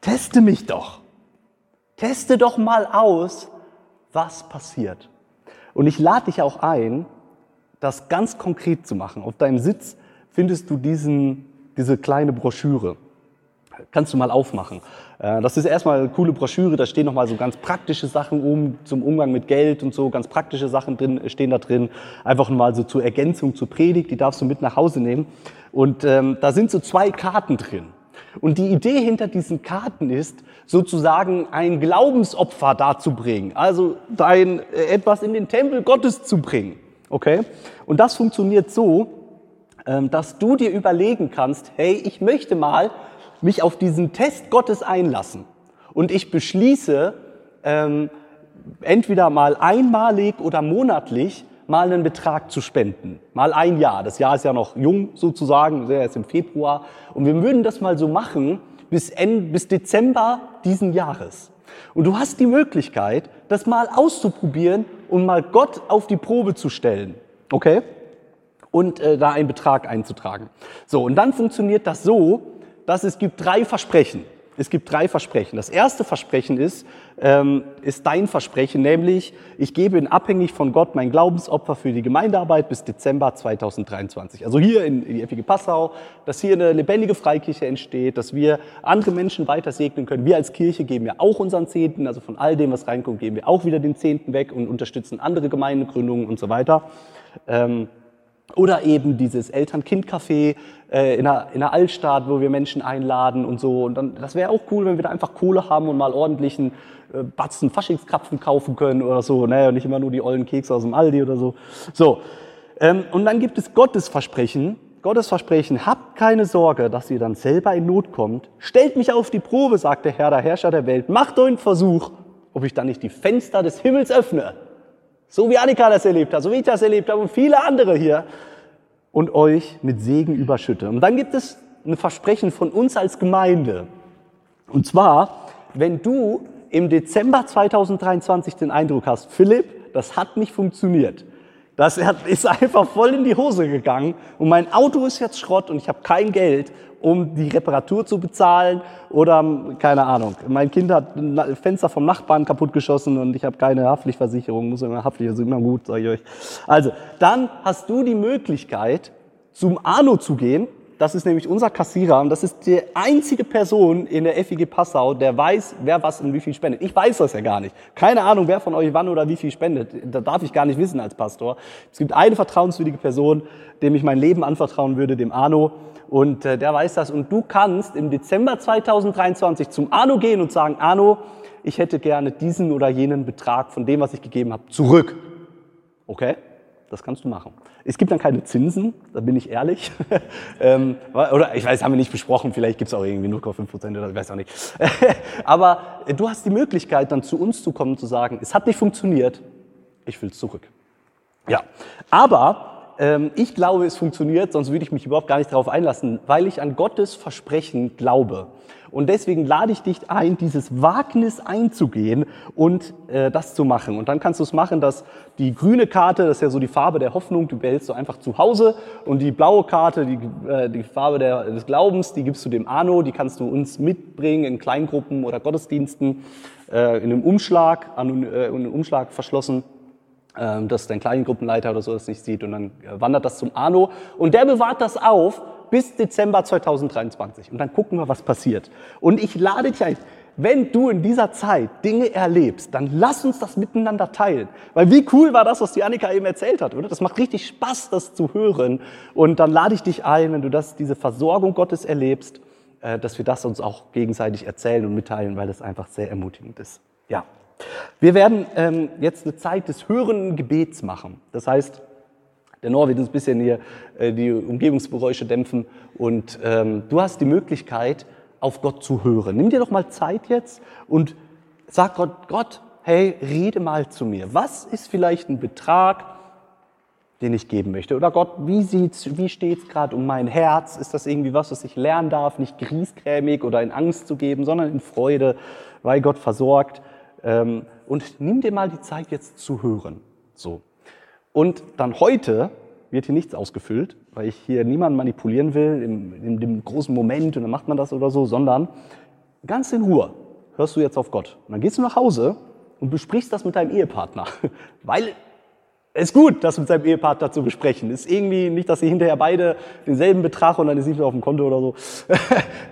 Teste 0.00 0.40
mich 0.40 0.66
doch. 0.66 1.00
Teste 1.96 2.38
doch 2.38 2.56
mal 2.56 2.86
aus, 2.86 3.48
was 4.12 4.48
passiert. 4.48 5.08
Und 5.74 5.86
ich 5.86 5.98
lade 5.98 6.26
dich 6.26 6.42
auch 6.42 6.60
ein, 6.60 7.06
das 7.78 8.08
ganz 8.08 8.38
konkret 8.38 8.86
zu 8.86 8.94
machen. 8.94 9.22
Auf 9.22 9.36
deinem 9.36 9.58
Sitz 9.58 9.96
findest 10.30 10.70
du 10.70 10.76
diesen, 10.76 11.46
diese 11.76 11.98
kleine 11.98 12.32
Broschüre. 12.32 12.96
Kannst 13.90 14.12
du 14.12 14.16
mal 14.16 14.30
aufmachen. 14.30 14.80
Äh, 15.18 15.40
das 15.40 15.56
ist 15.56 15.64
erstmal 15.64 16.00
eine 16.00 16.08
coole 16.08 16.32
Broschüre, 16.32 16.76
da 16.76 16.86
stehen 16.86 17.06
nochmal 17.06 17.26
so 17.26 17.36
ganz 17.36 17.56
praktische 17.56 18.06
Sachen 18.06 18.42
um 18.42 18.78
zum 18.84 19.02
Umgang 19.02 19.32
mit 19.32 19.48
Geld 19.48 19.82
und 19.82 19.94
so, 19.94 20.10
ganz 20.10 20.28
praktische 20.28 20.68
Sachen 20.68 20.96
drin, 20.96 21.20
stehen 21.26 21.50
da 21.50 21.58
drin. 21.58 21.90
Einfach 22.24 22.48
mal 22.50 22.74
so 22.74 22.82
zur 22.82 23.04
Ergänzung 23.04 23.54
zur 23.54 23.68
Predigt, 23.68 24.10
die 24.10 24.16
darfst 24.16 24.40
du 24.40 24.44
mit 24.44 24.62
nach 24.62 24.76
Hause 24.76 25.00
nehmen. 25.00 25.26
Und 25.72 26.04
ähm, 26.04 26.38
da 26.40 26.52
sind 26.52 26.70
so 26.70 26.80
zwei 26.80 27.10
Karten 27.10 27.56
drin. 27.56 27.86
Und 28.40 28.58
die 28.58 28.68
Idee 28.68 29.00
hinter 29.00 29.28
diesen 29.28 29.62
Karten 29.62 30.10
ist, 30.10 30.38
sozusagen 30.66 31.48
ein 31.50 31.80
Glaubensopfer 31.80 32.74
darzubringen, 32.74 33.56
also 33.56 33.96
dein 34.08 34.60
äh, 34.60 34.84
etwas 34.90 35.22
in 35.22 35.32
den 35.32 35.48
Tempel 35.48 35.82
Gottes 35.82 36.22
zu 36.22 36.38
bringen. 36.40 36.78
Okay? 37.08 37.40
Und 37.86 37.98
das 37.98 38.14
funktioniert 38.14 38.70
so, 38.70 39.08
ähm, 39.86 40.10
dass 40.10 40.38
du 40.38 40.56
dir 40.56 40.70
überlegen 40.70 41.30
kannst, 41.30 41.72
hey, 41.76 41.94
ich 41.94 42.20
möchte 42.20 42.54
mal 42.54 42.90
mich 43.42 43.62
auf 43.62 43.76
diesen 43.76 44.12
Test 44.12 44.50
Gottes 44.50 44.82
einlassen. 44.82 45.44
Und 45.92 46.10
ich 46.10 46.30
beschließe, 46.30 47.14
ähm, 47.64 48.10
entweder 48.80 49.30
mal 49.30 49.56
einmalig 49.56 50.36
oder 50.38 50.62
monatlich 50.62 51.44
mal 51.66 51.92
einen 51.92 52.02
Betrag 52.02 52.50
zu 52.50 52.60
spenden. 52.60 53.20
Mal 53.32 53.52
ein 53.52 53.78
Jahr. 53.78 54.02
Das 54.02 54.18
Jahr 54.18 54.34
ist 54.34 54.44
ja 54.44 54.52
noch 54.52 54.76
jung 54.76 55.10
sozusagen, 55.14 55.86
sehr 55.86 56.00
erst 56.00 56.16
im 56.16 56.24
Februar. 56.24 56.84
Und 57.14 57.26
wir 57.26 57.42
würden 57.42 57.62
das 57.62 57.80
mal 57.80 57.96
so 57.96 58.08
machen 58.08 58.60
bis, 58.90 59.08
Ende, 59.08 59.52
bis 59.52 59.68
Dezember 59.68 60.40
diesen 60.64 60.92
Jahres. 60.92 61.52
Und 61.94 62.04
du 62.04 62.18
hast 62.18 62.40
die 62.40 62.46
Möglichkeit, 62.46 63.30
das 63.48 63.66
mal 63.66 63.88
auszuprobieren 63.94 64.84
und 65.08 65.24
mal 65.24 65.42
Gott 65.42 65.82
auf 65.88 66.08
die 66.08 66.16
Probe 66.16 66.54
zu 66.54 66.68
stellen. 66.68 67.14
Okay? 67.52 67.82
Und 68.72 68.98
äh, 68.98 69.16
da 69.16 69.30
einen 69.30 69.48
Betrag 69.48 69.88
einzutragen. 69.88 70.50
So, 70.86 71.04
und 71.04 71.14
dann 71.14 71.32
funktioniert 71.32 71.86
das 71.86 72.02
so, 72.02 72.42
dass 72.86 73.04
es 73.04 73.18
gibt 73.18 73.44
drei 73.44 73.64
Versprechen. 73.64 74.24
Es 74.60 74.68
gibt 74.68 74.92
drei 74.92 75.08
Versprechen. 75.08 75.56
Das 75.56 75.70
erste 75.70 76.04
Versprechen 76.04 76.58
ist, 76.58 76.86
ähm, 77.18 77.64
ist 77.80 78.04
dein 78.04 78.26
Versprechen, 78.26 78.82
nämlich 78.82 79.32
ich 79.56 79.72
gebe 79.72 79.96
in 79.96 80.06
abhängig 80.06 80.52
von 80.52 80.72
Gott 80.72 80.94
mein 80.94 81.10
Glaubensopfer 81.10 81.74
für 81.74 81.92
die 81.92 82.02
Gemeindearbeit 82.02 82.68
bis 82.68 82.84
Dezember 82.84 83.34
2023. 83.34 84.44
Also 84.44 84.58
hier 84.58 84.84
in, 84.84 85.02
in 85.02 85.14
die 85.14 85.26
FG 85.26 85.42
Passau, 85.44 85.92
dass 86.26 86.42
hier 86.42 86.52
eine 86.52 86.74
lebendige 86.74 87.14
Freikirche 87.14 87.66
entsteht, 87.66 88.18
dass 88.18 88.34
wir 88.34 88.58
andere 88.82 89.12
Menschen 89.12 89.48
weiter 89.48 89.72
segnen 89.72 90.04
können. 90.04 90.26
Wir 90.26 90.36
als 90.36 90.52
Kirche 90.52 90.84
geben 90.84 91.06
ja 91.06 91.14
auch 91.16 91.38
unseren 91.38 91.66
Zehnten, 91.66 92.06
also 92.06 92.20
von 92.20 92.36
all 92.36 92.54
dem, 92.54 92.70
was 92.70 92.86
reinkommt, 92.86 93.20
geben 93.20 93.36
wir 93.36 93.48
auch 93.48 93.64
wieder 93.64 93.78
den 93.78 93.96
Zehnten 93.96 94.34
weg 94.34 94.52
und 94.52 94.68
unterstützen 94.68 95.20
andere 95.20 95.48
Gemeindegründungen 95.48 96.26
und 96.26 96.38
so 96.38 96.50
weiter. 96.50 96.82
Ähm, 97.48 97.88
oder 98.56 98.82
eben 98.82 99.16
dieses 99.16 99.50
Eltern-Kind-Café 99.50 100.56
äh, 100.90 101.16
in, 101.16 101.24
der, 101.24 101.48
in 101.52 101.60
der 101.60 101.72
Altstadt, 101.72 102.28
wo 102.28 102.40
wir 102.40 102.50
Menschen 102.50 102.82
einladen 102.82 103.44
und 103.44 103.60
so. 103.60 103.84
Und 103.84 103.94
dann, 103.94 104.14
das 104.20 104.34
wäre 104.34 104.50
auch 104.50 104.60
cool, 104.70 104.84
wenn 104.84 104.96
wir 104.96 105.02
da 105.02 105.08
einfach 105.08 105.34
Kohle 105.34 105.68
haben 105.68 105.88
und 105.88 105.96
mal 105.96 106.12
ordentlichen 106.12 106.72
äh, 107.12 107.22
Batzen 107.22 107.70
Faschingskrapfen 107.70 108.40
kaufen 108.40 108.76
können 108.76 109.02
oder 109.02 109.22
so. 109.22 109.46
Ne? 109.46 109.68
Und 109.68 109.74
nicht 109.74 109.86
immer 109.86 109.98
nur 109.98 110.10
die 110.10 110.22
ollen 110.22 110.46
Kekse 110.46 110.74
aus 110.74 110.82
dem 110.82 110.94
Aldi 110.94 111.22
oder 111.22 111.36
so. 111.36 111.54
So. 111.92 112.18
Ähm, 112.80 113.04
und 113.12 113.24
dann 113.24 113.40
gibt 113.40 113.58
es 113.58 113.74
Gottes 113.74 114.08
Versprechen. 114.08 114.76
Gottes 115.02 115.28
Versprechen, 115.28 115.86
habt 115.86 116.16
keine 116.16 116.44
Sorge, 116.44 116.90
dass 116.90 117.10
ihr 117.10 117.18
dann 117.18 117.34
selber 117.34 117.74
in 117.74 117.86
Not 117.86 118.12
kommt. 118.12 118.50
Stellt 118.58 118.96
mich 118.96 119.10
auf 119.12 119.30
die 119.30 119.40
Probe, 119.40 119.78
sagt 119.78 120.04
der 120.04 120.12
Herr, 120.12 120.28
der 120.28 120.40
Herrscher 120.40 120.70
der 120.70 120.84
Welt. 120.84 121.08
Macht 121.08 121.38
einen 121.38 121.56
Versuch, 121.56 122.10
ob 122.52 122.64
ich 122.64 122.74
dann 122.74 122.86
nicht 122.86 123.02
die 123.02 123.08
Fenster 123.08 123.62
des 123.62 123.80
Himmels 123.80 124.10
öffne 124.10 124.54
so 125.30 125.48
wie 125.48 125.56
Annika 125.56 125.88
das 125.88 126.04
erlebt 126.04 126.34
hat, 126.34 126.42
so 126.42 126.50
wie 126.50 126.56
ich 126.56 126.64
das 126.64 126.82
erlebt 126.82 127.08
habe 127.08 127.20
und 127.20 127.30
viele 127.30 127.64
andere 127.64 127.96
hier. 127.96 128.24
Und 129.12 129.34
euch 129.34 129.78
mit 129.82 130.00
Segen 130.00 130.36
überschütte. 130.36 130.88
Und 130.88 131.00
dann 131.00 131.16
gibt 131.16 131.34
es 131.34 131.58
ein 131.84 131.96
Versprechen 131.96 132.52
von 132.52 132.70
uns 132.70 132.96
als 132.96 133.18
Gemeinde. 133.18 133.88
Und 134.68 134.86
zwar, 134.86 135.48
wenn 135.74 136.00
du 136.00 136.46
im 136.70 136.88
Dezember 136.88 137.44
2023 137.44 138.54
den 138.54 138.70
Eindruck 138.70 139.06
hast, 139.06 139.32
Philipp, 139.32 139.92
das 139.92 140.16
hat 140.16 140.36
nicht 140.36 140.52
funktioniert. 140.52 141.24
Das 141.74 141.98
ist 142.26 142.46
einfach 142.62 142.86
voll 142.88 143.14
in 143.14 143.24
die 143.24 143.34
Hose 143.34 143.68
gegangen 143.68 144.14
und 144.38 144.48
mein 144.48 144.72
Auto 144.72 145.06
ist 145.06 145.18
jetzt 145.18 145.40
Schrott 145.40 145.70
und 145.70 145.78
ich 145.78 145.88
habe 145.88 146.00
kein 146.02 146.30
Geld 146.30 146.70
um 147.00 147.34
die 147.34 147.48
Reparatur 147.48 148.04
zu 148.04 148.18
bezahlen 148.18 148.82
oder 149.08 149.44
keine 149.78 150.04
Ahnung. 150.04 150.36
Mein 150.48 150.70
Kind 150.70 150.90
hat 150.90 151.16
ein 151.16 151.56
Fenster 151.56 151.88
vom 151.88 152.04
Nachbarn 152.04 152.44
kaputtgeschossen 152.44 153.18
und 153.18 153.34
ich 153.34 153.44
habe 153.44 153.56
keine 153.56 153.86
Haftpflichtversicherung, 153.86 154.68
muss 154.68 154.82
immer 154.82 155.02
Haftpflicht, 155.02 155.32
ist 155.32 155.38
immer 155.38 155.60
gut, 155.60 155.86
sage 155.86 156.00
ich 156.00 156.08
euch. 156.08 156.20
Also, 156.66 156.92
dann 157.18 157.48
hast 157.64 157.88
du 157.88 158.02
die 158.02 158.14
Möglichkeit, 158.14 159.12
zum 159.52 159.78
Arno 159.82 160.16
zu 160.16 160.36
gehen 160.36 160.68
das 161.00 161.14
ist 161.14 161.24
nämlich 161.24 161.48
unser 161.48 161.70
Kassierer 161.70 162.20
und 162.20 162.28
das 162.28 162.44
ist 162.44 162.66
die 162.66 162.82
einzige 162.92 163.42
Person 163.42 164.06
in 164.06 164.24
der 164.24 164.34
FIG 164.44 164.68
Passau, 164.68 165.14
der 165.14 165.34
weiß, 165.34 165.76
wer 165.82 166.02
was 166.02 166.20
und 166.20 166.34
wie 166.34 166.40
viel 166.40 166.52
spendet. 166.52 166.82
Ich 166.82 166.94
weiß 166.94 167.16
das 167.16 167.32
ja 167.32 167.40
gar 167.40 167.58
nicht. 167.58 167.74
Keine 167.94 168.22
Ahnung, 168.22 168.46
wer 168.46 168.60
von 168.60 168.74
euch 168.74 168.92
wann 168.92 169.08
oder 169.08 169.26
wie 169.26 169.36
viel 169.36 169.50
spendet. 169.50 169.94
Da 170.04 170.20
darf 170.20 170.42
ich 170.42 170.52
gar 170.52 170.66
nicht 170.66 170.78
wissen 170.78 171.00
als 171.00 171.14
Pastor. 171.14 171.56
Es 171.90 171.96
gibt 171.96 172.12
eine 172.12 172.36
vertrauenswürdige 172.36 172.98
Person, 172.98 173.44
dem 173.80 173.94
ich 173.94 174.02
mein 174.02 174.18
Leben 174.18 174.44
anvertrauen 174.44 174.98
würde, 174.98 175.16
dem 175.16 175.32
Arno. 175.32 175.72
Und 176.10 176.44
äh, 176.44 176.58
der 176.58 176.74
weiß 176.74 176.94
das. 176.94 177.10
Und 177.12 177.30
du 177.30 177.40
kannst 177.40 177.94
im 177.94 178.10
Dezember 178.10 178.58
2023 178.58 179.70
zum 179.70 179.92
Arno 179.92 180.18
gehen 180.18 180.40
und 180.40 180.50
sagen, 180.50 180.76
Arno, 180.80 181.18
ich 181.62 181.78
hätte 181.78 182.00
gerne 182.00 182.32
diesen 182.32 182.72
oder 182.72 182.88
jenen 182.88 183.24
Betrag 183.24 183.70
von 183.70 183.86
dem, 183.86 184.00
was 184.00 184.12
ich 184.12 184.20
gegeben 184.20 184.52
habe, 184.52 184.66
zurück. 184.70 185.16
Okay? 186.08 186.36
Das 186.90 187.04
kannst 187.04 187.22
du 187.22 187.28
machen. 187.28 187.52
Es 187.84 187.96
gibt 187.96 188.10
dann 188.10 188.18
keine 188.18 188.42
Zinsen, 188.42 188.92
da 189.12 189.20
bin 189.20 189.36
ich 189.36 189.50
ehrlich. 189.50 189.92
ähm, 190.60 190.96
oder 191.12 191.54
ich 191.54 191.64
weiß, 191.64 191.84
haben 191.84 191.92
wir 191.92 191.96
nicht 191.96 192.10
besprochen, 192.10 192.52
vielleicht 192.52 192.78
gibt 192.78 192.88
es 192.88 192.94
auch 192.94 193.04
irgendwie 193.04 193.28
0,5 193.28 193.66
Prozent 193.66 193.96
oder 193.96 194.08
ich 194.08 194.14
weiß 194.14 194.32
auch 194.32 194.36
nicht. 194.36 194.50
Aber 195.44 196.02
du 196.16 196.28
hast 196.28 196.44
die 196.44 196.50
Möglichkeit, 196.50 197.12
dann 197.12 197.22
zu 197.22 197.40
uns 197.40 197.62
zu 197.62 197.70
kommen 197.70 197.92
und 197.92 198.00
zu 198.00 198.06
sagen, 198.06 198.40
es 198.42 198.52
hat 198.52 198.66
nicht 198.66 198.76
funktioniert, 198.76 199.40
ich 200.06 200.20
will 200.20 200.30
es 200.30 200.38
zurück. 200.38 200.68
Ja, 201.48 201.62
aber 202.10 202.69
ich 203.34 203.54
glaube, 203.54 203.86
es 203.86 203.96
funktioniert, 203.96 204.52
sonst 204.52 204.70
würde 204.70 204.82
ich 204.82 204.92
mich 204.92 205.06
überhaupt 205.06 205.26
gar 205.26 205.38
nicht 205.38 205.50
darauf 205.50 205.68
einlassen, 205.68 206.20
weil 206.26 206.46
ich 206.46 206.60
an 206.60 206.76
Gottes 206.76 207.14
Versprechen 207.14 207.96
glaube. 207.96 208.48
Und 208.90 209.08
deswegen 209.08 209.46
lade 209.46 209.72
ich 209.72 209.82
dich 209.82 210.10
ein, 210.10 210.36
dieses 210.36 210.82
Wagnis 210.82 211.40
einzugehen 211.40 212.26
und 212.54 212.92
äh, 213.08 213.30
das 213.30 213.54
zu 213.54 213.64
machen. 213.64 213.98
Und 213.98 214.08
dann 214.08 214.18
kannst 214.18 214.40
du 214.40 214.44
es 214.44 214.52
machen, 214.52 214.80
dass 214.80 215.04
die 215.38 215.54
grüne 215.54 215.86
Karte, 215.86 216.26
das 216.26 216.38
ist 216.38 216.42
ja 216.42 216.50
so 216.50 216.58
die 216.58 216.68
Farbe 216.68 216.98
der 216.98 217.14
Hoffnung, 217.14 217.46
die 217.48 217.54
behältst 217.54 217.88
du 217.88 217.92
einfach 217.92 218.18
zu 218.18 218.36
Hause. 218.36 218.74
Und 219.04 219.20
die 219.20 219.30
blaue 219.30 219.64
Karte, 219.64 220.06
die, 220.06 220.18
äh, 220.48 220.68
die 220.68 220.82
Farbe 220.82 221.18
der, 221.18 221.44
des 221.44 221.66
Glaubens, 221.66 222.12
die 222.12 222.24
gibst 222.24 222.44
du 222.44 222.48
dem 222.48 222.66
Arno, 222.66 223.02
die 223.02 223.12
kannst 223.12 223.38
du 223.40 223.48
uns 223.48 223.78
mitbringen 223.78 224.44
in 224.44 224.58
Kleingruppen 224.58 225.24
oder 225.24 225.38
Gottesdiensten, 225.38 226.24
äh, 226.72 226.98
in 226.98 227.12
einem 227.12 227.22
Umschlag, 227.22 227.90
an, 227.96 228.24
äh, 228.24 228.48
in 228.48 228.56
einem 228.56 228.72
Umschlag 228.72 229.12
verschlossen 229.12 229.62
ähm, 229.62 229.79
dass 230.34 230.86
dein 230.86 231.00
Kleingruppenleiter 231.00 231.70
oder 231.70 231.82
so 231.82 231.92
das 231.92 232.06
nicht 232.06 232.24
sieht 232.24 232.44
und 232.44 232.52
dann 232.52 232.66
äh, 232.82 233.00
wandert 233.00 233.24
das 233.24 233.38
zum 233.38 233.50
Arno 233.54 233.90
und 234.16 234.32
der 234.32 234.44
bewahrt 234.44 234.80
das 234.80 234.96
auf 234.96 235.42
bis 235.70 235.94
Dezember 235.96 236.44
2023. 236.44 237.52
Und 237.52 237.58
dann 237.58 237.72
gucken 237.72 237.98
wir, 237.98 238.08
was 238.08 238.22
passiert. 238.22 238.70
Und 239.00 239.22
ich 239.22 239.36
lade 239.36 239.70
dich 239.70 239.82
ein, 239.84 239.96
wenn 240.36 240.72
du 240.72 240.88
in 240.90 241.02
dieser 241.02 241.32
Zeit 241.32 241.84
Dinge 241.84 242.14
erlebst, 242.14 242.74
dann 242.74 242.90
lass 242.92 243.24
uns 243.24 243.38
das 243.38 243.56
miteinander 243.56 244.10
teilen. 244.12 244.48
Weil 244.74 244.90
wie 244.90 245.06
cool 245.12 245.32
war 245.32 245.44
das, 245.44 245.60
was 245.60 245.72
die 245.72 245.84
Annika 245.84 246.12
eben 246.12 246.24
erzählt 246.24 246.62
hat, 246.62 246.74
oder? 246.74 246.88
Das 246.88 247.00
macht 247.00 247.18
richtig 247.18 247.46
Spaß, 247.46 247.90
das 247.90 248.14
zu 248.14 248.32
hören. 248.32 248.80
Und 249.14 249.38
dann 249.40 249.50
lade 249.50 249.74
ich 249.74 249.82
dich 249.82 250.04
ein, 250.04 250.32
wenn 250.32 250.42
du 250.42 250.48
das, 250.48 250.76
diese 250.76 250.94
Versorgung 250.94 251.54
Gottes 251.54 251.84
erlebst, 251.84 252.40
äh, 252.80 252.98
dass 252.98 253.18
wir 253.18 253.24
das 253.24 253.44
uns 253.44 253.60
auch 253.60 253.92
gegenseitig 253.92 254.46
erzählen 254.46 254.86
und 254.86 254.94
mitteilen, 254.94 255.36
weil 255.36 255.46
das 255.46 255.60
einfach 255.60 255.88
sehr 255.88 256.08
ermutigend 256.08 256.58
ist. 256.58 256.80
Ja. 257.08 257.24
Wir 258.00 258.14
werden 258.14 258.46
ähm, 258.56 258.88
jetzt 259.00 259.26
eine 259.26 259.36
Zeit 259.36 259.68
des 259.68 259.88
hörenden 259.88 260.36
Gebets 260.36 260.82
machen. 260.82 261.20
Das 261.32 261.46
heißt, 261.46 261.82
der 262.62 262.70
Noah 262.70 262.88
wird 262.88 262.98
uns 262.98 263.08
ein 263.08 263.12
bisschen 263.12 263.40
hier 263.40 263.60
äh, 263.98 264.12
die 264.12 264.30
Umgebungsgeräusche 264.32 265.24
dämpfen 265.24 265.66
und 265.96 266.38
ähm, 266.42 266.84
du 266.88 267.00
hast 267.00 267.20
die 267.20 267.26
Möglichkeit, 267.26 268.06
auf 268.40 268.62
Gott 268.62 268.82
zu 268.82 269.04
hören. 269.04 269.36
Nimm 269.36 269.50
dir 269.50 269.58
doch 269.58 269.70
mal 269.70 269.88
Zeit 269.88 270.28
jetzt 270.28 270.62
und 270.88 271.14
sag 271.68 271.94
Gott, 271.96 272.28
Gott, 272.28 272.62
hey, 272.82 273.14
rede 273.20 273.60
mal 273.60 273.88
zu 273.88 274.04
mir. 274.04 274.32
Was 274.34 274.64
ist 274.64 274.88
vielleicht 274.88 275.28
ein 275.28 275.38
Betrag, 275.40 276.04
den 277.20 277.34
ich 277.34 277.48
geben 277.48 277.70
möchte? 277.70 277.96
Oder 277.96 278.10
Gott, 278.10 278.32
wie, 278.46 278.62
sieht's, 278.62 279.16
wie 279.16 279.28
steht 279.28 279.58
es 279.58 279.68
gerade 279.68 279.94
um 279.94 280.06
mein 280.06 280.26
Herz? 280.26 280.76
Ist 280.76 280.94
das 280.94 281.06
irgendwie 281.06 281.34
was, 281.34 281.50
was 281.50 281.64
ich 281.64 281.76
lernen 281.76 282.08
darf, 282.10 282.38
nicht 282.38 282.58
griesgrämig 282.58 283.44
oder 283.44 283.62
in 283.62 283.72
Angst 283.72 284.08
zu 284.08 284.16
geben, 284.16 284.44
sondern 284.44 284.72
in 284.72 284.80
Freude, 284.80 285.36
weil 285.82 286.00
Gott 286.00 286.18
versorgt? 286.18 286.80
Ähm, 287.22 287.66
und 287.86 288.20
nimm 288.20 288.40
dir 288.40 288.52
mal 288.52 288.68
die 288.68 288.80
Zeit 288.80 289.10
jetzt 289.10 289.38
zu 289.38 289.62
hören. 289.62 290.00
So. 290.34 290.62
Und 291.32 291.62
dann 291.76 292.00
heute 292.00 292.50
wird 292.90 293.06
hier 293.06 293.14
nichts 293.14 293.34
ausgefüllt, 293.34 293.96
weil 294.12 294.28
ich 294.28 294.36
hier 294.46 294.64
niemanden 294.64 294.96
manipulieren 294.96 295.54
will, 295.54 295.82
in, 295.82 296.40
dem 296.40 296.64
großen 296.64 296.94
Moment 296.94 297.36
und 297.36 297.42
dann 297.42 297.50
macht 297.50 297.68
man 297.68 297.76
das 297.76 297.92
oder 297.92 298.10
so, 298.10 298.26
sondern 298.26 298.68
ganz 299.46 299.72
in 299.72 299.82
Ruhe 299.82 300.10
hörst 300.56 300.76
du 300.76 300.80
jetzt 300.80 300.98
auf 300.98 301.10
Gott. 301.10 301.38
Und 301.46 301.52
dann 301.52 301.60
gehst 301.60 301.78
du 301.78 301.82
nach 301.82 301.96
Hause 301.96 302.36
und 302.80 302.90
besprichst 302.90 303.32
das 303.32 303.44
mit 303.44 303.56
deinem 303.56 303.70
Ehepartner. 303.70 304.24
Weil 304.82 305.12
es 305.92 306.04
ist 306.04 306.14
gut, 306.14 306.44
das 306.44 306.58
mit 306.58 306.68
seinem 306.68 306.84
Ehepartner 306.84 307.32
zu 307.32 307.42
besprechen. 307.42 307.90
Ist 307.90 308.10
irgendwie 308.10 308.50
nicht, 308.50 308.68
dass 308.68 308.82
ihr 308.82 308.88
hinterher 308.88 309.16
beide 309.16 309.56
denselben 309.86 310.22
Betrag 310.22 310.58
und 310.58 310.68
dann 310.68 310.78
ist 310.78 310.86
nicht 310.86 311.00
auf 311.00 311.12
dem 311.12 311.20
Konto 311.20 311.46
oder 311.46 311.60
so. 311.60 311.74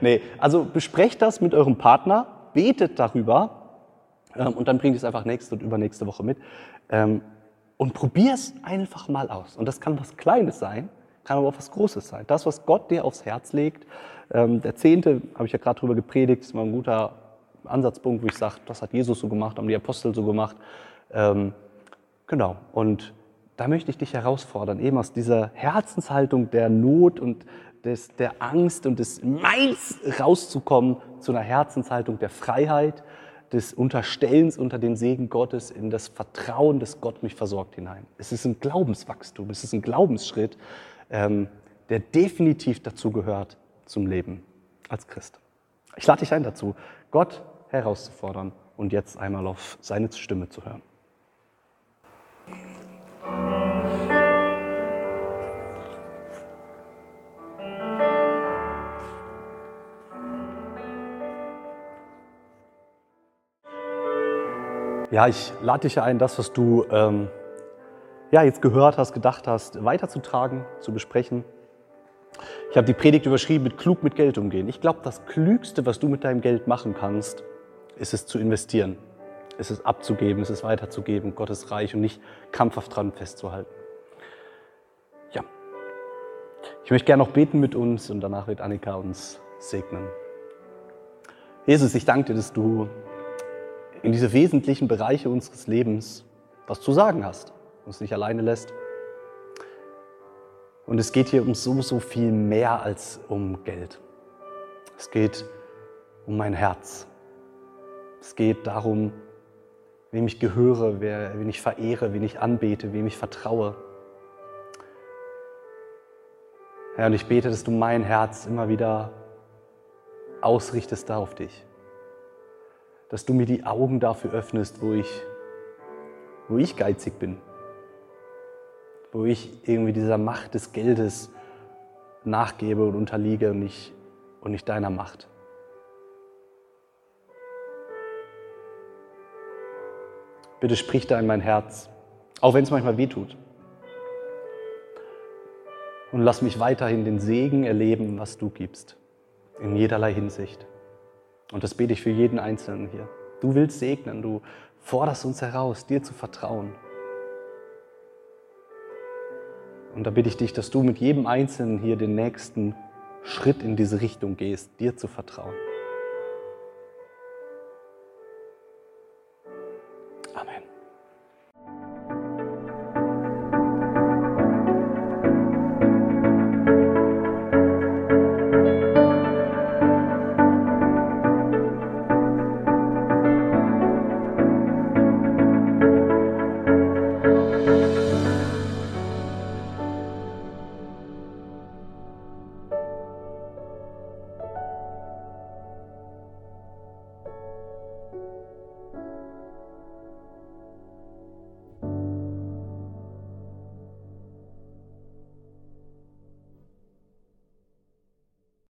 nee, 0.01 0.21
also 0.39 0.65
besprecht 0.65 1.21
das 1.23 1.41
mit 1.41 1.55
eurem 1.55 1.77
Partner, 1.77 2.27
betet 2.55 2.99
darüber 2.99 3.58
ähm, 4.39 4.55
und 4.55 4.69
dann 4.69 4.79
bringt 4.79 4.97
es 4.97 5.05
einfach 5.05 5.25
nächste 5.25 5.55
und 5.55 5.63
übernächste 5.63 6.07
Woche 6.07 6.23
mit. 6.23 6.39
Ähm, 6.89 7.21
und 7.77 7.95
probier 7.95 8.35
es 8.35 8.55
einfach 8.63 9.09
mal 9.09 9.29
aus. 9.31 9.57
Und 9.57 9.67
das 9.67 9.81
kann 9.81 9.99
was 10.01 10.17
Kleines 10.17 10.59
sein, 10.59 10.89
kann 11.25 11.39
aber 11.39 11.49
auch 11.49 11.57
was 11.57 11.71
Großes 11.71 12.09
sein. 12.09 12.25
Das, 12.27 12.47
was 12.47 12.65
Gott 12.67 12.91
dir 12.91 13.05
aufs 13.05 13.25
Herz 13.25 13.53
legt. 13.53 13.87
Ähm, 14.33 14.61
der 14.61 14.75
Zehnte, 14.75 15.23
habe 15.35 15.47
ich 15.47 15.53
ja 15.53 15.59
gerade 15.59 15.79
drüber 15.81 15.95
gepredigt, 15.95 16.43
ist 16.43 16.55
mal 16.55 16.63
ein 16.63 16.73
guter 16.73 17.13
Ansatzpunkt, 17.65 18.23
wo 18.23 18.27
ich 18.27 18.37
sage, 18.37 18.57
das 18.67 18.83
hat 18.83 18.93
Jesus 18.93 19.21
so 19.21 19.29
gemacht, 19.29 19.59
haben 19.59 19.69
die 19.69 19.77
Apostel 19.77 20.15
so 20.15 20.25
gemacht. 20.25 20.57
Ähm, 21.13 21.55
genau. 22.27 22.57
Und 22.73 23.15
da 23.57 23.69
möchte 23.69 23.91
ich 23.91 23.99
dich 23.99 24.15
herausfordern, 24.15 24.81
eben 24.81 24.99
aus 24.99 25.13
dieser 25.13 25.51
Herzenshaltung 25.55 26.51
der 26.51 26.69
Not 26.69 27.21
und 27.21 27.45
des, 27.85 28.09
der 28.17 28.35
Angst 28.41 28.87
und 28.87 28.99
des 28.99 29.23
Meins 29.23 29.99
rauszukommen 30.19 30.97
zu 31.21 31.33
einer 31.33 31.41
Herzenshaltung 31.41 32.19
der 32.19 32.31
Freiheit, 32.31 33.03
des 33.53 33.73
Unterstellens 33.73 34.59
unter 34.59 34.79
den 34.79 34.97
Segen 34.97 35.29
Gottes 35.29 35.71
in 35.71 35.91
das 35.91 36.09
Vertrauen, 36.09 36.81
dass 36.81 37.01
Gott 37.01 37.23
mich 37.23 37.35
versorgt 37.35 37.75
hinein. 37.75 38.07
Es 38.19 38.33
ist 38.33 38.45
ein 38.45 38.61
Glaubenswachstum, 38.61 39.51
es 39.51 39.65
ist 39.65 39.73
ein 39.73 39.83
Glaubensschritt, 39.83 40.59
ähm, 41.11 41.49
der 41.89 42.01
definitiv 42.01 42.83
dazu 42.83 43.11
gehört 43.11 43.57
zum 43.87 44.07
Leben 44.07 44.43
als 44.89 45.07
Christ. 45.07 45.41
Ich 45.97 46.07
lade 46.07 46.21
dich 46.21 46.33
ein 46.33 46.43
dazu, 46.43 46.75
Gott 47.11 47.43
herauszufordern 47.71 48.53
und 48.77 48.93
jetzt 48.93 49.19
einmal 49.19 49.47
auf 49.47 49.79
seine 49.81 50.13
Stimme 50.13 50.49
zu 50.49 50.65
hören. 50.65 50.83
Ja, 65.11 65.27
ich 65.27 65.55
lade 65.63 65.89
dich 65.89 65.99
ein, 66.03 66.19
das, 66.19 66.39
was 66.39 66.53
du 66.53 66.85
ähm, 66.91 67.29
ja, 68.31 68.43
jetzt 68.43 68.61
gehört 68.61 68.99
hast, 68.99 69.15
gedacht 69.15 69.47
hast, 69.47 69.83
weiterzutragen, 69.83 70.67
zu 70.81 70.93
besprechen. 70.93 71.45
Ich 72.71 72.77
habe 72.77 72.87
die 72.87 72.93
Predigt 72.93 73.25
überschrieben 73.25 73.65
mit 73.65 73.79
klug 73.79 74.03
mit 74.03 74.17
Geld 74.17 74.37
umgehen. 74.37 74.69
Ich 74.69 74.83
glaube, 74.83 75.01
das 75.03 75.25
Klügste, 75.25 75.87
was 75.87 75.99
du 75.99 76.09
mit 76.09 76.25
deinem 76.25 76.43
Geld 76.43 76.67
machen 76.67 76.95
kannst, 76.95 77.43
ist 77.97 78.13
es 78.13 78.27
zu 78.27 78.39
investieren, 78.39 78.99
ist 79.57 79.71
es 79.71 79.83
abzugeben, 79.87 80.43
ist 80.43 80.51
es 80.51 80.63
weiterzugeben, 80.63 81.35
Gottes 81.35 81.71
Reich 81.71 81.95
und 81.95 82.03
nicht 82.03 82.21
krampfhaft 82.53 82.95
dran 82.95 83.13
festzuhalten. 83.13 83.73
Ja, 85.33 85.43
ich 86.85 86.91
möchte 86.91 87.07
gerne 87.07 87.23
noch 87.23 87.31
beten 87.31 87.61
mit 87.61 87.75
uns 87.75 88.11
und 88.11 88.21
danach 88.21 88.47
wird 88.47 88.61
Annika 88.61 88.95
uns 88.97 89.41
segnen. 89.59 90.07
Jesus, 91.65 91.95
ich 91.95 92.05
danke 92.05 92.33
dir, 92.33 92.35
dass 92.35 92.53
du 92.53 92.89
in 94.03 94.13
diese 94.13 94.33
wesentlichen 94.33 94.89
Bereiche 94.89 95.29
unseres 95.29 95.67
Lebens 95.67 96.25
was 96.69 96.81
zu 96.81 96.93
sagen 96.93 97.25
hast, 97.25 97.53
uns 97.87 98.01
nicht 98.01 98.13
alleine 98.13 98.43
lässt. 98.43 98.73
Und 100.87 100.99
es 100.99 101.13
geht 101.13 101.29
hier 101.29 101.43
um 101.43 101.55
so, 101.55 101.81
so 101.83 101.99
viel 101.99 102.31
mehr 102.31 102.83
als 102.83 103.21
um 103.29 103.65
Geld. 103.65 104.01
Es 104.97 105.11
geht 105.11 105.45
um 106.27 106.37
mein 106.37 106.53
Herz. 106.53 107.07
Es 108.21 108.37
geht 108.37 108.67
darum, 108.67 109.13
wem 110.11 110.27
ich 110.27 110.41
gehöre, 110.41 111.01
wen 111.01 111.49
ich 111.49 111.61
verehre, 111.61 112.13
wen 112.13 112.23
ich 112.23 112.41
anbete, 112.41 112.93
wem 112.93 113.07
ich 113.07 113.17
vertraue. 113.17 113.77
Herr, 116.97 117.07
und 117.07 117.15
ich 117.15 117.27
bete, 117.27 117.49
dass 117.49 117.65
du 117.65 117.71
mein 117.71 118.03
Herz 118.03 118.47
immer 118.47 118.69
wieder 118.69 119.13
ausrichtest 120.41 121.09
da 121.09 121.17
auf 121.17 121.35
dich 121.35 121.65
dass 123.09 123.25
du 123.25 123.33
mir 123.33 123.47
die 123.47 123.65
Augen 123.65 124.01
dafür 124.01 124.33
öffnest, 124.33 124.83
wo 124.83 124.93
ich, 124.93 125.09
wo 126.49 126.59
ich 126.59 126.77
geizig 126.77 127.19
bin, 127.19 127.39
wo 129.13 129.25
ich 129.25 129.69
irgendwie 129.69 129.93
dieser 129.93 130.19
Macht 130.19 130.55
des 130.55 130.73
Geldes 130.73 131.31
nachgebe 132.25 132.85
und 132.87 132.95
unterliege 132.95 133.51
und 133.51 133.61
nicht, 133.61 133.93
und 134.41 134.51
nicht 134.51 134.69
deiner 134.69 134.91
Macht. 134.91 135.29
Bitte 140.61 140.77
sprich 140.77 141.07
da 141.07 141.19
in 141.19 141.27
mein 141.27 141.41
Herz, 141.41 141.89
auch 142.41 142.55
wenn 142.55 142.65
es 142.65 142.71
manchmal 142.71 142.97
weh 142.97 143.07
tut. 143.07 143.37
Und 146.11 146.23
lass 146.23 146.43
mich 146.43 146.59
weiterhin 146.59 147.05
den 147.05 147.21
Segen 147.21 147.65
erleben, 147.65 148.19
was 148.19 148.39
du 148.39 148.51
gibst, 148.51 148.97
in 149.61 149.77
jederlei 149.77 150.13
Hinsicht. 150.13 150.67
Und 151.53 151.65
das 151.65 151.75
bete 151.75 151.93
ich 151.93 152.03
für 152.03 152.11
jeden 152.11 152.39
Einzelnen 152.39 152.89
hier. 152.89 153.09
Du 153.41 153.55
willst 153.55 153.79
segnen, 153.79 154.23
du 154.23 154.43
forderst 154.81 155.25
uns 155.25 155.41
heraus, 155.41 155.87
dir 155.87 156.03
zu 156.03 156.13
vertrauen. 156.13 156.73
Und 159.95 160.05
da 160.05 160.11
bitte 160.11 160.29
ich 160.29 160.37
dich, 160.37 160.53
dass 160.53 160.71
du 160.71 160.83
mit 160.83 160.99
jedem 160.99 161.27
Einzelnen 161.27 161.79
hier 161.79 161.97
den 161.97 162.15
nächsten 162.15 162.75
Schritt 163.23 163.63
in 163.63 163.77
diese 163.77 164.01
Richtung 164.01 164.37
gehst, 164.37 164.71
dir 164.79 164.97
zu 164.97 165.09
vertrauen. 165.09 165.55